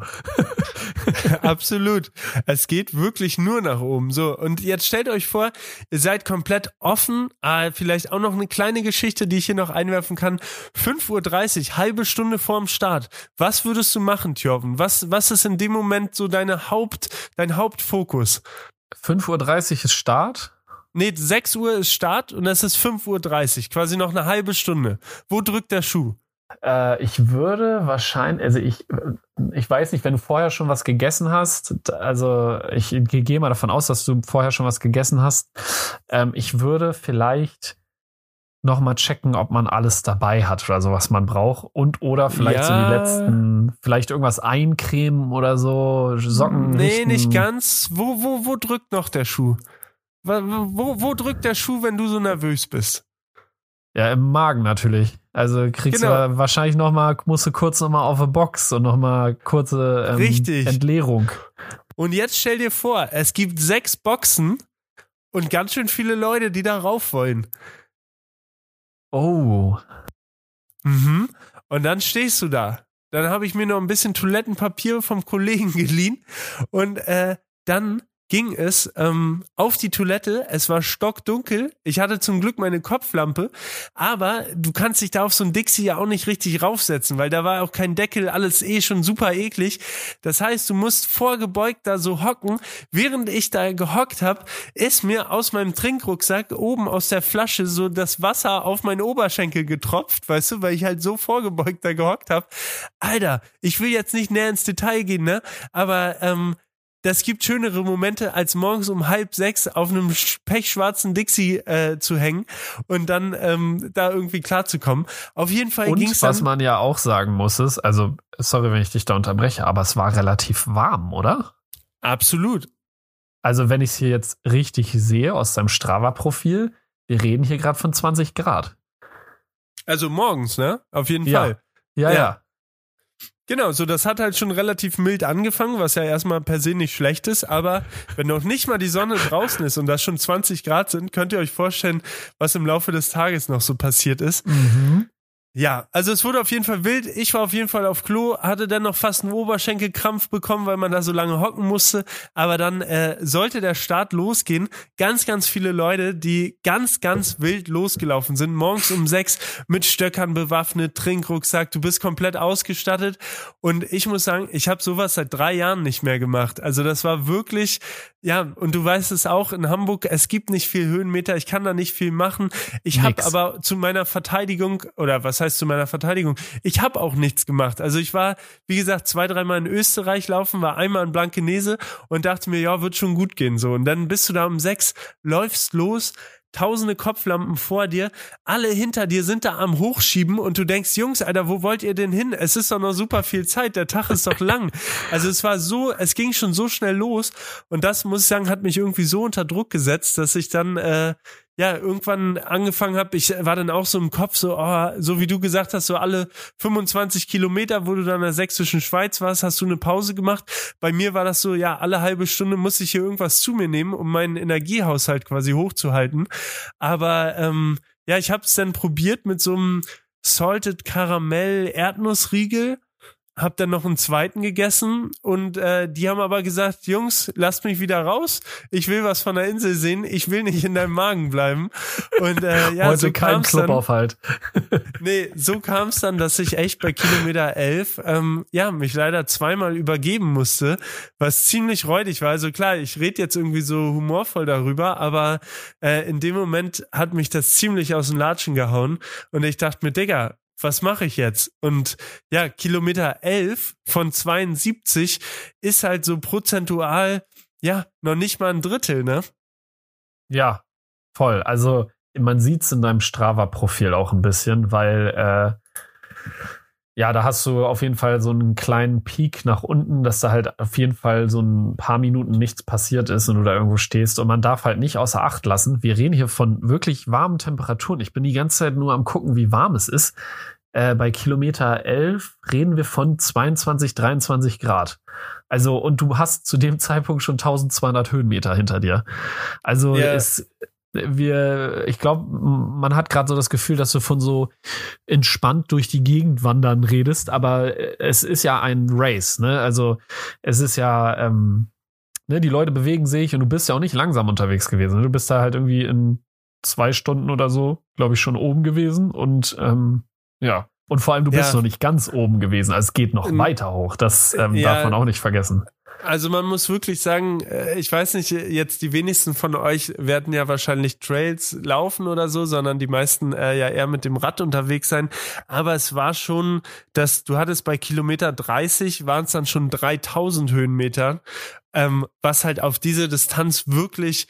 Absolut. 1.41 2.11
Es 2.45 2.67
geht 2.67 2.95
wirklich 2.95 3.37
nur 3.37 3.61
nach 3.61 3.79
oben. 3.79 4.11
So, 4.11 4.37
und 4.37 4.61
jetzt 4.61 4.85
stellt 4.85 5.07
euch 5.07 5.27
vor, 5.27 5.51
ihr 5.89 5.99
seid 5.99 6.25
komplett 6.25 6.69
offen. 6.79 7.29
Ah, 7.41 7.71
vielleicht 7.71 8.11
auch 8.11 8.19
noch 8.19 8.33
eine 8.33 8.47
kleine 8.47 8.83
Geschichte, 8.83 9.27
die 9.27 9.37
ich 9.37 9.45
hier 9.45 9.55
noch 9.55 9.69
einwerfen 9.69 10.15
kann. 10.15 10.39
5.30 10.77 11.69
Uhr, 11.71 11.77
halbe 11.77 12.05
Stunde 12.05 12.37
vorm 12.37 12.67
Start. 12.67 13.07
Was 13.37 13.65
würdest 13.65 13.95
du 13.95 13.99
machen, 13.99 14.35
Thjörven? 14.35 14.77
Was, 14.77 15.09
was 15.09 15.31
ist 15.31 15.45
in 15.45 15.57
dem 15.57 15.71
Moment 15.71 16.15
so 16.15 16.27
deine 16.27 16.69
Haupt, 16.69 17.31
dein 17.37 17.55
Hauptfokus? 17.55 18.43
5.30 19.03 19.71
Uhr 19.71 19.85
ist 19.85 19.93
Start. 19.93 20.54
Nee, 20.95 21.11
6 21.13 21.57
Uhr 21.57 21.73
ist 21.73 21.91
Start 21.91 22.31
und 22.31 22.47
es 22.47 22.63
ist 22.63 22.77
5.30 22.77 23.57
Uhr, 23.57 23.63
quasi 23.69 23.97
noch 23.97 24.11
eine 24.11 24.23
halbe 24.23 24.53
Stunde. 24.53 24.97
Wo 25.27 25.41
drückt 25.41 25.73
der 25.73 25.81
Schuh? 25.81 26.13
Äh, 26.63 27.03
ich 27.03 27.29
würde 27.29 27.85
wahrscheinlich, 27.85 28.45
also 28.45 28.59
ich, 28.59 28.85
ich 29.51 29.69
weiß 29.69 29.91
nicht, 29.91 30.05
wenn 30.05 30.13
du 30.13 30.19
vorher 30.19 30.51
schon 30.51 30.69
was 30.69 30.85
gegessen 30.85 31.31
hast, 31.31 31.91
also 31.91 32.59
ich 32.71 32.95
gehe 33.03 33.39
mal 33.41 33.49
davon 33.49 33.69
aus, 33.69 33.87
dass 33.87 34.05
du 34.05 34.21
vorher 34.25 34.51
schon 34.51 34.65
was 34.65 34.79
gegessen 34.79 35.21
hast. 35.21 35.49
Ähm, 36.07 36.31
ich 36.33 36.61
würde 36.61 36.93
vielleicht 36.93 37.77
noch 38.63 38.79
mal 38.79 38.95
checken, 38.95 39.35
ob 39.35 39.51
man 39.51 39.67
alles 39.67 40.01
dabei 40.01 40.45
hat 40.45 40.63
oder 40.69 40.79
so, 40.79 40.93
was 40.93 41.09
man 41.09 41.25
braucht. 41.25 41.67
Und 41.73 42.01
oder 42.01 42.29
vielleicht 42.29 42.59
ja. 42.59 42.63
so 42.63 42.73
die 42.73 42.97
letzten, 42.97 43.73
vielleicht 43.81 44.11
irgendwas 44.11 44.39
eincremen 44.39 45.33
oder 45.33 45.57
so, 45.57 46.17
Socken. 46.17 46.69
Nee, 46.69 46.87
richten. 46.87 47.09
nicht 47.09 47.33
ganz. 47.33 47.89
Wo, 47.91 48.23
wo, 48.23 48.45
wo 48.45 48.55
drückt 48.55 48.93
noch 48.93 49.09
der 49.09 49.25
Schuh? 49.25 49.57
Wo, 50.25 51.01
wo, 51.01 51.13
drückt 51.13 51.45
der 51.45 51.53
Schuh, 51.53 51.83
wenn 51.83 51.97
du 51.97 52.07
so 52.07 52.19
nervös 52.19 52.65
bist? 52.65 53.05
Ja, 53.95 54.11
im 54.11 54.31
Magen 54.31 54.63
natürlich. 54.63 55.17
Also 55.31 55.69
kriegst 55.71 56.01
genau. 56.01 56.29
du 56.29 56.37
wahrscheinlich 56.37 56.75
noch 56.75 56.91
mal, 56.91 57.15
musst 57.25 57.45
du 57.45 57.51
kurz 57.51 57.79
noch 57.79 57.89
mal 57.89 58.03
auf 58.03 58.19
eine 58.19 58.27
Box 58.27 58.71
und 58.71 58.81
noch 58.81 58.97
mal 58.97 59.35
kurze 59.35 60.07
ähm, 60.09 60.15
Richtig. 60.15 60.65
Entleerung. 60.65 61.31
Und 61.95 62.11
jetzt 62.13 62.37
stell 62.37 62.57
dir 62.57 62.71
vor, 62.71 63.09
es 63.11 63.33
gibt 63.33 63.59
sechs 63.59 63.95
Boxen 63.95 64.57
und 65.31 65.49
ganz 65.49 65.73
schön 65.73 65.87
viele 65.87 66.15
Leute, 66.15 66.49
die 66.49 66.63
da 66.63 66.77
rauf 66.77 67.13
wollen. 67.13 67.47
Oh. 69.11 69.77
Mhm. 70.83 71.29
Und 71.69 71.83
dann 71.83 72.01
stehst 72.01 72.41
du 72.41 72.47
da. 72.47 72.85
Dann 73.11 73.29
habe 73.29 73.45
ich 73.45 73.53
mir 73.53 73.65
noch 73.65 73.77
ein 73.77 73.87
bisschen 73.87 74.13
Toilettenpapier 74.13 75.01
vom 75.01 75.23
Kollegen 75.23 75.71
geliehen 75.73 76.25
und 76.71 76.97
äh, 76.97 77.37
dann 77.65 78.01
ging 78.29 78.53
es 78.53 78.91
ähm, 78.95 79.43
auf 79.55 79.77
die 79.77 79.89
Toilette. 79.89 80.47
Es 80.49 80.69
war 80.69 80.81
stockdunkel. 80.81 81.73
Ich 81.83 81.99
hatte 81.99 82.19
zum 82.19 82.41
Glück 82.41 82.57
meine 82.57 82.81
Kopflampe, 82.81 83.51
aber 83.93 84.45
du 84.55 84.71
kannst 84.71 85.01
dich 85.01 85.11
da 85.11 85.23
auf 85.23 85.33
so 85.33 85.43
ein 85.43 85.53
Dixie 85.53 85.85
ja 85.85 85.97
auch 85.97 86.07
nicht 86.07 86.27
richtig 86.27 86.61
raufsetzen, 86.61 87.17
weil 87.17 87.29
da 87.29 87.43
war 87.43 87.61
auch 87.61 87.71
kein 87.71 87.95
Deckel, 87.95 88.29
alles 88.29 88.61
eh 88.61 88.81
schon 88.81 89.03
super 89.03 89.33
eklig. 89.33 89.79
Das 90.21 90.41
heißt, 90.41 90.69
du 90.69 90.73
musst 90.73 91.05
vorgebeugt 91.05 91.81
da 91.83 91.97
so 91.97 92.23
hocken. 92.23 92.59
Während 92.91 93.29
ich 93.29 93.51
da 93.51 93.71
gehockt 93.73 94.21
habe, 94.21 94.45
ist 94.73 95.03
mir 95.03 95.31
aus 95.31 95.53
meinem 95.53 95.75
Trinkrucksack 95.75 96.51
oben 96.51 96.87
aus 96.87 97.09
der 97.09 97.21
Flasche 97.21 97.67
so 97.67 97.89
das 97.89 98.21
Wasser 98.21 98.65
auf 98.65 98.83
meinen 98.83 99.01
Oberschenkel 99.01 99.65
getropft, 99.65 100.27
weißt 100.27 100.51
du, 100.51 100.61
weil 100.61 100.73
ich 100.73 100.83
halt 100.83 101.01
so 101.01 101.17
vorgebeugt 101.17 101.85
da 101.85 101.93
gehockt 101.93 102.29
habe. 102.29 102.47
Alter, 102.99 103.41
ich 103.61 103.79
will 103.79 103.89
jetzt 103.89 104.13
nicht 104.13 104.31
näher 104.31 104.49
ins 104.49 104.63
Detail 104.63 105.03
gehen, 105.03 105.23
ne? 105.23 105.41
Aber 105.71 106.21
ähm, 106.21 106.55
das 107.05 107.21
gibt 107.21 107.43
schönere 107.43 107.83
Momente, 107.83 108.33
als 108.33 108.55
morgens 108.55 108.89
um 108.89 109.07
halb 109.07 109.35
sechs 109.35 109.67
auf 109.67 109.91
einem 109.91 110.11
pechschwarzen 110.45 111.13
Dixie 111.13 111.57
äh, 111.57 111.99
zu 111.99 112.17
hängen 112.17 112.47
und 112.87 113.05
dann 113.05 113.35
ähm, 113.39 113.91
da 113.93 114.09
irgendwie 114.09 114.41
klarzukommen. 114.41 115.05
Auf 115.35 115.51
jeden 115.51 115.69
Fall 115.69 115.93
ging 115.93 116.09
es 116.09 116.23
was 116.23 116.41
man 116.41 116.59
ja 116.59 116.77
auch 116.79 116.97
sagen 116.97 117.31
muss 117.31 117.59
ist, 117.59 117.77
also 117.77 118.17
sorry, 118.39 118.71
wenn 118.71 118.81
ich 118.81 118.89
dich 118.89 119.05
da 119.05 119.15
unterbreche, 119.15 119.67
aber 119.67 119.81
es 119.81 119.95
war 119.95 120.15
relativ 120.15 120.65
warm, 120.65 121.13
oder? 121.13 121.53
Absolut. 122.01 122.69
Also 123.43 123.69
wenn 123.69 123.81
ich 123.81 123.91
es 123.91 123.97
hier 123.97 124.09
jetzt 124.09 124.39
richtig 124.43 124.91
sehe 124.93 125.35
aus 125.35 125.53
deinem 125.53 125.67
Strava-Profil, 125.67 126.73
wir 127.05 127.21
reden 127.21 127.43
hier 127.43 127.59
gerade 127.59 127.77
von 127.77 127.93
20 127.93 128.33
Grad. 128.33 128.77
Also 129.85 130.09
morgens, 130.09 130.57
ne? 130.57 130.81
Auf 130.89 131.11
jeden 131.11 131.27
ja. 131.27 131.39
Fall. 131.39 131.61
Ja, 131.93 132.09
ja. 132.09 132.15
ja. 132.15 132.41
Genau, 133.47 133.71
so 133.71 133.85
das 133.85 134.05
hat 134.05 134.19
halt 134.19 134.35
schon 134.35 134.49
relativ 134.49 134.97
mild 134.97 135.23
angefangen, 135.23 135.79
was 135.79 135.93
ja 135.95 136.03
erstmal 136.03 136.41
per 136.41 136.59
se 136.59 136.73
nicht 136.73 136.95
schlecht 136.95 137.27
ist, 137.27 137.43
aber 137.43 137.85
wenn 138.15 138.25
noch 138.25 138.43
nicht 138.43 138.67
mal 138.67 138.79
die 138.79 138.87
Sonne 138.87 139.15
draußen 139.15 139.63
ist 139.63 139.77
und 139.77 139.85
das 139.85 140.01
schon 140.01 140.17
20 140.17 140.63
Grad 140.63 140.89
sind, 140.89 141.11
könnt 141.11 141.31
ihr 141.31 141.37
euch 141.39 141.51
vorstellen, 141.51 142.01
was 142.39 142.55
im 142.55 142.65
Laufe 142.65 142.91
des 142.91 143.09
Tages 143.09 143.47
noch 143.47 143.61
so 143.61 143.75
passiert 143.75 144.19
ist. 144.19 144.47
Mhm. 144.47 145.09
Ja, 145.57 145.87
also 145.93 146.11
es 146.11 146.25
wurde 146.25 146.41
auf 146.41 146.51
jeden 146.51 146.65
Fall 146.65 146.83
wild. 146.83 147.05
Ich 147.05 147.33
war 147.33 147.39
auf 147.39 147.53
jeden 147.53 147.69
Fall 147.69 147.85
auf 147.85 148.03
Klo, 148.03 148.37
hatte 148.37 148.67
dann 148.67 148.83
noch 148.83 148.95
fast 148.97 149.23
einen 149.23 149.31
Oberschenkelkrampf 149.31 150.27
bekommen, 150.27 150.65
weil 150.65 150.75
man 150.75 150.91
da 150.91 151.01
so 151.01 151.13
lange 151.13 151.39
hocken 151.39 151.65
musste. 151.65 152.03
Aber 152.33 152.57
dann 152.57 152.81
äh, 152.81 153.15
sollte 153.21 153.61
der 153.61 153.73
Start 153.73 154.11
losgehen. 154.11 154.67
Ganz, 154.97 155.25
ganz 155.25 155.47
viele 155.47 155.71
Leute, 155.71 156.13
die 156.13 156.59
ganz, 156.65 156.99
ganz 156.99 157.39
wild 157.39 157.69
losgelaufen 157.69 158.35
sind. 158.35 158.53
Morgens 158.53 158.91
um 158.91 159.07
sechs 159.07 159.39
mit 159.69 159.85
Stöckern 159.85 160.33
bewaffnet, 160.33 160.95
Trinkrucksack. 160.95 161.71
Du 161.71 161.79
bist 161.79 162.01
komplett 162.01 162.35
ausgestattet. 162.35 163.17
Und 163.61 163.89
ich 163.93 164.07
muss 164.07 164.25
sagen, 164.25 164.49
ich 164.51 164.67
habe 164.67 164.83
sowas 164.83 165.13
seit 165.13 165.33
drei 165.33 165.53
Jahren 165.53 165.83
nicht 165.83 166.03
mehr 166.03 166.19
gemacht. 166.19 166.61
Also 166.61 166.83
das 166.83 167.05
war 167.05 167.27
wirklich, 167.27 167.79
ja, 168.21 168.41
und 168.55 168.75
du 168.75 168.83
weißt 168.83 169.13
es 169.13 169.25
auch 169.25 169.53
in 169.53 169.69
Hamburg, 169.69 170.03
es 170.03 170.27
gibt 170.27 170.49
nicht 170.49 170.67
viel 170.67 170.85
Höhenmeter. 170.85 171.37
Ich 171.37 171.45
kann 171.45 171.63
da 171.63 171.73
nicht 171.73 171.93
viel 171.93 172.11
machen. 172.11 172.49
Ich 172.83 172.99
habe 172.99 173.23
aber 173.23 173.61
zu 173.61 173.77
meiner 173.77 174.05
Verteidigung, 174.05 174.83
oder 174.97 175.23
was 175.23 175.39
heißt 175.39 175.44
zu 175.53 175.65
meiner 175.65 175.87
Verteidigung, 175.87 176.35
ich 176.63 176.81
habe 176.81 176.99
auch 176.99 177.15
nichts 177.15 177.45
gemacht. 177.45 177.81
Also 177.81 177.99
ich 177.99 178.13
war, 178.13 178.35
wie 178.67 178.75
gesagt, 178.75 179.07
zwei, 179.07 179.27
dreimal 179.27 179.59
in 179.59 179.67
Österreich 179.67 180.27
laufen, 180.27 180.61
war 180.61 180.77
einmal 180.77 181.05
in 181.05 181.11
Blankenese 181.11 181.77
und 182.09 182.25
dachte 182.25 182.49
mir, 182.49 182.59
ja, 182.59 182.81
wird 182.81 182.95
schon 182.95 183.15
gut 183.15 183.35
gehen 183.35 183.57
so. 183.57 183.73
Und 183.73 183.85
dann 183.85 184.07
bist 184.07 184.27
du 184.29 184.33
da 184.33 184.45
um 184.45 184.59
sechs, 184.59 184.93
läufst 185.23 185.73
los, 185.73 186.13
tausende 186.55 186.95
Kopflampen 186.95 187.57
vor 187.57 187.87
dir, 187.87 188.11
alle 188.45 188.69
hinter 188.69 189.07
dir 189.07 189.23
sind 189.23 189.45
da 189.45 189.57
am 189.57 189.77
Hochschieben 189.77 190.39
und 190.39 190.57
du 190.57 190.63
denkst, 190.63 190.95
Jungs, 190.95 191.21
Alter, 191.21 191.47
wo 191.47 191.61
wollt 191.61 191.83
ihr 191.83 191.93
denn 191.93 192.11
hin? 192.11 192.33
Es 192.33 192.55
ist 192.55 192.71
doch 192.71 192.79
noch 192.79 192.93
super 192.93 193.23
viel 193.23 193.45
Zeit, 193.45 193.75
der 193.75 193.87
Tag 193.87 194.09
ist 194.09 194.25
doch 194.25 194.39
lang. 194.39 194.71
Also 195.11 195.29
es 195.29 195.43
war 195.43 195.59
so, 195.59 195.91
es 195.93 196.15
ging 196.15 196.33
schon 196.33 196.53
so 196.53 196.67
schnell 196.67 196.95
los 196.95 197.31
und 197.69 197.83
das, 197.83 198.05
muss 198.05 198.21
ich 198.21 198.27
sagen, 198.27 198.49
hat 198.49 198.63
mich 198.63 198.77
irgendwie 198.77 199.03
so 199.03 199.23
unter 199.23 199.45
Druck 199.45 199.69
gesetzt, 199.69 200.17
dass 200.17 200.35
ich 200.35 200.49
dann 200.49 200.77
äh, 200.77 201.15
ja, 201.57 201.77
irgendwann 201.77 202.37
angefangen 202.37 202.97
habe, 202.97 203.15
ich 203.15 203.29
war 203.39 203.55
dann 203.55 203.69
auch 203.69 203.85
so 203.85 203.97
im 203.97 204.09
Kopf 204.09 204.35
so, 204.35 204.57
oh, 204.57 204.91
so 204.97 205.19
wie 205.21 205.27
du 205.27 205.39
gesagt 205.39 205.73
hast, 205.73 205.87
so 205.87 205.95
alle 205.95 206.27
25 206.57 207.27
Kilometer, 207.27 207.87
wo 207.87 207.95
du 207.95 208.03
dann 208.03 208.15
in 208.15 208.21
der 208.23 208.33
sächsischen 208.33 208.81
Schweiz 208.81 209.21
warst, 209.21 209.43
hast 209.43 209.61
du 209.61 209.65
eine 209.65 209.77
Pause 209.77 210.15
gemacht. 210.15 210.75
Bei 210.81 210.91
mir 210.91 211.13
war 211.13 211.23
das 211.23 211.41
so, 211.41 211.55
ja, 211.55 211.77
alle 211.77 212.01
halbe 212.01 212.27
Stunde 212.27 212.57
muss 212.57 212.81
ich 212.81 212.91
hier 212.91 213.01
irgendwas 213.01 213.39
zu 213.39 213.53
mir 213.53 213.69
nehmen, 213.69 213.93
um 213.93 214.11
meinen 214.11 214.35
Energiehaushalt 214.35 215.23
quasi 215.25 215.53
hochzuhalten. 215.53 216.27
Aber 216.77 217.37
ähm, 217.37 217.79
ja, 218.05 218.17
ich 218.17 218.31
habe 218.31 218.43
es 218.43 218.53
dann 218.53 218.73
probiert 218.73 219.25
mit 219.25 219.39
so 219.39 219.55
einem 219.55 219.81
Salted 220.23 220.83
Karamell 220.83 221.71
Erdnussriegel 221.73 222.79
hab 223.37 223.57
dann 223.57 223.69
noch 223.69 223.83
einen 223.83 223.97
zweiten 223.97 224.41
gegessen 224.41 225.11
und 225.21 225.57
äh, 225.57 225.89
die 225.91 226.07
haben 226.07 226.21
aber 226.21 226.41
gesagt, 226.41 226.87
Jungs, 226.87 227.31
lasst 227.35 227.65
mich 227.65 227.81
wieder 227.81 228.01
raus. 228.01 228.39
Ich 228.71 228.87
will 228.87 229.03
was 229.03 229.21
von 229.21 229.35
der 229.35 229.47
Insel 229.49 229.75
sehen. 229.75 230.05
Ich 230.05 230.29
will 230.29 230.43
nicht 230.43 230.63
in 230.63 230.73
deinem 230.73 230.93
Magen 230.93 231.31
bleiben. 231.31 231.69
Und 232.19 232.43
äh, 232.43 232.71
ja, 232.73 232.87
Heute 232.87 232.97
so 232.97 233.11
kein 233.11 233.41
Clubaufhalt. 233.41 234.17
nee, 235.01 235.31
so 235.35 235.59
kam 235.59 235.89
es 235.89 235.99
dann, 235.99 236.17
dass 236.17 236.39
ich 236.39 236.57
echt 236.57 236.81
bei 236.81 236.93
Kilometer 236.93 237.57
11 237.57 238.01
ähm, 238.05 238.45
ja 238.51 238.71
mich 238.71 238.93
leider 238.93 239.25
zweimal 239.27 239.75
übergeben 239.75 240.31
musste, 240.31 240.77
was 241.19 241.43
ziemlich 241.45 241.85
räudig 241.85 242.21
war. 242.21 242.29
Also 242.29 242.51
klar, 242.51 242.77
ich 242.77 242.99
rede 242.99 243.21
jetzt 243.21 243.35
irgendwie 243.35 243.61
so 243.61 243.75
humorvoll 243.75 244.45
darüber, 244.45 244.97
aber 245.01 245.39
äh, 245.81 246.07
in 246.09 246.21
dem 246.21 246.35
Moment 246.35 246.87
hat 246.93 247.13
mich 247.13 247.29
das 247.29 247.53
ziemlich 247.53 247.95
aus 247.95 248.09
den 248.09 248.17
Latschen 248.17 248.55
gehauen 248.55 248.99
und 249.31 249.43
ich 249.43 249.57
dachte 249.57 249.85
mir, 249.85 249.91
Digga, 249.91 250.37
was 250.59 250.81
mache 250.81 251.05
ich 251.05 251.17
jetzt? 251.17 251.51
Und 251.61 251.97
ja, 252.31 252.49
Kilometer 252.49 253.23
11 253.23 253.75
von 253.87 254.11
72 254.11 255.19
ist 255.61 255.83
halt 255.83 256.05
so 256.05 256.19
prozentual, 256.19 257.25
ja, 257.61 257.85
noch 258.01 258.15
nicht 258.15 258.39
mal 258.39 258.49
ein 258.49 258.61
Drittel, 258.61 259.03
ne? 259.03 259.21
Ja, 260.29 260.63
voll. 261.15 261.43
Also 261.43 261.89
man 262.17 262.39
sieht's 262.39 262.71
in 262.71 262.81
deinem 262.81 263.01
Strava-Profil 263.01 263.93
auch 263.93 264.13
ein 264.13 264.21
bisschen, 264.21 264.71
weil 264.71 265.07
äh, 265.09 266.31
ja, 266.97 267.11
da 267.11 267.23
hast 267.23 267.45
du 267.45 267.65
auf 267.65 267.81
jeden 267.81 267.95
Fall 267.95 268.21
so 268.21 268.29
einen 268.29 268.55
kleinen 268.55 269.03
Peak 269.03 269.43
nach 269.43 269.63
unten, 269.63 270.03
dass 270.03 270.21
da 270.21 270.31
halt 270.31 270.57
auf 270.59 270.77
jeden 270.77 270.93
Fall 270.93 271.29
so 271.29 271.41
ein 271.41 271.75
paar 271.75 271.97
Minuten 271.97 272.31
nichts 272.31 272.63
passiert 272.63 273.09
ist 273.09 273.27
und 273.27 273.35
du 273.35 273.43
da 273.43 273.53
irgendwo 273.53 273.75
stehst. 273.75 274.17
Und 274.17 274.27
man 274.27 274.41
darf 274.41 274.63
halt 274.63 274.79
nicht 274.79 274.97
außer 274.97 275.21
Acht 275.21 275.45
lassen. 275.45 275.83
Wir 275.83 275.97
reden 275.97 276.13
hier 276.13 276.29
von 276.29 276.57
wirklich 276.61 277.11
warmen 277.11 277.37
Temperaturen. 277.37 277.99
Ich 277.99 278.13
bin 278.13 278.23
die 278.23 278.31
ganze 278.31 278.59
Zeit 278.59 278.75
nur 278.77 278.93
am 278.93 279.03
gucken, 279.03 279.35
wie 279.35 279.51
warm 279.51 279.75
es 279.75 279.89
ist. 279.89 280.15
Äh, 280.71 280.95
bei 280.95 281.11
Kilometer 281.11 281.85
11 281.85 282.37
reden 282.49 282.77
wir 282.77 282.85
von 282.85 283.19
22, 283.19 283.93
23 283.93 284.59
Grad. 284.59 284.99
Also, 285.49 285.77
und 285.77 285.99
du 285.99 286.17
hast 286.17 286.45
zu 286.45 286.55
dem 286.55 286.79
Zeitpunkt 286.79 287.23
schon 287.23 287.33
1200 287.33 288.13
Höhenmeter 288.13 288.55
hinter 288.55 288.79
dir. 288.79 289.03
Also, 289.63 289.97
yeah. 289.97 290.13
es, 290.13 290.49
wir, 290.95 291.87
ich 291.87 291.99
glaube, 291.99 292.25
man 292.29 292.95
hat 292.95 293.09
gerade 293.09 293.27
so 293.27 293.35
das 293.35 293.49
Gefühl, 293.49 293.75
dass 293.75 293.91
du 293.91 293.99
von 293.99 294.19
so 294.19 294.49
entspannt 295.05 295.71
durch 295.71 295.87
die 295.87 296.03
Gegend 296.03 296.43
wandern 296.43 296.83
redest, 296.83 297.29
aber 297.29 297.99
es 297.99 298.23
ist 298.23 298.43
ja 298.43 298.61
ein 298.61 298.87
Race, 298.91 299.39
ne? 299.39 299.59
Also 299.59 299.97
es 300.41 300.59
ist 300.59 300.75
ja, 300.75 301.17
ähm, 301.17 301.67
ne, 302.27 302.41
die 302.41 302.49
Leute 302.49 302.71
bewegen 302.71 303.05
sich 303.05 303.33
und 303.33 303.41
du 303.41 303.45
bist 303.45 303.69
ja 303.69 303.75
auch 303.75 303.79
nicht 303.79 303.93
langsam 303.93 304.29
unterwegs 304.29 304.69
gewesen. 304.69 304.97
Ne? 304.97 305.03
Du 305.03 305.09
bist 305.09 305.29
da 305.29 305.41
halt 305.41 305.55
irgendwie 305.55 305.83
in 305.83 306.23
zwei 306.63 306.91
Stunden 306.91 307.29
oder 307.29 307.49
so, 307.49 307.83
glaube 307.95 308.15
ich, 308.15 308.19
schon 308.19 308.35
oben 308.35 308.63
gewesen 308.63 309.11
und 309.11 309.55
ähm, 309.59 310.03
ja. 310.41 310.69
Und 310.87 310.99
vor 310.99 311.15
allem, 311.15 311.25
du 311.25 311.31
bist 311.31 311.51
ja. 311.51 311.55
noch 311.55 311.63
nicht 311.63 311.79
ganz 311.79 312.13
oben 312.13 312.39
gewesen. 312.39 312.71
Also 312.71 312.87
es 312.87 312.93
geht 312.93 313.15
noch 313.15 313.31
weiter 313.35 313.73
hoch. 313.73 313.95
Das 313.95 314.35
ähm, 314.35 314.53
ja. 314.53 314.73
darf 314.73 314.83
man 314.83 314.93
auch 314.93 315.05
nicht 315.05 315.19
vergessen. 315.19 315.65
Also 316.05 316.29
man 316.29 316.45
muss 316.45 316.69
wirklich 316.69 317.01
sagen, 317.01 317.41
äh, 317.41 317.77
ich 317.79 317.91
weiß 317.91 318.13
nicht, 318.13 318.31
jetzt 318.31 318.81
die 318.81 318.91
wenigsten 318.91 319.33
von 319.33 319.55
euch 319.55 319.93
werden 319.97 320.33
ja 320.33 320.47
wahrscheinlich 320.47 320.99
Trails 320.99 321.57
laufen 321.63 322.07
oder 322.07 322.29
so, 322.29 322.45
sondern 322.45 322.79
die 322.79 322.87
meisten 322.87 323.33
äh, 323.33 323.57
ja 323.57 323.69
eher 323.69 323.87
mit 323.87 324.05
dem 324.05 324.17
Rad 324.17 324.41
unterwegs 324.41 324.89
sein. 324.89 325.09
Aber 325.47 325.73
es 325.73 325.95
war 325.95 326.13
schon, 326.13 326.61
dass 326.93 327.23
du 327.23 327.37
hattest 327.37 327.63
bei 327.63 327.77
Kilometer 327.77 328.31
30 328.31 329.05
waren 329.05 329.25
es 329.25 329.31
dann 329.31 329.45
schon 329.45 329.69
3000 329.69 330.51
Höhenmeter, 330.51 331.21
ähm, 331.73 332.05
was 332.21 332.45
halt 332.45 332.61
auf 332.61 332.79
diese 332.79 333.09
Distanz 333.09 333.63
wirklich 333.67 334.27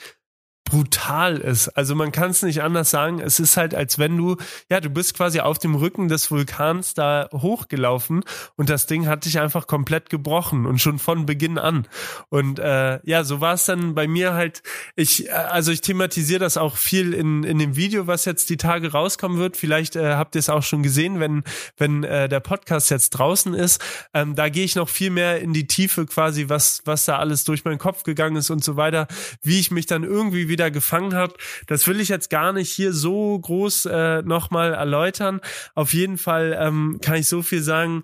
brutal 0.66 1.38
ist. 1.38 1.70
Also 1.70 1.94
man 1.94 2.12
kann 2.12 2.32
es 2.32 2.42
nicht 2.42 2.64
anders 2.64 2.90
sagen. 2.90 3.20
Es 3.20 3.40
ist 3.40 3.56
halt, 3.56 3.76
als 3.76 4.00
wenn 4.00 4.18
du, 4.18 4.36
ja, 4.70 4.82
du 4.82 4.90
bist 4.90 5.16
quasi 5.16 5.40
auf 5.40 5.60
dem 5.60 5.76
Rücken 5.76 6.08
des 6.08 6.32
Vulkans 6.32 6.96
da 6.96 7.30
hochgelaufen 7.32 8.24
und 8.56 8.70
das 8.70 8.88
Ding 8.88 9.08
hat 9.08 9.26
dich 9.26 9.40
einfach 9.40 9.68
komplett 9.68 10.10
gebrochen 10.10 10.66
und 10.66 10.82
schon 10.82 10.98
von 10.98 11.28
Beginn 11.28 11.60
an. 11.60 11.88
Und 12.30 12.58
äh, 12.58 13.00
ja, 13.04 13.24
so 13.24 13.42
war 13.42 13.54
es 13.54 13.66
dann 13.66 13.94
bei 13.94 14.08
mir 14.08 14.34
halt. 14.34 14.64
Ich, 14.96 15.28
äh, 15.28 15.32
also 15.32 15.72
ich 15.72 15.82
thematisiere 15.82 16.40
das 16.40 16.58
auch 16.58 16.78
viel 16.78 17.14
in 17.14 17.44
in 17.44 17.60
dem 17.60 17.76
Video, 17.76 18.08
was 18.08 18.26
jetzt 18.26 18.50
die 18.50 18.58
Tage 18.58 18.92
rauskommen 18.92 19.38
wird. 19.38 19.58
Vielleicht 19.58 19.96
äh, 19.96 20.16
habt 20.16 20.36
ihr 20.36 20.40
es 20.40 20.50
auch 20.50 20.64
schon 20.64 20.82
gesehen, 20.82 21.20
wenn 21.20 21.44
wenn 21.78 22.04
äh, 22.04 22.28
der 22.28 22.40
Podcast 22.40 22.90
jetzt 22.90 23.12
draußen 23.12 23.54
ist. 23.54 23.80
Ähm, 24.16 24.36
da 24.36 24.50
gehe 24.50 24.66
ich 24.66 24.76
noch 24.76 24.90
viel 24.90 25.12
mehr 25.12 25.42
in 25.42 25.54
die 25.54 25.68
Tiefe, 25.68 26.08
quasi 26.08 26.50
was 26.50 26.82
was 26.86 27.06
da 27.06 27.20
alles 27.20 27.44
durch 27.44 27.66
meinen 27.66 27.78
Kopf 27.78 28.02
gegangen 28.02 28.36
ist 28.38 28.50
und 28.50 28.64
so 28.64 28.78
weiter, 28.78 29.08
wie 29.44 29.60
ich 29.60 29.70
mich 29.70 29.86
dann 29.86 30.04
irgendwie 30.04 30.50
wieder 30.50 30.55
gefangen 30.70 31.16
hat. 31.16 31.36
Das 31.68 31.88
will 31.88 32.00
ich 32.00 32.10
jetzt 32.10 32.30
gar 32.30 32.54
nicht 32.54 32.72
hier 32.72 32.94
so 32.94 33.38
groß 33.40 33.86
äh, 33.86 34.22
nochmal 34.24 34.74
erläutern. 34.74 35.42
Auf 35.74 35.94
jeden 35.94 36.18
Fall 36.18 36.58
ähm, 36.60 37.00
kann 37.02 37.16
ich 37.16 37.28
so 37.28 37.42
viel 37.42 37.62
sagen, 37.62 38.04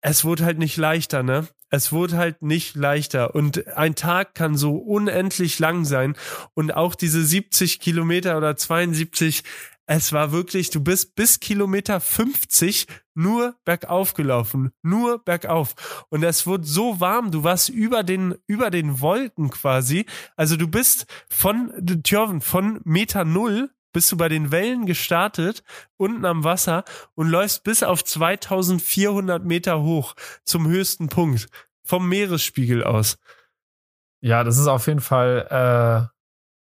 es 0.00 0.24
wurde 0.24 0.44
halt 0.44 0.58
nicht 0.58 0.76
leichter, 0.76 1.22
ne? 1.22 1.48
Es 1.68 1.90
wurde 1.90 2.16
halt 2.16 2.42
nicht 2.42 2.76
leichter. 2.76 3.34
Und 3.34 3.66
ein 3.76 3.96
Tag 3.96 4.34
kann 4.34 4.56
so 4.56 4.76
unendlich 4.76 5.58
lang 5.58 5.84
sein. 5.84 6.14
Und 6.54 6.72
auch 6.72 6.94
diese 6.94 7.24
70 7.24 7.80
Kilometer 7.80 8.36
oder 8.36 8.56
72, 8.56 9.42
es 9.86 10.12
war 10.12 10.32
wirklich, 10.32 10.70
du 10.70 10.82
bist 10.82 11.14
bis 11.14 11.40
Kilometer 11.40 12.00
50 12.00 12.86
nur 13.14 13.54
bergauf 13.64 14.14
gelaufen, 14.14 14.72
nur 14.82 15.24
bergauf. 15.24 16.06
Und 16.10 16.22
es 16.22 16.46
wurde 16.46 16.64
so 16.64 17.00
warm, 17.00 17.30
du 17.30 17.44
warst 17.44 17.68
über 17.68 18.02
den, 18.02 18.34
über 18.46 18.70
den 18.70 19.00
Wolken 19.00 19.50
quasi. 19.50 20.06
Also 20.36 20.56
du 20.56 20.68
bist 20.68 21.06
von, 21.28 21.72
Tjörven, 22.02 22.40
von 22.40 22.80
Meter 22.84 23.24
Null 23.24 23.70
bist 23.92 24.12
du 24.12 24.18
bei 24.18 24.28
den 24.28 24.50
Wellen 24.50 24.84
gestartet, 24.84 25.62
unten 25.96 26.26
am 26.26 26.44
Wasser 26.44 26.84
und 27.14 27.28
läufst 27.28 27.64
bis 27.64 27.82
auf 27.82 28.04
2400 28.04 29.42
Meter 29.42 29.80
hoch 29.80 30.14
zum 30.44 30.66
höchsten 30.66 31.08
Punkt 31.08 31.48
vom 31.82 32.06
Meeresspiegel 32.06 32.84
aus. 32.84 33.16
Ja, 34.20 34.44
das 34.44 34.58
ist 34.58 34.66
auf 34.66 34.86
jeden 34.86 35.00
Fall, 35.00 35.46
äh, 35.50 36.15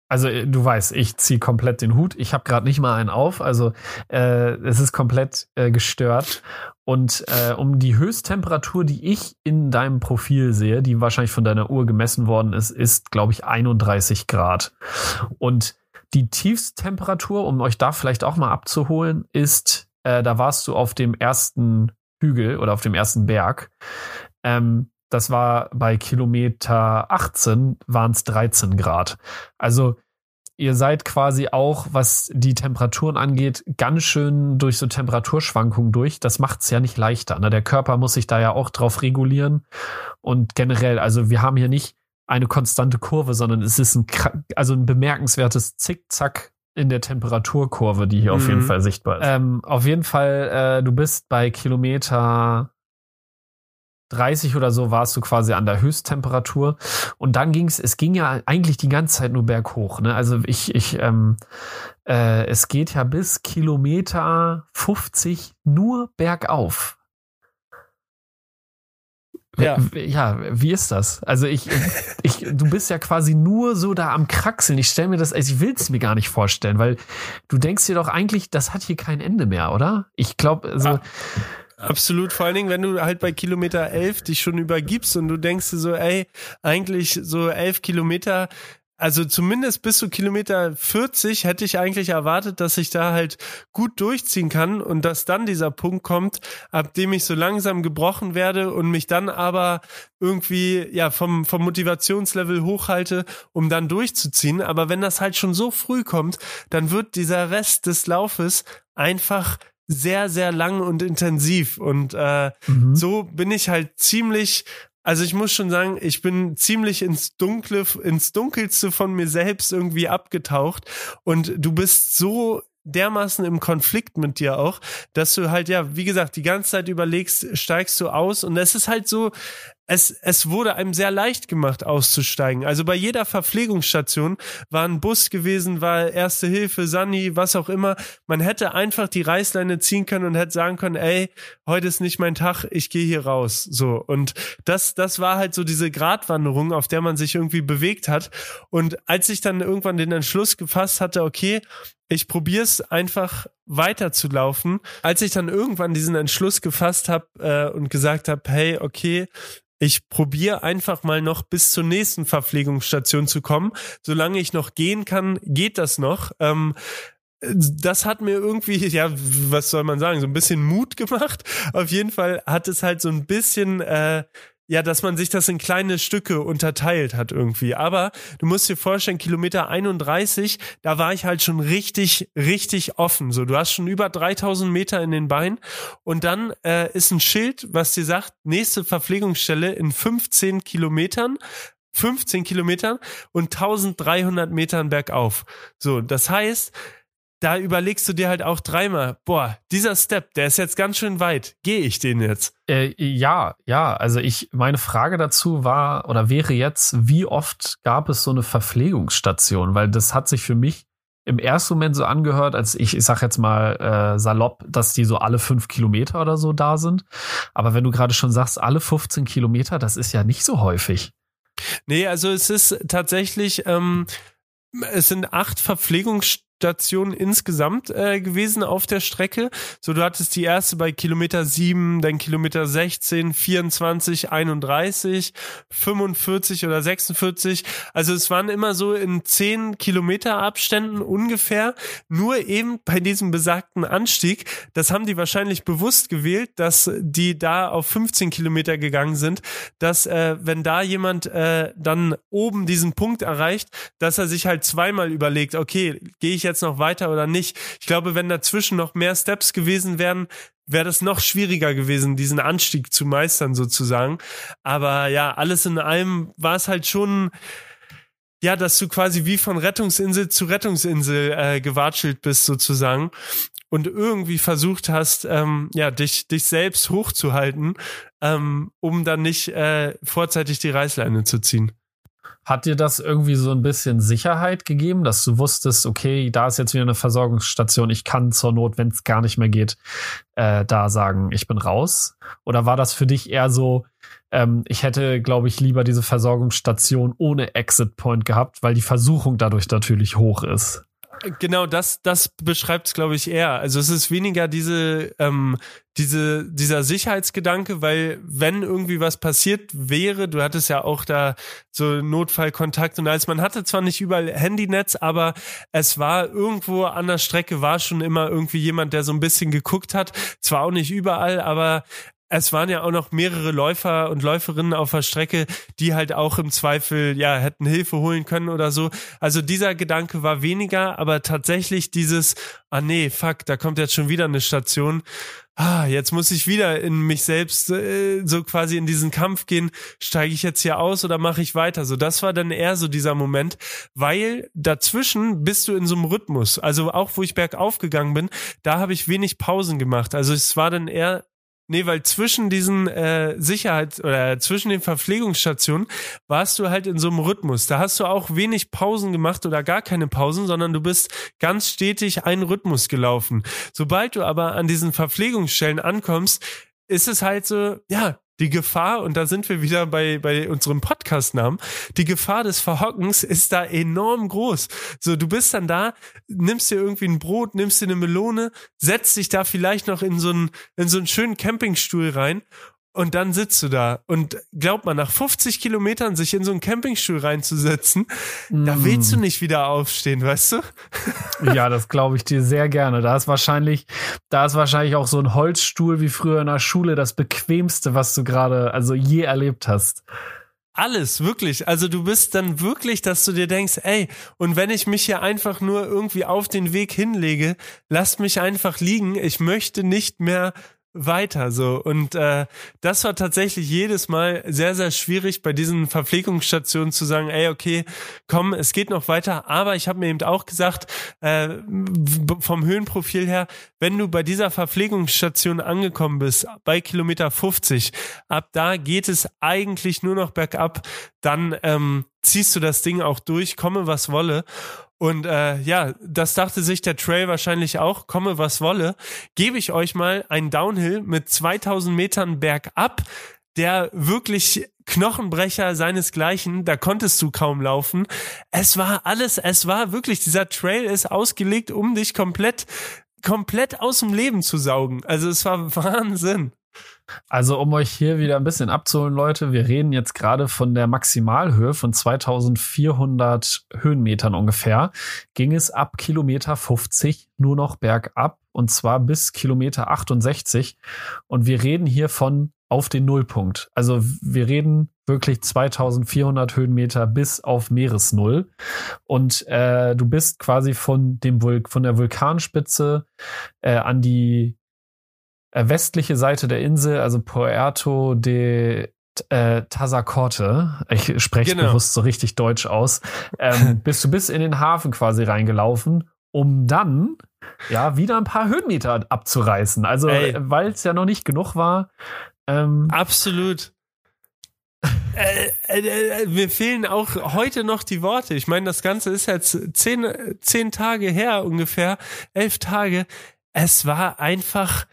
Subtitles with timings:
[0.09, 2.15] also äh, du weißt, ich ziehe komplett den Hut.
[2.17, 3.41] Ich habe gerade nicht mal einen auf.
[3.41, 3.73] Also
[4.09, 6.41] äh, es ist komplett äh, gestört.
[6.85, 11.69] Und äh, um die Höchsttemperatur, die ich in deinem Profil sehe, die wahrscheinlich von deiner
[11.69, 14.73] Uhr gemessen worden ist, ist, glaube ich, 31 Grad.
[15.37, 15.75] Und
[16.13, 20.93] die Tiefsttemperatur, um euch da vielleicht auch mal abzuholen, ist, äh, da warst du auf
[20.93, 21.91] dem ersten
[22.21, 23.69] Hügel oder auf dem ersten Berg.
[24.43, 29.17] Ähm, das war bei Kilometer 18 waren es 13 Grad.
[29.57, 29.95] Also
[30.57, 36.19] ihr seid quasi auch, was die Temperaturen angeht, ganz schön durch so Temperaturschwankungen durch.
[36.19, 37.39] Das macht es ja nicht leichter.
[37.39, 37.49] Ne?
[37.49, 39.65] Der Körper muss sich da ja auch drauf regulieren.
[40.21, 41.95] Und generell, also wir haben hier nicht
[42.25, 44.07] eine konstante Kurve, sondern es ist ein,
[44.55, 48.37] also ein bemerkenswertes Zickzack in der Temperaturkurve, die hier mhm.
[48.37, 48.65] auf jeden mhm.
[48.65, 49.27] Fall sichtbar ist.
[49.27, 52.71] Ähm, auf jeden Fall, äh, du bist bei Kilometer
[54.09, 56.77] 30 oder so warst du quasi an der Höchsttemperatur.
[57.17, 60.01] Und dann ging es, es ging ja eigentlich die ganze Zeit nur berghoch.
[60.01, 60.15] Ne?
[60.15, 61.37] Also ich, ich, ähm,
[62.07, 66.97] äh, es geht ja bis Kilometer 50 nur bergauf.
[69.59, 69.77] Ja.
[69.95, 71.23] ja, wie ist das?
[71.23, 71.67] Also ich,
[72.21, 74.77] ich, du bist ja quasi nur so da am Kraxeln.
[74.77, 76.97] Ich stelle mir das, also ich will es mir gar nicht vorstellen, weil
[77.47, 80.07] du denkst dir doch eigentlich, das hat hier kein Ende mehr, oder?
[80.15, 80.89] Ich glaube, so.
[80.89, 81.01] Ja.
[81.79, 85.37] Absolut, vor allen Dingen, wenn du halt bei Kilometer 11 dich schon übergibst und du
[85.37, 86.25] denkst dir so, ey,
[86.63, 88.49] eigentlich so elf Kilometer,
[88.97, 93.37] also zumindest bis zu Kilometer 40 hätte ich eigentlich erwartet, dass ich da halt
[93.73, 96.39] gut durchziehen kann und dass dann dieser Punkt kommt,
[96.71, 99.81] ab dem ich so langsam gebrochen werde und mich dann aber
[100.19, 103.23] irgendwie ja vom vom Motivationslevel hochhalte,
[103.53, 106.39] um dann durchzuziehen, aber wenn das halt schon so früh kommt,
[106.71, 108.63] dann wird dieser Rest des Laufes
[108.95, 111.77] einfach sehr, sehr lang und intensiv.
[111.77, 112.95] Und äh, mhm.
[112.95, 114.65] so bin ich halt ziemlich,
[115.03, 119.71] also ich muss schon sagen, ich bin ziemlich ins Dunkle, ins Dunkelste von mir selbst
[119.71, 120.85] irgendwie abgetaucht.
[121.23, 122.61] Und du bist so
[122.91, 124.79] dermaßen im Konflikt mit dir auch,
[125.13, 128.75] dass du halt, ja, wie gesagt, die ganze Zeit überlegst, steigst du aus und es
[128.75, 129.31] ist halt so,
[129.87, 132.65] es, es wurde einem sehr leicht gemacht, auszusteigen.
[132.65, 134.37] Also bei jeder Verpflegungsstation
[134.69, 137.95] war ein Bus gewesen, war Erste Hilfe, Sani, was auch immer.
[138.27, 141.29] Man hätte einfach die Reißleine ziehen können und hätte sagen können, ey,
[141.65, 143.63] heute ist nicht mein Tag, ich gehe hier raus.
[143.63, 144.03] So.
[144.05, 144.33] Und
[144.65, 148.29] das, das war halt so diese Gratwanderung, auf der man sich irgendwie bewegt hat.
[148.69, 151.61] Und als ich dann irgendwann den Entschluss gefasst hatte, okay,
[152.09, 154.79] ich probiere es einfach weiterzulaufen.
[155.01, 159.27] Als ich dann irgendwann diesen Entschluss gefasst habe äh, und gesagt habe, hey, okay,
[159.79, 163.71] ich probiere einfach mal noch bis zur nächsten Verpflegungsstation zu kommen.
[164.01, 166.31] Solange ich noch gehen kann, geht das noch.
[166.39, 166.73] Ähm,
[167.41, 171.43] das hat mir irgendwie, ja, was soll man sagen, so ein bisschen Mut gemacht.
[171.73, 174.23] Auf jeden Fall hat es halt so ein bisschen äh,
[174.67, 177.75] ja, dass man sich das in kleine Stücke unterteilt hat irgendwie.
[177.75, 183.31] Aber du musst dir vorstellen, Kilometer 31, da war ich halt schon richtig, richtig offen.
[183.31, 185.59] So, du hast schon über 3000 Meter in den Beinen
[186.03, 191.37] und dann äh, ist ein Schild, was dir sagt, nächste Verpflegungsstelle in 15 Kilometern.
[191.93, 192.99] 15 Kilometern
[193.31, 195.45] und 1300 Metern bergauf.
[195.79, 196.71] So, das heißt,
[197.39, 201.19] da überlegst du dir halt auch dreimal, boah, dieser Step, der ist jetzt ganz schön
[201.19, 201.55] weit.
[201.63, 202.55] Gehe ich den jetzt?
[202.67, 203.95] Äh, ja, ja.
[203.95, 208.43] Also ich, meine Frage dazu war oder wäre jetzt, wie oft gab es so eine
[208.43, 209.75] Verpflegungsstation?
[209.75, 210.85] Weil das hat sich für mich
[211.25, 213.75] im ersten Moment so angehört, als ich, ich sag jetzt mal
[214.15, 217.03] äh, salopp, dass die so alle fünf Kilometer oder so da sind.
[217.53, 221.11] Aber wenn du gerade schon sagst, alle 15 Kilometer, das ist ja nicht so häufig.
[221.85, 224.05] Nee, also es ist tatsächlich, ähm,
[224.93, 229.51] es sind acht Verpflegungsstationen Stationen insgesamt äh, gewesen auf der Strecke.
[229.79, 235.33] So, du hattest die erste bei Kilometer 7, dann Kilometer 16, 24, 31,
[235.69, 237.63] 45 oder 46.
[237.93, 241.75] Also es waren immer so in 10 Kilometer Abständen ungefähr.
[242.09, 247.69] Nur eben bei diesem besagten Anstieg, das haben die wahrscheinlich bewusst gewählt, dass die da
[247.69, 249.41] auf 15 Kilometer gegangen sind,
[249.77, 254.63] dass äh, wenn da jemand äh, dann oben diesen Punkt erreicht, dass er sich halt
[254.63, 257.57] zweimal überlegt, okay, gehe ich jetzt noch weiter oder nicht.
[257.79, 260.27] Ich glaube, wenn dazwischen noch mehr Steps gewesen wären,
[260.65, 264.17] wäre das noch schwieriger gewesen, diesen Anstieg zu meistern sozusagen.
[264.63, 267.31] Aber ja, alles in allem war es halt schon,
[268.43, 273.11] ja, dass du quasi wie von Rettungsinsel zu Rettungsinsel äh, gewatschelt bist sozusagen
[273.69, 277.73] und irgendwie versucht hast, ähm, ja, dich, dich selbst hochzuhalten,
[278.21, 281.71] ähm, um dann nicht äh, vorzeitig die Reißleine zu ziehen.
[282.47, 286.57] Hat dir das irgendwie so ein bisschen Sicherheit gegeben, dass du wusstest, okay, da ist
[286.57, 289.75] jetzt wieder eine Versorgungsstation, ich kann zur Not, wenn es gar nicht mehr geht,
[290.35, 292.17] äh, da sagen, ich bin raus?
[292.45, 293.85] Oder war das für dich eher so,
[294.31, 299.37] ähm, ich hätte, glaube ich, lieber diese Versorgungsstation ohne Exit Point gehabt, weil die Versuchung
[299.37, 300.86] dadurch natürlich hoch ist?
[301.39, 303.51] Genau, das, das beschreibt es, glaube ich, eher.
[303.51, 305.57] Also es ist weniger diese, ähm,
[305.97, 311.35] diese, dieser Sicherheitsgedanke, weil wenn irgendwie was passiert wäre, du hattest ja auch da
[311.71, 315.33] so Notfallkontakt und als man hatte zwar nicht überall Handynetz, aber
[315.71, 319.49] es war irgendwo an der Strecke war schon immer irgendwie jemand, der so ein bisschen
[319.51, 320.11] geguckt hat.
[320.41, 321.83] Zwar auch nicht überall, aber
[322.29, 325.45] es waren ja auch noch mehrere Läufer und Läuferinnen auf der Strecke,
[325.79, 328.89] die halt auch im Zweifel, ja, hätten Hilfe holen können oder so.
[329.19, 332.35] Also dieser Gedanke war weniger, aber tatsächlich dieses,
[332.69, 335.03] ah nee, fuck, da kommt jetzt schon wieder eine Station.
[335.55, 339.71] Ah, jetzt muss ich wieder in mich selbst äh, so quasi in diesen Kampf gehen.
[339.99, 341.83] Steige ich jetzt hier aus oder mache ich weiter?
[341.83, 343.57] So, das war dann eher so dieser Moment,
[343.95, 346.59] weil dazwischen bist du in so einem Rhythmus.
[346.59, 348.29] Also auch wo ich bergauf gegangen bin,
[348.61, 350.13] da habe ich wenig Pausen gemacht.
[350.13, 351.25] Also es war dann eher
[351.69, 355.87] Nee, weil zwischen diesen äh, Sicherheit oder zwischen den Verpflegungsstationen
[356.27, 357.67] warst du halt in so einem Rhythmus.
[357.67, 361.69] Da hast du auch wenig Pausen gemacht oder gar keine Pausen, sondern du bist ganz
[361.69, 363.43] stetig einen Rhythmus gelaufen.
[363.73, 366.41] Sobald du aber an diesen Verpflegungsstellen ankommst,
[366.87, 370.81] ist es halt so, ja, die Gefahr, und da sind wir wieder bei, bei unserem
[370.81, 371.59] Podcast-Namen,
[371.97, 374.67] die Gefahr des Verhockens ist da enorm groß.
[374.99, 375.93] So, du bist dann da,
[376.27, 380.19] nimmst dir irgendwie ein Brot, nimmst dir eine Melone, setzt dich da vielleicht noch in
[380.19, 382.41] so einen, in so einen schönen Campingstuhl rein
[382.97, 386.61] und dann sitzt du da und glaubt man, nach 50 Kilometern sich in so einen
[386.61, 388.07] Campingstuhl reinzusetzen,
[388.49, 388.65] mm.
[388.65, 390.61] da willst du nicht wieder aufstehen, weißt du?
[391.53, 393.01] ja, das glaube ich dir sehr gerne.
[393.01, 393.85] Da ist wahrscheinlich,
[394.29, 398.15] da ist wahrscheinlich auch so ein Holzstuhl wie früher in der Schule das bequemste, was
[398.15, 400.03] du gerade, also je erlebt hast.
[400.73, 401.67] Alles, wirklich.
[401.67, 405.23] Also du bist dann wirklich, dass du dir denkst, ey, und wenn ich mich hier
[405.23, 407.57] einfach nur irgendwie auf den Weg hinlege,
[407.89, 409.15] lasst mich einfach liegen.
[409.15, 410.53] Ich möchte nicht mehr
[411.05, 411.81] weiter so.
[411.83, 412.45] Und äh,
[412.81, 417.85] das war tatsächlich jedes Mal sehr sehr schwierig bei diesen Verpflegungsstationen zu sagen ey okay
[418.27, 419.49] komm es geht noch weiter.
[419.49, 420.87] Aber ich habe mir eben auch gesagt
[421.21, 421.49] äh,
[422.39, 423.47] vom Höhenprofil her
[423.79, 427.91] wenn du bei dieser Verpflegungsstation angekommen bist bei Kilometer 50
[428.27, 430.87] ab da geht es eigentlich nur noch bergab
[431.21, 434.43] dann ähm, ziehst du das Ding auch durch komme was wolle
[434.99, 438.95] und äh, ja, das dachte sich der Trail wahrscheinlich auch, komme was wolle,
[439.35, 443.03] gebe ich euch mal einen Downhill mit 2000 Metern bergab,
[443.57, 448.07] der wirklich Knochenbrecher seinesgleichen, da konntest du kaum laufen.
[448.51, 452.65] Es war alles, es war wirklich, dieser Trail ist ausgelegt, um dich komplett,
[453.23, 455.03] komplett aus dem Leben zu saugen.
[455.05, 456.51] Also es war Wahnsinn.
[457.29, 460.87] Also um euch hier wieder ein bisschen abzuholen, Leute, wir reden jetzt gerade von der
[460.87, 464.91] Maximalhöhe von 2400 Höhenmetern ungefähr.
[465.33, 470.77] Ging es ab Kilometer 50 nur noch bergab und zwar bis Kilometer 68.
[471.27, 473.71] Und wir reden hier von auf den Nullpunkt.
[473.73, 478.49] Also wir reden wirklich 2400 Höhenmeter bis auf Meeresnull.
[479.05, 483.05] Und äh, du bist quasi von dem Vul von der Vulkanspitze
[483.61, 484.57] äh, an die
[485.51, 488.91] äh, westliche Seite der Insel, also Puerto de
[489.29, 491.69] äh, Tazacorte, ich spreche genau.
[491.69, 493.01] bewusst so richtig deutsch aus,
[493.39, 497.15] ähm, bist du bis in den Hafen quasi reingelaufen, um dann
[497.69, 499.85] ja wieder ein paar Höhenmeter abzureißen.
[499.85, 501.89] Also weil es ja noch nicht genug war.
[502.47, 503.73] Ähm, Absolut.
[505.15, 508.35] Äh, äh, äh, mir fehlen auch heute noch die Worte.
[508.35, 510.05] Ich meine, das Ganze ist jetzt zehn,
[510.41, 511.97] zehn Tage her ungefähr,
[512.33, 513.05] elf Tage.
[513.53, 514.85] Es war einfach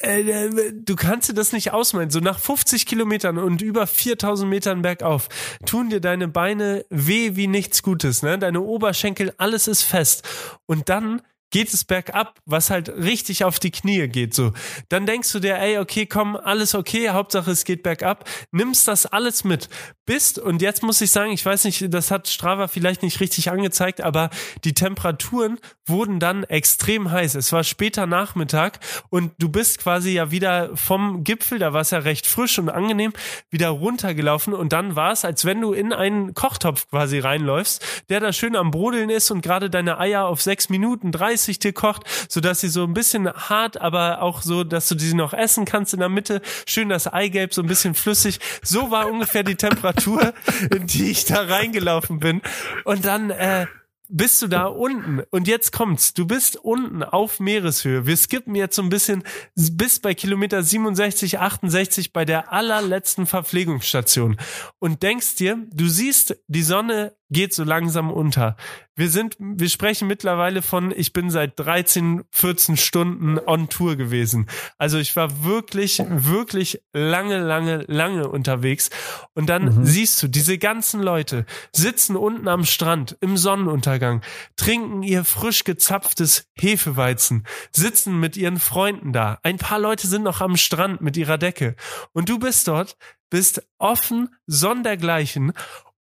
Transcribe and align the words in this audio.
äh, 0.00 0.20
äh, 0.20 0.72
du 0.72 0.94
kannst 0.94 1.28
dir 1.28 1.34
das 1.34 1.52
nicht 1.52 1.72
ausmalen. 1.72 2.10
So 2.10 2.20
nach 2.20 2.38
50 2.38 2.86
Kilometern 2.86 3.38
und 3.38 3.62
über 3.62 3.86
4000 3.86 4.48
Metern 4.48 4.82
bergauf 4.82 5.28
tun 5.66 5.90
dir 5.90 6.00
deine 6.00 6.28
Beine 6.28 6.84
weh 6.88 7.34
wie 7.34 7.48
nichts 7.48 7.82
Gutes, 7.82 8.22
ne? 8.22 8.38
Deine 8.38 8.60
Oberschenkel, 8.60 9.34
alles 9.38 9.66
ist 9.66 9.82
fest. 9.82 10.26
Und 10.66 10.88
dann 10.88 11.22
geht 11.50 11.72
es 11.72 11.84
bergab, 11.84 12.38
was 12.44 12.70
halt 12.70 12.88
richtig 12.90 13.44
auf 13.44 13.58
die 13.58 13.70
Knie 13.70 14.08
geht, 14.08 14.34
so. 14.34 14.52
Dann 14.88 15.06
denkst 15.06 15.32
du 15.32 15.40
dir, 15.40 15.58
ey, 15.58 15.78
okay, 15.78 16.06
komm, 16.06 16.36
alles 16.36 16.74
okay, 16.74 17.10
Hauptsache 17.10 17.50
es 17.50 17.64
geht 17.64 17.82
bergab, 17.82 18.28
nimmst 18.50 18.88
das 18.88 19.06
alles 19.06 19.44
mit, 19.44 19.68
bist, 20.08 20.38
und 20.38 20.62
jetzt 20.62 20.82
muss 20.82 21.02
ich 21.02 21.10
sagen, 21.10 21.32
ich 21.32 21.44
weiß 21.44 21.64
nicht, 21.64 21.92
das 21.92 22.10
hat 22.10 22.28
Strava 22.28 22.66
vielleicht 22.68 23.02
nicht 23.02 23.20
richtig 23.20 23.50
angezeigt, 23.50 24.00
aber 24.00 24.30
die 24.64 24.72
Temperaturen 24.72 25.58
wurden 25.86 26.18
dann 26.18 26.44
extrem 26.44 27.10
heiß. 27.10 27.34
Es 27.34 27.52
war 27.52 27.62
später 27.62 28.06
Nachmittag 28.06 28.80
und 29.10 29.32
du 29.38 29.50
bist 29.50 29.78
quasi 29.78 30.12
ja 30.12 30.30
wieder 30.30 30.74
vom 30.76 31.24
Gipfel, 31.24 31.58
da 31.58 31.74
war 31.74 31.82
es 31.82 31.90
ja 31.90 31.98
recht 31.98 32.26
frisch 32.26 32.58
und 32.58 32.70
angenehm, 32.70 33.12
wieder 33.50 33.68
runtergelaufen 33.68 34.54
und 34.54 34.72
dann 34.72 34.96
war 34.96 35.12
es, 35.12 35.26
als 35.26 35.44
wenn 35.44 35.60
du 35.60 35.74
in 35.74 35.92
einen 35.92 36.32
Kochtopf 36.32 36.88
quasi 36.88 37.18
reinläufst, 37.18 37.84
der 38.08 38.20
da 38.20 38.32
schön 38.32 38.56
am 38.56 38.70
Brodeln 38.70 39.10
ist 39.10 39.30
und 39.30 39.42
gerade 39.42 39.68
deine 39.68 39.98
Eier 39.98 40.24
auf 40.24 40.40
sechs 40.40 40.70
Minuten, 40.70 41.12
30 41.12 41.37
dir 41.46 41.72
kocht, 41.72 42.02
sodass 42.28 42.60
sie 42.60 42.68
so 42.68 42.84
ein 42.84 42.94
bisschen 42.94 43.32
hart, 43.32 43.80
aber 43.80 44.22
auch 44.22 44.42
so, 44.42 44.64
dass 44.64 44.88
du 44.88 44.98
sie 44.98 45.14
noch 45.14 45.32
essen 45.32 45.64
kannst 45.64 45.94
in 45.94 46.00
der 46.00 46.08
Mitte. 46.08 46.42
Schön 46.66 46.88
das 46.88 47.06
Eigelb, 47.06 47.54
so 47.54 47.62
ein 47.62 47.68
bisschen 47.68 47.94
flüssig. 47.94 48.40
So 48.62 48.90
war 48.90 49.10
ungefähr 49.10 49.42
die 49.42 49.56
Temperatur, 49.56 50.32
in 50.74 50.86
die 50.86 51.10
ich 51.10 51.24
da 51.24 51.42
reingelaufen 51.42 52.18
bin. 52.18 52.42
Und 52.84 53.04
dann, 53.04 53.30
äh, 53.30 53.66
bist 54.08 54.40
du 54.40 54.46
da 54.46 54.64
unten 54.64 55.22
und 55.30 55.46
jetzt 55.46 55.70
kommt's. 55.70 56.14
Du 56.14 56.26
bist 56.26 56.56
unten 56.56 57.02
auf 57.02 57.40
Meereshöhe. 57.40 58.06
Wir 58.06 58.16
skippen 58.16 58.54
jetzt 58.54 58.76
so 58.76 58.82
ein 58.82 58.88
bisschen 58.88 59.22
bis 59.54 60.00
bei 60.00 60.14
Kilometer 60.14 60.62
67, 60.62 61.38
68 61.38 62.12
bei 62.12 62.24
der 62.24 62.52
allerletzten 62.52 63.26
Verpflegungsstation 63.26 64.38
und 64.78 65.02
denkst 65.02 65.36
dir, 65.36 65.58
du 65.72 65.88
siehst 65.88 66.36
die 66.46 66.62
Sonne 66.62 67.17
geht 67.30 67.54
so 67.54 67.64
langsam 67.64 68.10
unter. 68.10 68.56
Wir 68.96 69.10
sind, 69.10 69.36
wir 69.38 69.68
sprechen 69.68 70.08
mittlerweile 70.08 70.62
von, 70.62 70.92
ich 70.96 71.12
bin 71.12 71.30
seit 71.30 71.58
13, 71.58 72.24
14 72.30 72.76
Stunden 72.76 73.38
on 73.38 73.68
Tour 73.68 73.96
gewesen. 73.96 74.48
Also 74.76 74.98
ich 74.98 75.14
war 75.14 75.44
wirklich, 75.44 76.02
wirklich 76.08 76.82
lange, 76.92 77.38
lange, 77.38 77.84
lange 77.86 78.28
unterwegs. 78.28 78.90
Und 79.34 79.48
dann 79.48 79.66
mhm. 79.66 79.84
siehst 79.84 80.22
du, 80.22 80.28
diese 80.28 80.58
ganzen 80.58 81.00
Leute 81.00 81.46
sitzen 81.72 82.16
unten 82.16 82.48
am 82.48 82.64
Strand 82.64 83.16
im 83.20 83.36
Sonnenuntergang, 83.36 84.22
trinken 84.56 85.02
ihr 85.02 85.24
frisch 85.24 85.64
gezapftes 85.64 86.48
Hefeweizen, 86.58 87.46
sitzen 87.70 88.18
mit 88.18 88.36
ihren 88.36 88.58
Freunden 88.58 89.12
da. 89.12 89.38
Ein 89.42 89.58
paar 89.58 89.78
Leute 89.78 90.08
sind 90.08 90.22
noch 90.22 90.40
am 90.40 90.56
Strand 90.56 91.02
mit 91.02 91.16
ihrer 91.16 91.38
Decke. 91.38 91.76
Und 92.12 92.28
du 92.28 92.38
bist 92.38 92.66
dort, 92.66 92.96
bist 93.30 93.62
offen, 93.78 94.30
sondergleichen. 94.46 95.52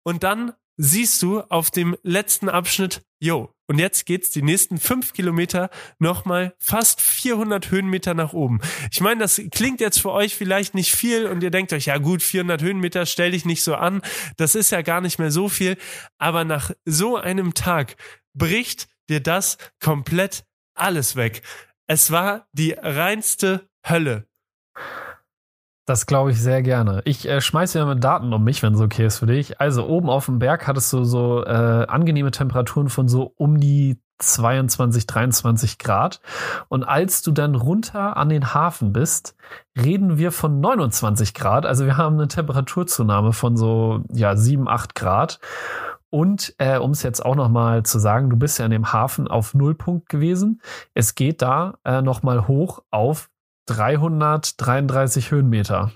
Und 0.03 0.22
dann 0.22 0.53
siehst 0.77 1.22
du 1.22 1.41
auf 1.41 1.70
dem 1.70 1.97
letzten 2.03 2.49
Abschnitt, 2.49 3.03
yo, 3.18 3.53
Und 3.68 3.81
jetzt 3.81 4.07
geht's 4.07 4.31
die 4.31 4.43
nächsten 4.43 4.79
fünf 4.79 5.12
Kilometer 5.12 5.70
nochmal 5.99 6.55
fast 6.59 7.01
400 7.01 7.70
Höhenmeter 7.70 8.14
nach 8.14 8.33
oben. 8.33 8.61
Ich 8.93 9.01
meine, 9.01 9.20
das 9.20 9.41
klingt 9.51 9.81
jetzt 9.81 10.01
für 10.01 10.12
euch 10.12 10.37
vielleicht 10.37 10.74
nicht 10.74 10.95
viel 10.95 11.27
und 11.27 11.43
ihr 11.43 11.51
denkt 11.51 11.72
euch, 11.72 11.87
ja 11.87 11.99
gut, 11.99 12.22
400 12.22 12.62
Höhenmeter, 12.62 13.07
stell 13.07 13.33
dich 13.33 13.45
nicht 13.45 13.64
so 13.64 13.74
an. 13.74 14.03
Das 14.37 14.55
ist 14.55 14.70
ja 14.70 14.83
gar 14.83 15.01
nicht 15.01 15.18
mehr 15.18 15.33
so 15.33 15.49
viel. 15.49 15.77
Aber 16.18 16.45
nach 16.45 16.70
so 16.85 17.16
einem 17.16 17.55
Tag 17.55 17.97
bricht 18.35 18.87
dir 19.09 19.20
das 19.20 19.59
komplett 19.81 20.45
alles 20.74 21.16
weg. 21.16 21.43
Es 21.89 22.11
war 22.11 22.47
die 22.53 22.72
reinste 22.72 23.68
Hölle. 23.89 24.29
Das 25.87 26.07
glaube 26.07 26.32
ich 26.32 26.43
sehr 26.43 26.62
gerne. 26.62 27.01
Ich 27.05 27.28
äh, 27.28 27.41
schmeiße 27.41 27.78
ja 27.78 27.87
mit 27.87 28.03
Daten 28.03 28.32
um 28.32 28.43
mich, 28.43 28.61
wenn 28.62 28.74
es 28.74 28.80
okay 28.80 29.07
ist 29.07 29.18
für 29.18 29.26
dich. 29.26 29.61
Also 29.61 29.87
oben 29.87 30.11
auf 30.11 30.26
dem 30.26 30.41
Berg 30.41 30.66
hattest 30.66 30.93
du 30.93 31.05
so 31.05 31.45
äh, 31.45 31.87
angenehme 31.87 32.32
Temperaturen 32.32 32.89
von 32.89 33.07
so 33.07 33.32
um 33.37 33.61
die 33.61 34.01
22, 34.18 35.07
23 35.07 35.78
Grad. 35.78 36.20
Und 36.68 36.82
als 36.82 37.22
du 37.22 37.30
dann 37.30 37.55
runter 37.55 38.16
an 38.16 38.28
den 38.28 38.53
Hafen 38.53 38.93
bist, 38.93 39.37
reden 39.80 40.18
wir 40.18 40.32
von 40.32 40.61
29 40.61 41.34
Grad. 41.34 41.66
Also 41.66 41.87
wir 41.87 41.97
haben 41.97 42.16
eine 42.16 42.26
Temperaturzunahme 42.26 43.32
von 43.32 43.57
so 43.57 44.03
ja 44.12 44.37
7, 44.37 44.66
8 44.68 44.97
Grad. 44.97 45.39
Und 46.11 46.55
äh, 46.59 46.78
um 46.78 46.93
es 46.93 47.05
jetzt 47.05 47.24
auch 47.24 47.37
noch 47.37 47.49
mal 47.49 47.84
zu 47.84 48.01
sagen, 48.01 48.28
du 48.30 48.37
bist 48.37 48.59
ja 48.59 48.64
in 48.64 48.70
dem 48.72 48.93
Hafen 48.93 49.28
auf 49.28 49.55
Nullpunkt 49.55 50.09
gewesen. 50.09 50.62
Es 50.95 51.14
geht 51.14 51.43
da 51.43 51.74
äh, 51.84 52.03
noch 52.03 52.24
mal 52.24 52.49
hoch 52.49 52.82
auf 52.91 53.28
333 53.67 55.31
Höhenmeter. 55.31 55.93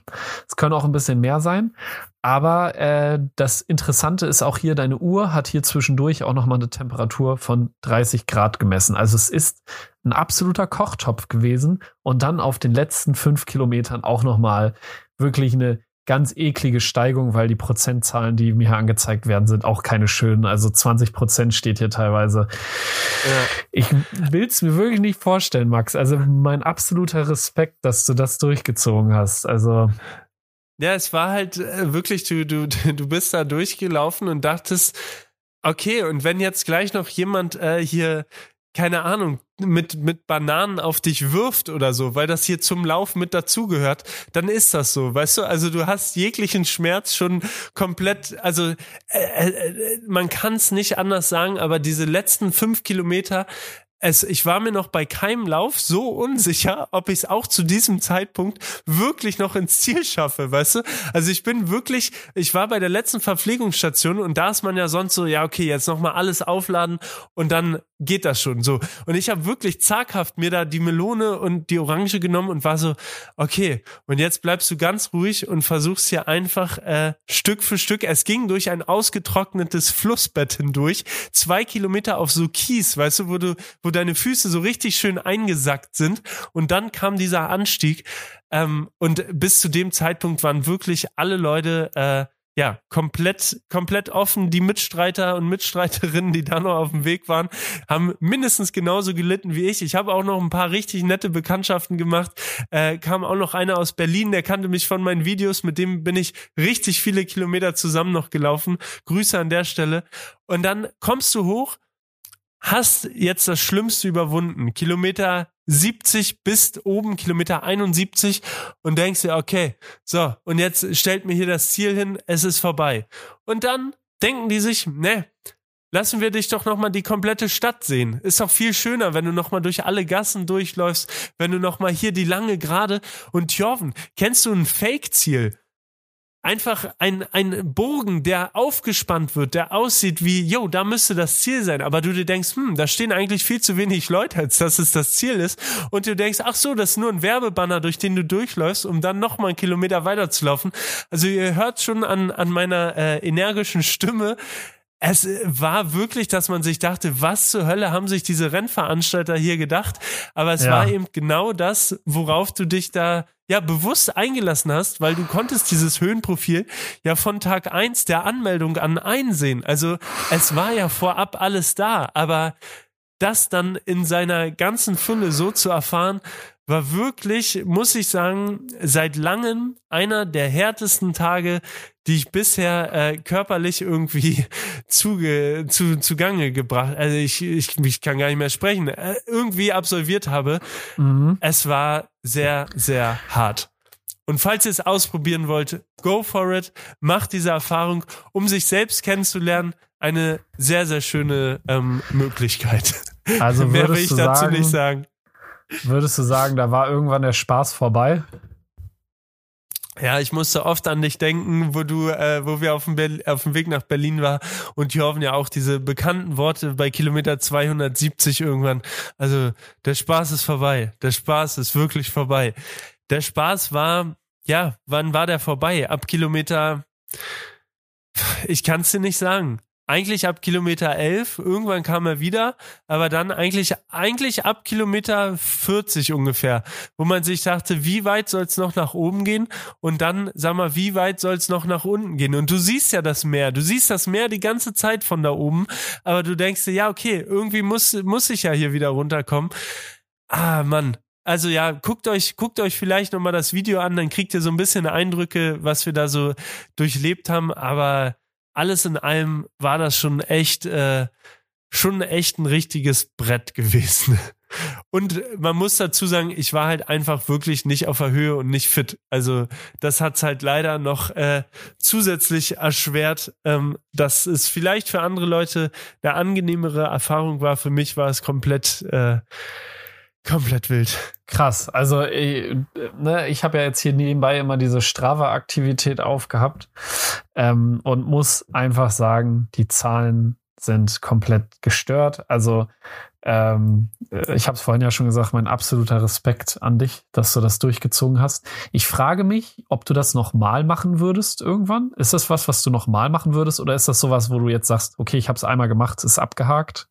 Es 0.49 0.57
können 0.57 0.73
auch 0.73 0.85
ein 0.85 0.93
bisschen 0.93 1.21
mehr 1.21 1.41
sein, 1.41 1.75
aber 2.23 2.75
äh, 2.75 3.19
das 3.37 3.63
Interessante 3.63 4.27
ist 4.27 4.43
auch 4.43 4.59
hier, 4.59 4.75
deine 4.75 4.99
Uhr 4.99 5.33
hat 5.33 5.49
hier 5.49 5.63
zwischendurch 5.63 6.23
auch 6.23 6.35
nochmal 6.35 6.59
eine 6.59 6.69
Temperatur 6.69 7.39
von 7.39 7.75
30 7.81 8.27
Grad 8.27 8.59
gemessen. 8.59 8.95
Also 8.95 9.17
es 9.17 9.31
ist 9.31 9.63
ein 10.05 10.13
absoluter 10.13 10.67
Kochtopf 10.67 11.29
gewesen 11.29 11.83
und 12.03 12.23
dann 12.23 12.41
auf 12.41 12.59
den 12.59 12.75
letzten 12.75 13.15
fünf 13.15 13.47
Kilometern 13.47 14.05
auch 14.05 14.23
nochmal 14.23 14.75
wirklich 15.17 15.55
eine 15.55 15.81
ganz 16.07 16.33
eklige 16.35 16.81
Steigung, 16.81 17.35
weil 17.35 17.47
die 17.47 17.57
Prozentzahlen, 17.57 18.37
die 18.37 18.53
mir 18.53 18.75
angezeigt 18.75 19.27
werden, 19.27 19.47
sind 19.47 19.65
auch 19.65 19.83
keine 19.83 20.09
schönen. 20.09 20.45
Also 20.45 20.71
20 20.71 21.13
Prozent 21.13 21.55
steht 21.55 21.79
hier 21.79 21.91
teilweise. 21.91 22.49
Ja. 23.25 23.67
Ich 23.71 23.87
will 24.13 24.47
es 24.47 24.63
mir 24.63 24.77
wirklich 24.77 25.01
nicht 25.01 25.21
vorstellen, 25.21 25.69
Max. 25.69 25.95
Also 25.95 26.19
mein 26.19 26.63
absoluter 26.63 27.29
Respekt, 27.29 27.77
dass 27.83 28.05
du 28.05 28.15
das 28.15 28.39
durchgezogen 28.39 29.15
hast. 29.15 29.47
Also 29.47 29.91
ja, 30.81 30.95
es 30.95 31.13
war 31.13 31.31
halt 31.31 31.59
äh, 31.59 31.93
wirklich, 31.93 32.25
du, 32.25 32.47
du, 32.47 32.67
du 32.95 33.07
bist 33.07 33.35
da 33.35 33.45
durchgelaufen 33.45 34.29
und 34.29 34.45
dachtest, 34.45 34.99
okay, 35.63 36.03
und 36.03 36.25
wenn 36.25 36.41
jetzt 36.41 36.65
gleich 36.65 36.95
noch 36.95 37.09
jemand 37.09 37.57
äh, 37.57 37.85
hier 37.85 38.25
keine 38.75 39.03
Ahnung, 39.03 39.41
mit, 39.59 39.97
mit 39.97 40.27
Bananen 40.27 40.81
auf 40.81 41.01
dich 41.01 41.33
wirft 41.33 41.69
oder 41.69 41.93
so, 41.93 42.15
weil 42.15 42.27
das 42.27 42.45
hier 42.45 42.61
zum 42.61 42.85
Lauf 42.85 43.15
mit 43.15 43.35
dazugehört, 43.35 44.05
dann 44.33 44.49
ist 44.49 44.75
das 44.75 44.93
so, 44.93 45.15
weißt 45.15 45.39
du? 45.39 45.43
Also 45.43 45.71
du 45.71 45.87
hast 45.87 46.17
jeglichen 46.17 46.65
Schmerz 46.65 47.15
schon 47.15 47.43
komplett, 47.75 48.39
also 48.41 48.75
äh, 49.09 49.51
äh, 49.51 50.01
man 50.07 50.29
kann 50.29 50.55
es 50.55 50.71
nicht 50.71 50.99
anders 50.99 51.29
sagen, 51.29 51.59
aber 51.59 51.79
diese 51.79 52.05
letzten 52.05 52.53
fünf 52.53 52.85
Kilometer, 52.85 53.47
es, 54.01 54.23
ich 54.23 54.47
war 54.47 54.61
mir 54.61 54.73
noch 54.73 54.89
bei 54.89 55.05
keinem 55.05 55.47
Lauf 55.47 55.79
so 55.79 56.09
unsicher, 56.09 56.89
ob 56.91 57.09
ich 57.11 57.21
es 57.21 57.25
auch 57.27 57.47
zu 57.47 57.63
diesem 57.63 58.01
Zeitpunkt 58.01 58.59
wirklich 58.87 59.39
noch 59.39 59.57
ins 59.57 59.79
Ziel 59.79 60.05
schaffe, 60.05 60.51
weißt 60.51 60.77
du? 60.77 60.83
Also 61.13 61.31
ich 61.31 61.43
bin 61.43 61.69
wirklich, 61.71 62.13
ich 62.35 62.55
war 62.55 62.69
bei 62.69 62.79
der 62.79 62.89
letzten 62.89 63.21
Verpflegungsstation 63.21 64.19
und 64.19 64.39
da 64.39 64.51
ist 64.51 64.63
man 64.63 64.77
ja 64.77 64.89
sonst 64.89 65.15
so, 65.15 65.27
ja 65.27 65.45
okay, 65.45 65.67
jetzt 65.67 65.87
nochmal 65.87 66.13
alles 66.13 66.41
aufladen 66.41 66.99
und 67.35 67.53
dann 67.53 67.81
geht 68.01 68.25
das 68.25 68.41
schon 68.41 68.63
so. 68.63 68.81
Und 69.07 69.15
ich 69.15 69.29
habe 69.29 69.45
wirklich 69.45 69.81
zaghaft 69.81 70.39
mir 70.39 70.51
da 70.51 70.65
die 70.65 70.81
Melone 70.81 71.39
und 71.39 71.69
die 71.71 71.79
Orange 71.79 72.19
genommen 72.19 72.49
und 72.49 72.65
war 72.65 72.79
so, 72.79 72.95
okay, 73.37 73.85
und 74.07 74.19
jetzt 74.19 74.41
bleibst 74.43 74.71
du 74.71 74.77
ganz 74.77 75.11
ruhig 75.13 75.47
und 75.47 75.63
versuchst 75.63 76.09
hier 76.09 76.27
einfach 76.27 76.79
äh, 76.79 77.13
Stück 77.29 77.63
für 77.63 77.77
Stück. 77.77 78.03
Es 78.03 78.25
ging 78.25 78.49
durch 78.49 78.71
ein 78.71 78.83
ausgetrocknetes 78.83 79.91
Flussbett 79.91 80.55
hindurch, 80.55 81.05
zwei 81.33 81.65
Kilometer 81.65 82.19
auf 82.19 82.33
so 82.33 82.49
Kies, 82.49 82.97
weißt 82.97 83.21
du, 83.21 83.29
wo 83.29 83.39
du, 83.39 83.55
wo 83.83 83.90
deine 83.91 84.15
Füße 84.15 84.49
so 84.49 84.61
richtig 84.61 84.97
schön 84.97 85.19
eingesackt 85.19 85.97
sind. 85.97 86.23
Und 86.53 86.71
dann 86.71 86.93
kam 86.93 87.17
dieser 87.17 87.51
Anstieg. 87.51 88.05
Ähm, 88.51 88.91
und 88.99 89.25
bis 89.33 89.61
zu 89.61 89.69
dem 89.69 89.93
Zeitpunkt 89.93 90.43
waren 90.43 90.67
wirklich 90.67 91.07
alle 91.17 91.37
Leute 91.37 91.91
äh, 91.95 92.41
ja, 92.57 92.79
komplett, 92.89 93.63
komplett 93.71 94.11
offen. 94.11 94.51
Die 94.51 94.61
Mitstreiter 94.61 95.37
und 95.37 95.49
Mitstreiterinnen, 95.49 96.33
die 96.33 96.45
da 96.45 96.61
noch 96.61 96.75
auf 96.75 96.91
dem 96.91 97.05
Weg 97.05 97.29
waren, 97.29 97.49
haben 97.89 98.15
mindestens 98.21 98.73
genauso 98.73 99.15
gelitten 99.15 99.55
wie 99.55 99.67
ich. 99.67 99.83
Ich 99.83 99.95
habe 99.95 100.13
auch 100.13 100.25
noch 100.25 100.41
ein 100.41 100.51
paar 100.51 100.71
richtig 100.71 101.03
nette 101.05 101.31
Bekanntschaften 101.31 101.97
gemacht. 101.97 102.33
Äh, 102.71 102.99
kam 102.99 103.25
auch 103.25 103.37
noch 103.37 103.55
einer 103.55 103.79
aus 103.79 103.93
Berlin, 103.93 104.33
der 104.33 104.43
kannte 104.43 104.69
mich 104.69 104.87
von 104.87 105.03
meinen 105.03 105.25
Videos. 105.25 105.63
Mit 105.63 105.79
dem 105.79 106.03
bin 106.05 106.17
ich 106.17 106.35
richtig 106.59 107.01
viele 107.01 107.25
Kilometer 107.25 107.75
zusammen 107.75 108.13
noch 108.13 108.31
gelaufen. 108.31 108.79
Grüße 109.07 109.39
an 109.39 109.49
der 109.49 109.65
Stelle. 109.65 110.05
Und 110.47 110.63
dann 110.63 110.89
kommst 110.99 111.35
du 111.35 111.45
hoch 111.45 111.79
hast 112.61 113.11
jetzt 113.15 113.49
das 113.49 113.61
Schlimmste 113.61 114.09
überwunden. 114.09 114.75
Kilometer 114.75 115.49
70 115.67 116.43
bis 116.43 116.81
oben, 116.85 117.17
Kilometer 117.17 117.63
71 117.63 118.43
und 118.83 118.99
denkst 118.99 119.23
dir, 119.23 119.37
okay, 119.37 119.77
so, 120.05 120.35
und 120.45 120.59
jetzt 120.59 120.97
stellt 120.97 121.25
mir 121.25 121.35
hier 121.35 121.47
das 121.47 121.71
Ziel 121.71 121.95
hin, 121.95 122.19
es 122.27 122.45
ist 122.45 122.59
vorbei. 122.59 123.07
Und 123.47 123.65
dann 123.65 123.95
denken 124.23 124.49
die 124.49 124.61
sich, 124.61 124.87
ne, 124.87 125.27
lassen 125.93 126.21
wir 126.21 126.31
dich 126.31 126.49
doch 126.49 126.65
nochmal 126.65 126.91
die 126.91 127.03
komplette 127.03 127.49
Stadt 127.49 127.85
sehen. 127.85 128.21
Ist 128.23 128.41
doch 128.41 128.51
viel 128.51 128.75
schöner, 128.75 129.15
wenn 129.15 129.25
du 129.25 129.33
nochmal 129.33 129.61
durch 129.61 129.85
alle 129.85 130.05
Gassen 130.05 130.47
durchläufst, 130.47 131.11
wenn 131.39 131.51
du 131.51 131.59
nochmal 131.59 131.93
hier 131.93 132.13
die 132.13 132.25
lange 132.25 132.59
Gerade 132.59 133.01
und 133.33 133.57
Jorven, 133.57 133.95
kennst 134.17 134.47
du 134.47 134.53
ein 134.53 134.67
Fake-Ziel? 134.67 135.59
Einfach 136.43 136.87
ein, 136.99 137.25
ein 137.33 137.75
Bogen, 137.75 138.23
der 138.23 138.51
aufgespannt 138.55 139.37
wird, 139.37 139.55
der 139.55 139.73
aussieht 139.73 140.25
wie, 140.25 140.43
yo, 140.43 140.69
da 140.69 140.85
müsste 140.85 141.15
das 141.15 141.41
Ziel 141.41 141.63
sein. 141.65 141.83
Aber 141.83 142.01
du 142.01 142.13
dir 142.13 142.25
denkst, 142.25 142.57
hm, 142.57 142.77
da 142.77 142.87
stehen 142.87 143.13
eigentlich 143.13 143.45
viel 143.45 143.61
zu 143.61 143.77
wenig 143.77 144.09
Leute, 144.09 144.39
als 144.39 144.59
dass 144.59 144.79
es 144.79 144.93
das 144.93 145.13
Ziel 145.13 145.35
ist. 145.35 145.61
Und 145.91 146.07
du 146.07 146.17
denkst, 146.17 146.39
ach 146.43 146.55
so, 146.55 146.75
das 146.75 146.93
ist 146.93 146.97
nur 146.97 147.11
ein 147.11 147.23
Werbebanner, 147.23 147.81
durch 147.81 147.99
den 147.99 148.17
du 148.17 148.25
durchläufst, 148.25 148.87
um 148.87 149.01
dann 149.01 149.19
noch 149.19 149.39
mal 149.39 149.49
einen 149.49 149.57
Kilometer 149.57 150.05
weiterzulaufen. 150.05 150.73
Also 151.11 151.27
ihr 151.27 151.55
hört 151.55 151.81
schon 151.81 152.05
an, 152.05 152.31
an 152.31 152.51
meiner 152.51 152.97
äh, 152.97 153.19
energischen 153.19 153.83
Stimme, 153.83 154.37
es 155.01 155.27
war 155.45 155.95
wirklich, 155.95 156.29
dass 156.29 156.51
man 156.51 156.63
sich 156.63 156.79
dachte, 156.79 157.23
was 157.23 157.51
zur 157.51 157.67
Hölle 157.67 157.91
haben 157.91 158.07
sich 158.07 158.23
diese 158.23 158.53
Rennveranstalter 158.53 159.35
hier 159.35 159.57
gedacht? 159.57 159.99
Aber 160.35 160.53
es 160.53 160.65
ja. 160.65 160.73
war 160.73 160.89
eben 160.89 161.07
genau 161.13 161.55
das, 161.55 161.99
worauf 162.05 162.53
du 162.53 162.67
dich 162.67 162.93
da 162.93 163.25
ja 163.49 163.61
bewusst 163.61 164.17
eingelassen 164.17 164.71
hast, 164.71 165.01
weil 165.01 165.15
du 165.15 165.25
konntest 165.25 165.71
dieses 165.71 166.03
Höhenprofil 166.03 166.67
ja 167.03 167.17
von 167.17 167.41
Tag 167.41 167.73
eins 167.73 168.05
der 168.05 168.25
Anmeldung 168.25 168.77
an 168.77 168.99
einsehen. 168.99 169.65
Also 169.65 169.97
es 170.31 170.55
war 170.55 170.73
ja 170.73 170.91
vorab 170.91 171.41
alles 171.41 171.75
da, 171.75 172.11
aber 172.13 172.55
das 173.19 173.49
dann 173.49 173.77
in 173.87 174.05
seiner 174.05 174.51
ganzen 174.51 174.97
Fülle 174.97 175.33
so 175.33 175.51
zu 175.51 175.71
erfahren, 175.71 176.21
war 176.67 176.93
wirklich, 176.93 177.65
muss 177.65 177.95
ich 177.95 178.09
sagen, 178.09 178.67
seit 178.81 179.17
langem 179.17 179.77
einer 179.89 180.25
der 180.25 180.49
härtesten 180.49 181.13
Tage, 181.13 181.61
die 182.07 182.17
ich 182.17 182.31
bisher 182.31 182.93
äh, 182.93 183.19
körperlich 183.19 183.83
irgendwie 183.83 184.45
zuge, 184.87 185.67
zu, 185.69 185.99
zugange 185.99 186.53
gebracht, 186.53 186.97
also 186.97 187.17
ich, 187.17 187.43
ich, 187.43 187.79
ich 187.79 188.01
kann 188.01 188.19
gar 188.19 188.29
nicht 188.29 188.39
mehr 188.39 188.51
sprechen, 188.51 188.89
äh, 188.89 189.17
irgendwie 189.27 189.73
absolviert 189.73 190.29
habe. 190.29 190.61
Mhm. 190.97 191.39
Es 191.41 191.67
war 191.67 192.09
sehr, 192.23 192.67
sehr 192.75 193.19
hart. 193.29 193.71
Und 194.27 194.39
falls 194.39 194.65
ihr 194.65 194.71
es 194.71 194.81
ausprobieren 194.81 195.49
wollt, 195.49 195.85
go 196.03 196.23
for 196.23 196.53
it, 196.53 196.73
macht 197.01 197.33
diese 197.33 197.51
Erfahrung, 197.51 198.05
um 198.31 198.47
sich 198.47 198.65
selbst 198.65 199.03
kennenzulernen, 199.03 199.75
eine 199.99 200.41
sehr, 200.57 200.87
sehr 200.87 201.01
schöne 201.01 201.61
ähm, 201.67 202.01
Möglichkeit. 202.11 202.95
Also 203.41 203.67
mehr 203.67 203.89
will 203.89 203.99
ich 203.99 204.09
dazu 204.09 204.43
sagen, 204.43 204.53
nicht 204.53 204.71
sagen. 204.71 205.07
Würdest 205.85 206.19
du 206.19 206.23
sagen, 206.23 206.57
da 206.57 206.71
war 206.71 206.89
irgendwann 206.89 207.23
der 207.23 207.33
Spaß 207.33 207.73
vorbei? 207.73 208.23
Ja, 210.01 210.19
ich 210.19 210.33
musste 210.33 210.65
oft 210.65 210.89
an 210.89 211.03
dich 211.03 211.19
denken, 211.19 211.75
wo 211.75 211.83
du, 211.83 212.09
äh, 212.09 212.47
wo 212.47 212.61
wir 212.61 212.75
auf 212.75 212.87
dem, 212.87 213.21
auf 213.27 213.43
dem 213.43 213.55
Weg 213.55 213.69
nach 213.69 213.83
Berlin 213.83 214.23
waren 214.23 214.41
und 214.75 214.95
Jorven 214.95 215.21
ja 215.21 215.33
auch 215.35 215.49
diese 215.49 215.79
bekannten 215.79 216.37
Worte 216.37 216.75
bei 216.75 216.91
Kilometer 216.91 217.39
270 217.39 218.41
irgendwann. 218.41 218.83
Also 219.19 219.53
der 219.85 219.95
Spaß 219.95 220.33
ist 220.33 220.43
vorbei. 220.43 220.93
Der 221.03 221.11
Spaß 221.11 221.59
ist 221.59 221.75
wirklich 221.75 222.11
vorbei. 222.11 222.55
Der 223.11 223.21
Spaß 223.21 223.73
war, 223.73 224.17
ja, 224.47 224.77
wann 224.87 225.13
war 225.13 225.27
der 225.27 225.39
vorbei? 225.39 225.91
Ab 225.91 226.07
Kilometer, 226.07 226.85
ich 228.47 228.65
kann 228.65 228.81
es 228.81 228.93
dir 228.93 229.01
nicht 229.01 229.19
sagen. 229.19 229.61
Eigentlich 229.91 230.29
ab 230.29 230.41
Kilometer 230.41 230.95
11, 230.95 231.41
irgendwann 231.41 231.83
kam 231.83 232.07
er 232.07 232.21
wieder, 232.21 232.57
aber 232.87 233.09
dann 233.09 233.33
eigentlich, 233.33 233.75
eigentlich 233.89 234.45
ab 234.45 234.65
Kilometer 234.65 235.37
40 235.37 236.13
ungefähr, 236.13 236.63
wo 236.97 237.05
man 237.05 237.25
sich 237.25 237.43
dachte, 237.43 237.85
wie 237.85 238.05
weit 238.05 238.29
soll 238.29 238.45
es 238.45 238.57
noch 238.57 238.77
nach 238.77 238.95
oben 238.95 239.25
gehen 239.25 239.49
und 239.81 240.01
dann, 240.01 240.31
sag 240.35 240.55
mal, 240.55 240.77
wie 240.77 240.95
weit 240.95 241.19
soll 241.19 241.35
es 241.35 241.49
noch 241.49 241.65
nach 241.65 241.85
unten 241.85 242.17
gehen 242.17 242.37
und 242.37 242.49
du 242.53 242.57
siehst 242.57 242.93
ja 242.93 243.03
das 243.03 243.25
Meer, 243.25 243.51
du 243.51 243.63
siehst 243.63 243.91
das 243.91 244.07
Meer 244.07 244.29
die 244.29 244.39
ganze 244.39 244.75
Zeit 244.75 245.03
von 245.03 245.25
da 245.25 245.31
oben, 245.31 245.67
aber 246.05 246.23
du 246.23 246.37
denkst 246.37 246.67
dir, 246.67 246.73
ja, 246.73 246.89
okay, 246.89 247.25
irgendwie 247.27 247.63
muss, 247.63 247.93
muss 248.05 248.31
ich 248.31 248.45
ja 248.45 248.53
hier 248.53 248.73
wieder 248.73 248.91
runterkommen. 248.91 249.51
Ah, 250.29 250.63
Mann, 250.63 250.99
also 251.25 251.49
ja, 251.49 251.73
guckt 251.73 252.07
euch, 252.07 252.37
guckt 252.37 252.61
euch 252.61 252.79
vielleicht 252.79 253.13
nochmal 253.13 253.33
das 253.33 253.53
Video 253.53 253.81
an, 253.81 253.97
dann 253.97 254.09
kriegt 254.09 254.35
ihr 254.35 254.41
so 254.41 254.51
ein 254.51 254.57
bisschen 254.57 254.87
Eindrücke, 254.87 255.59
was 255.61 255.85
wir 255.85 255.93
da 255.93 256.07
so 256.07 256.35
durchlebt 256.77 257.29
haben. 257.29 257.53
Aber 257.53 258.17
alles 258.55 258.85
in 258.85 258.97
allem 258.97 259.47
war 259.59 259.79
das 259.79 259.97
schon 259.97 260.21
echt, 260.21 260.67
äh, 260.67 261.07
schon 261.71 262.03
echt 262.03 262.39
ein 262.39 262.47
richtiges 262.47 263.07
Brett 263.17 263.55
gewesen. 263.55 264.19
Und 264.91 265.23
man 265.39 265.55
muss 265.55 265.77
dazu 265.77 266.07
sagen, 266.07 266.33
ich 266.37 266.53
war 266.53 266.67
halt 266.67 266.89
einfach 266.89 267.29
wirklich 267.29 267.65
nicht 267.65 267.87
auf 267.87 267.99
der 267.99 268.11
Höhe 268.11 268.35
und 268.35 268.49
nicht 268.49 268.69
fit. 268.69 268.99
Also 269.09 269.47
das 269.79 270.01
hat's 270.01 270.25
halt 270.25 270.43
leider 270.43 270.79
noch 270.79 271.11
äh, 271.11 271.45
zusätzlich 271.79 272.57
erschwert, 272.57 273.33
ähm, 273.45 273.79
dass 273.93 274.27
es 274.27 274.49
vielleicht 274.49 274.89
für 274.89 275.03
andere 275.03 275.27
Leute 275.27 275.71
eine 276.03 276.15
angenehmere 276.15 276.83
Erfahrung 276.83 277.41
war. 277.41 277.57
Für 277.57 277.71
mich 277.71 277.97
war 277.97 278.09
es 278.09 278.23
komplett 278.23 278.83
äh, 278.91 279.19
Komplett 280.27 280.71
wild. 280.71 281.15
Krass. 281.27 281.69
Also 281.69 282.03
ich, 282.03 282.57
ne, 282.99 283.29
ich 283.29 283.45
habe 283.45 283.59
ja 283.59 283.65
jetzt 283.65 283.81
hier 283.81 283.93
nebenbei 283.93 284.39
immer 284.39 284.57
diese 284.57 284.81
Strava-Aktivität 284.81 286.01
aufgehabt 286.01 286.69
ähm, 287.35 287.81
und 287.85 288.07
muss 288.07 288.45
einfach 288.53 288.91
sagen, 288.91 289.49
die 289.55 289.69
Zahlen 289.69 290.37
sind 290.59 291.01
komplett 291.01 291.63
gestört. 291.63 292.29
Also 292.29 292.67
ähm, 293.23 293.91
ich 294.11 294.47
habe 294.47 294.57
es 294.57 294.61
vorhin 294.61 294.83
ja 294.83 294.91
schon 294.91 295.07
gesagt, 295.07 295.33
mein 295.33 295.47
absoluter 295.47 296.03
Respekt 296.03 296.63
an 296.63 296.79
dich, 296.79 297.03
dass 297.13 297.33
du 297.33 297.41
das 297.41 297.59
durchgezogen 297.59 298.21
hast. 298.21 298.47
Ich 298.73 298.87
frage 298.87 299.25
mich, 299.25 299.63
ob 299.69 299.85
du 299.85 299.95
das 299.95 300.15
nochmal 300.15 300.65
machen 300.65 301.01
würdest 301.01 301.43
irgendwann. 301.43 301.93
Ist 301.97 302.13
das 302.13 302.31
was, 302.31 302.49
was 302.49 302.63
du 302.63 302.71
nochmal 302.71 303.11
machen 303.11 303.35
würdest, 303.35 303.61
oder 303.61 303.75
ist 303.75 303.89
das 303.89 304.01
sowas, 304.01 304.31
wo 304.31 304.39
du 304.39 304.49
jetzt 304.49 304.69
sagst, 304.69 304.99
okay, 304.99 305.19
ich 305.19 305.29
habe 305.29 305.37
es 305.37 305.45
einmal 305.45 305.69
gemacht, 305.69 306.03
ist 306.03 306.19
abgehakt? 306.19 306.89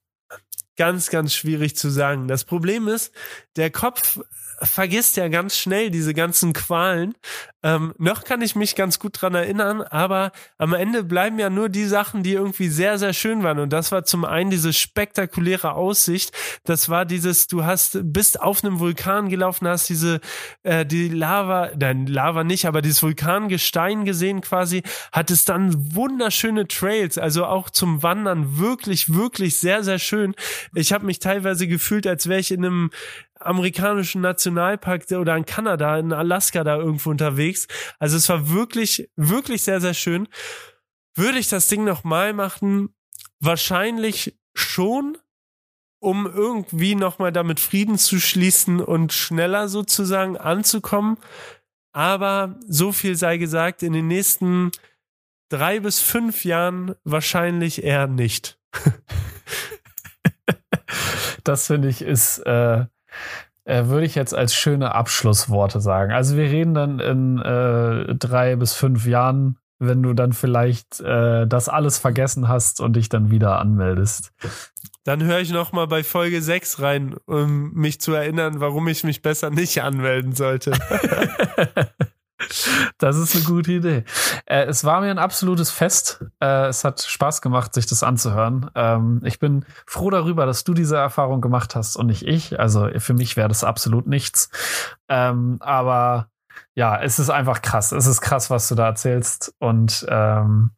Ganz, 0.80 1.10
ganz 1.10 1.36
schwierig 1.36 1.76
zu 1.76 1.90
sagen. 1.90 2.30
Das 2.30 2.46
Problem 2.46 2.88
ist, 2.88 3.14
der 3.58 3.70
Kopf 3.70 4.22
vergisst 4.62 5.18
ja 5.18 5.28
ganz 5.28 5.58
schnell 5.58 5.90
diese 5.90 6.14
ganzen 6.14 6.54
Qualen. 6.54 7.16
Ähm, 7.62 7.94
noch 7.98 8.24
kann 8.24 8.42
ich 8.42 8.56
mich 8.56 8.76
ganz 8.76 9.00
gut 9.00 9.22
dran 9.22 9.36
erinnern, 9.36 9.82
aber 9.82 10.32
am 10.58 10.74
Ende 10.74 11.04
bleiben 11.04 11.40
ja 11.40 11.50
nur 11.50 11.68
die 11.68 11.86
Sachen, 11.86 12.24
die 12.24 12.34
irgendwie 12.34 12.70
sehr, 12.70 12.98
sehr 12.98 13.12
schön 13.12 13.44
waren. 13.44 13.60
Und 13.60 13.74
das 13.74 13.92
war 13.92 14.06
zum 14.06 14.24
einen 14.24 14.50
diese 14.50 14.72
spektakuläre 14.72 15.74
Aussicht. 15.74 16.32
Das 16.64 16.88
war 16.88 17.06
dieses, 17.06 17.48
du 17.48 17.66
hast, 17.66 18.00
bist 18.04 18.42
auf 18.42 18.64
einem 18.64 18.80
Vulkan 18.80 19.28
gelaufen, 19.28 19.68
hast 19.68 19.90
diese, 19.90 20.22
äh, 20.64 20.86
die 20.86 21.10
Lava, 21.10 21.72
nein, 21.78 22.08
Lava 22.08 22.46
nicht, 22.46 22.66
aber 22.66 22.82
dieses 22.82 23.04
Vulkangestein 23.04 24.06
gesehen 24.06 24.40
quasi, 24.40 24.84
hattest 25.12 25.50
dann 25.50 25.96
wunderschöne 25.96 26.68
Trails, 26.68 27.18
also 27.18 27.46
auch 27.46 27.70
zum 27.70 28.04
Wandern 28.04 28.58
wirklich, 28.58 29.14
wirklich 29.14 29.60
sehr, 29.60 29.84
sehr 29.84 30.00
schön. 30.00 30.34
Ich 30.76 30.94
habe 30.94 31.06
mich 31.06 31.20
teilweise 31.20 31.68
gefühlt, 31.68 32.08
als 32.08 32.28
wäre 32.28 32.40
ich 32.40 32.52
in 32.52 32.66
einem 32.66 32.90
amerikanischen 33.40 34.22
Nationalpark 34.22 35.06
oder 35.12 35.36
in 35.36 35.46
Kanada, 35.46 35.98
in 35.98 36.14
Alaska 36.14 36.64
da 36.64 36.78
irgendwo 36.78 37.10
unterwegs. 37.10 37.68
Also 37.98 38.18
es 38.18 38.28
war 38.30 38.50
wirklich, 38.50 39.10
wirklich 39.16 39.64
sehr, 39.64 39.82
sehr 39.82 39.94
schön. 39.94 40.28
Würde 41.16 41.40
ich 41.40 41.48
das 41.50 41.68
Ding 41.68 41.84
nochmal 41.84 42.34
machen? 42.34 42.94
Wahrscheinlich 43.40 44.38
schon, 44.54 45.18
um 46.00 46.26
irgendwie 46.28 46.96
nochmal 46.96 47.32
damit 47.32 47.60
Frieden 47.60 47.98
zu 47.98 48.20
schließen 48.20 48.82
und 48.82 49.14
schneller 49.14 49.68
sozusagen 49.68 50.38
anzukommen. 50.38 51.18
Aber 51.92 52.60
so 52.68 52.92
viel 52.92 53.16
sei 53.16 53.38
gesagt, 53.38 53.84
in 53.84 53.94
den 53.94 54.08
nächsten 54.08 54.72
drei 55.50 55.80
bis 55.80 56.00
fünf 56.00 56.46
Jahren 56.46 56.96
wahrscheinlich 57.04 57.84
eher 57.84 58.08
nicht. 58.08 58.60
das 61.44 61.68
finde 61.68 61.90
ich 61.90 62.02
ist 62.02 62.40
äh, 62.40 62.86
würde 63.66 64.06
ich 64.06 64.16
jetzt 64.16 64.34
als 64.34 64.56
schöne 64.56 64.96
Abschlussworte 64.96 65.80
sagen. 65.80 66.12
Also 66.12 66.36
wir 66.36 66.46
reden 66.46 66.74
dann 66.74 67.00
in 67.00 67.38
äh, 67.40 68.16
drei 68.16 68.56
bis 68.56 68.74
fünf 68.74 69.06
Jahren, 69.06 69.58
wenn 69.78 70.02
du 70.02 70.14
dann 70.14 70.34
vielleicht 70.34 71.00
äh, 71.02 71.46
das 71.46 71.70
alles 71.70 72.00
vergessen 72.00 72.48
hast 72.48 72.82
und 72.82 72.96
dich 72.96 73.10
dann 73.10 73.30
wieder 73.30 73.60
anmeldest. 73.60 74.32
Dann 75.04 75.24
höre 75.24 75.40
ich 75.40 75.52
noch 75.52 75.72
mal 75.72 75.88
bei 75.88 76.04
Folge 76.04 76.42
6 76.42 76.82
rein, 76.82 77.16
um 77.26 77.74
mich 77.74 78.02
zu 78.02 78.14
erinnern, 78.14 78.60
warum 78.60 78.88
ich 78.88 79.04
mich 79.04 79.22
besser 79.22 79.50
nicht 79.50 79.82
anmelden 79.82 80.34
sollte. 80.34 80.72
Das 82.98 83.18
ist 83.18 83.36
eine 83.36 83.46
gute 83.46 83.72
Idee. 83.72 84.04
Äh, 84.46 84.66
es 84.66 84.84
war 84.84 85.02
mir 85.02 85.12
ein 85.12 85.20
absolutes 85.20 85.72
Fest. 85.72 86.26
Äh, 86.42 86.68
es 86.68 86.84
hat 86.84 87.02
Spaß 87.02 87.42
gemacht, 87.42 87.74
sich 87.74 87.86
das 87.88 88.04
anzuhören. 88.04 88.70
Ähm, 88.76 89.22
ich 89.24 89.40
bin 89.40 89.66
froh 89.86 90.10
darüber, 90.10 90.46
dass 90.46 90.64
du 90.64 90.74
diese 90.74 90.98
Erfahrung 90.98 91.42
gemacht 91.42 91.76
hast 91.76 91.96
und 91.96 92.08
nicht 92.08 92.28
ich. 92.28 92.60
Also 92.60 92.90
für 92.98 93.14
mich 93.14 93.38
wäre 93.38 93.48
das 93.48 93.64
absolut 93.64 94.08
nichts. 94.08 94.50
Ähm, 95.08 95.58
aber 95.62 96.30
ja, 96.76 97.02
es 97.02 97.20
ist 97.20 97.30
einfach 97.30 97.62
krass. 97.62 97.92
Es 97.92 98.06
ist 98.06 98.22
krass, 98.22 98.50
was 98.50 98.68
du 98.68 98.76
da 98.76 98.88
erzählst. 98.88 99.54
Und 99.60 100.06
ähm, 100.10 100.72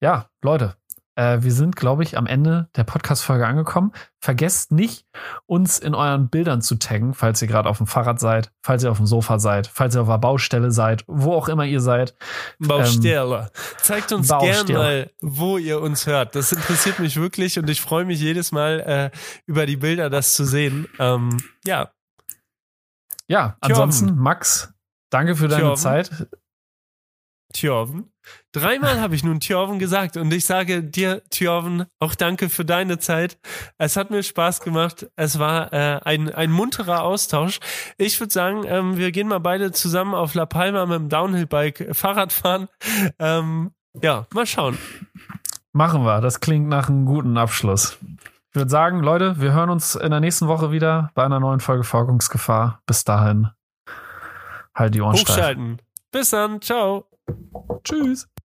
ja, 0.00 0.26
Leute, 0.42 0.76
äh, 1.14 1.38
wir 1.42 1.52
sind, 1.52 1.76
glaube 1.76 2.02
ich, 2.02 2.16
am 2.16 2.26
Ende 2.26 2.68
der 2.74 2.84
Podcast-Folge 2.84 3.46
angekommen. 3.46 3.92
Vergesst 4.18 4.72
nicht, 4.72 5.06
uns 5.46 5.78
in 5.78 5.94
euren 5.94 6.30
Bildern 6.30 6.62
zu 6.62 6.76
taggen, 6.76 7.12
falls 7.12 7.42
ihr 7.42 7.48
gerade 7.48 7.68
auf 7.68 7.78
dem 7.78 7.86
Fahrrad 7.86 8.18
seid, 8.18 8.50
falls 8.62 8.82
ihr 8.84 8.90
auf 8.90 8.96
dem 8.96 9.06
Sofa 9.06 9.38
seid, 9.38 9.66
falls 9.66 9.94
ihr 9.94 10.02
auf 10.02 10.08
der 10.08 10.18
Baustelle 10.18 10.70
seid, 10.70 11.04
wo 11.06 11.34
auch 11.34 11.48
immer 11.48 11.64
ihr 11.64 11.80
seid. 11.80 12.14
Baustelle. 12.58 13.50
Ähm, 13.54 13.60
Zeigt 13.78 14.12
uns 14.12 14.28
gerne 14.28 14.72
mal, 14.72 15.10
wo 15.20 15.58
ihr 15.58 15.80
uns 15.80 16.06
hört. 16.06 16.34
Das 16.34 16.52
interessiert 16.52 16.98
mich 16.98 17.16
wirklich 17.16 17.58
und 17.58 17.68
ich 17.68 17.80
freue 17.80 18.04
mich 18.04 18.20
jedes 18.20 18.52
Mal 18.52 18.80
äh, 18.80 19.10
über 19.46 19.66
die 19.66 19.76
Bilder, 19.76 20.08
das 20.08 20.34
zu 20.34 20.44
sehen. 20.44 20.88
Ähm, 20.98 21.42
ja. 21.64 21.92
Ja, 23.28 23.56
ansonsten, 23.60 24.16
Max, 24.16 24.72
danke 25.10 25.36
für 25.36 25.48
deine 25.48 25.62
Tjorven. 25.62 25.82
Zeit. 25.82 26.28
Tjorven. 27.52 28.11
Dreimal 28.52 29.00
habe 29.00 29.14
ich 29.14 29.24
nun 29.24 29.40
Tjorven 29.40 29.78
gesagt 29.78 30.18
und 30.18 30.32
ich 30.32 30.44
sage 30.44 30.84
dir, 30.84 31.22
Tjorven, 31.30 31.86
auch 32.00 32.14
danke 32.14 32.50
für 32.50 32.66
deine 32.66 32.98
Zeit. 32.98 33.38
Es 33.78 33.96
hat 33.96 34.10
mir 34.10 34.22
Spaß 34.22 34.60
gemacht. 34.60 35.08
Es 35.16 35.38
war 35.38 35.72
äh, 35.72 36.00
ein, 36.04 36.32
ein 36.34 36.52
munterer 36.52 37.02
Austausch. 37.02 37.60
Ich 37.96 38.20
würde 38.20 38.32
sagen, 38.32 38.64
ähm, 38.66 38.98
wir 38.98 39.10
gehen 39.10 39.28
mal 39.28 39.40
beide 39.40 39.72
zusammen 39.72 40.14
auf 40.14 40.34
La 40.34 40.44
Palma 40.44 40.84
mit 40.84 40.98
dem 40.98 41.08
Downhill-Bike 41.08 41.88
Fahrrad 41.92 42.32
fahren. 42.32 42.68
Ähm, 43.18 43.70
ja, 44.02 44.26
mal 44.34 44.46
schauen. 44.46 44.76
Machen 45.72 46.04
wir. 46.04 46.20
Das 46.20 46.40
klingt 46.40 46.68
nach 46.68 46.90
einem 46.90 47.06
guten 47.06 47.38
Abschluss. 47.38 47.98
Ich 48.50 48.56
würde 48.56 48.70
sagen, 48.70 49.00
Leute, 49.00 49.40
wir 49.40 49.52
hören 49.52 49.70
uns 49.70 49.94
in 49.94 50.10
der 50.10 50.20
nächsten 50.20 50.46
Woche 50.46 50.70
wieder 50.70 51.10
bei 51.14 51.24
einer 51.24 51.40
neuen 51.40 51.60
Folge 51.60 51.84
Folgungsgefahr. 51.84 52.82
Bis 52.84 53.04
dahin. 53.04 53.48
Halt 54.74 54.94
die 54.94 55.00
Ohren 55.00 55.16
steif. 55.16 55.36
Hochschalten. 55.36 55.78
Bis 56.10 56.30
dann. 56.30 56.60
Ciao. 56.60 57.06
Tschüss. 57.82 58.28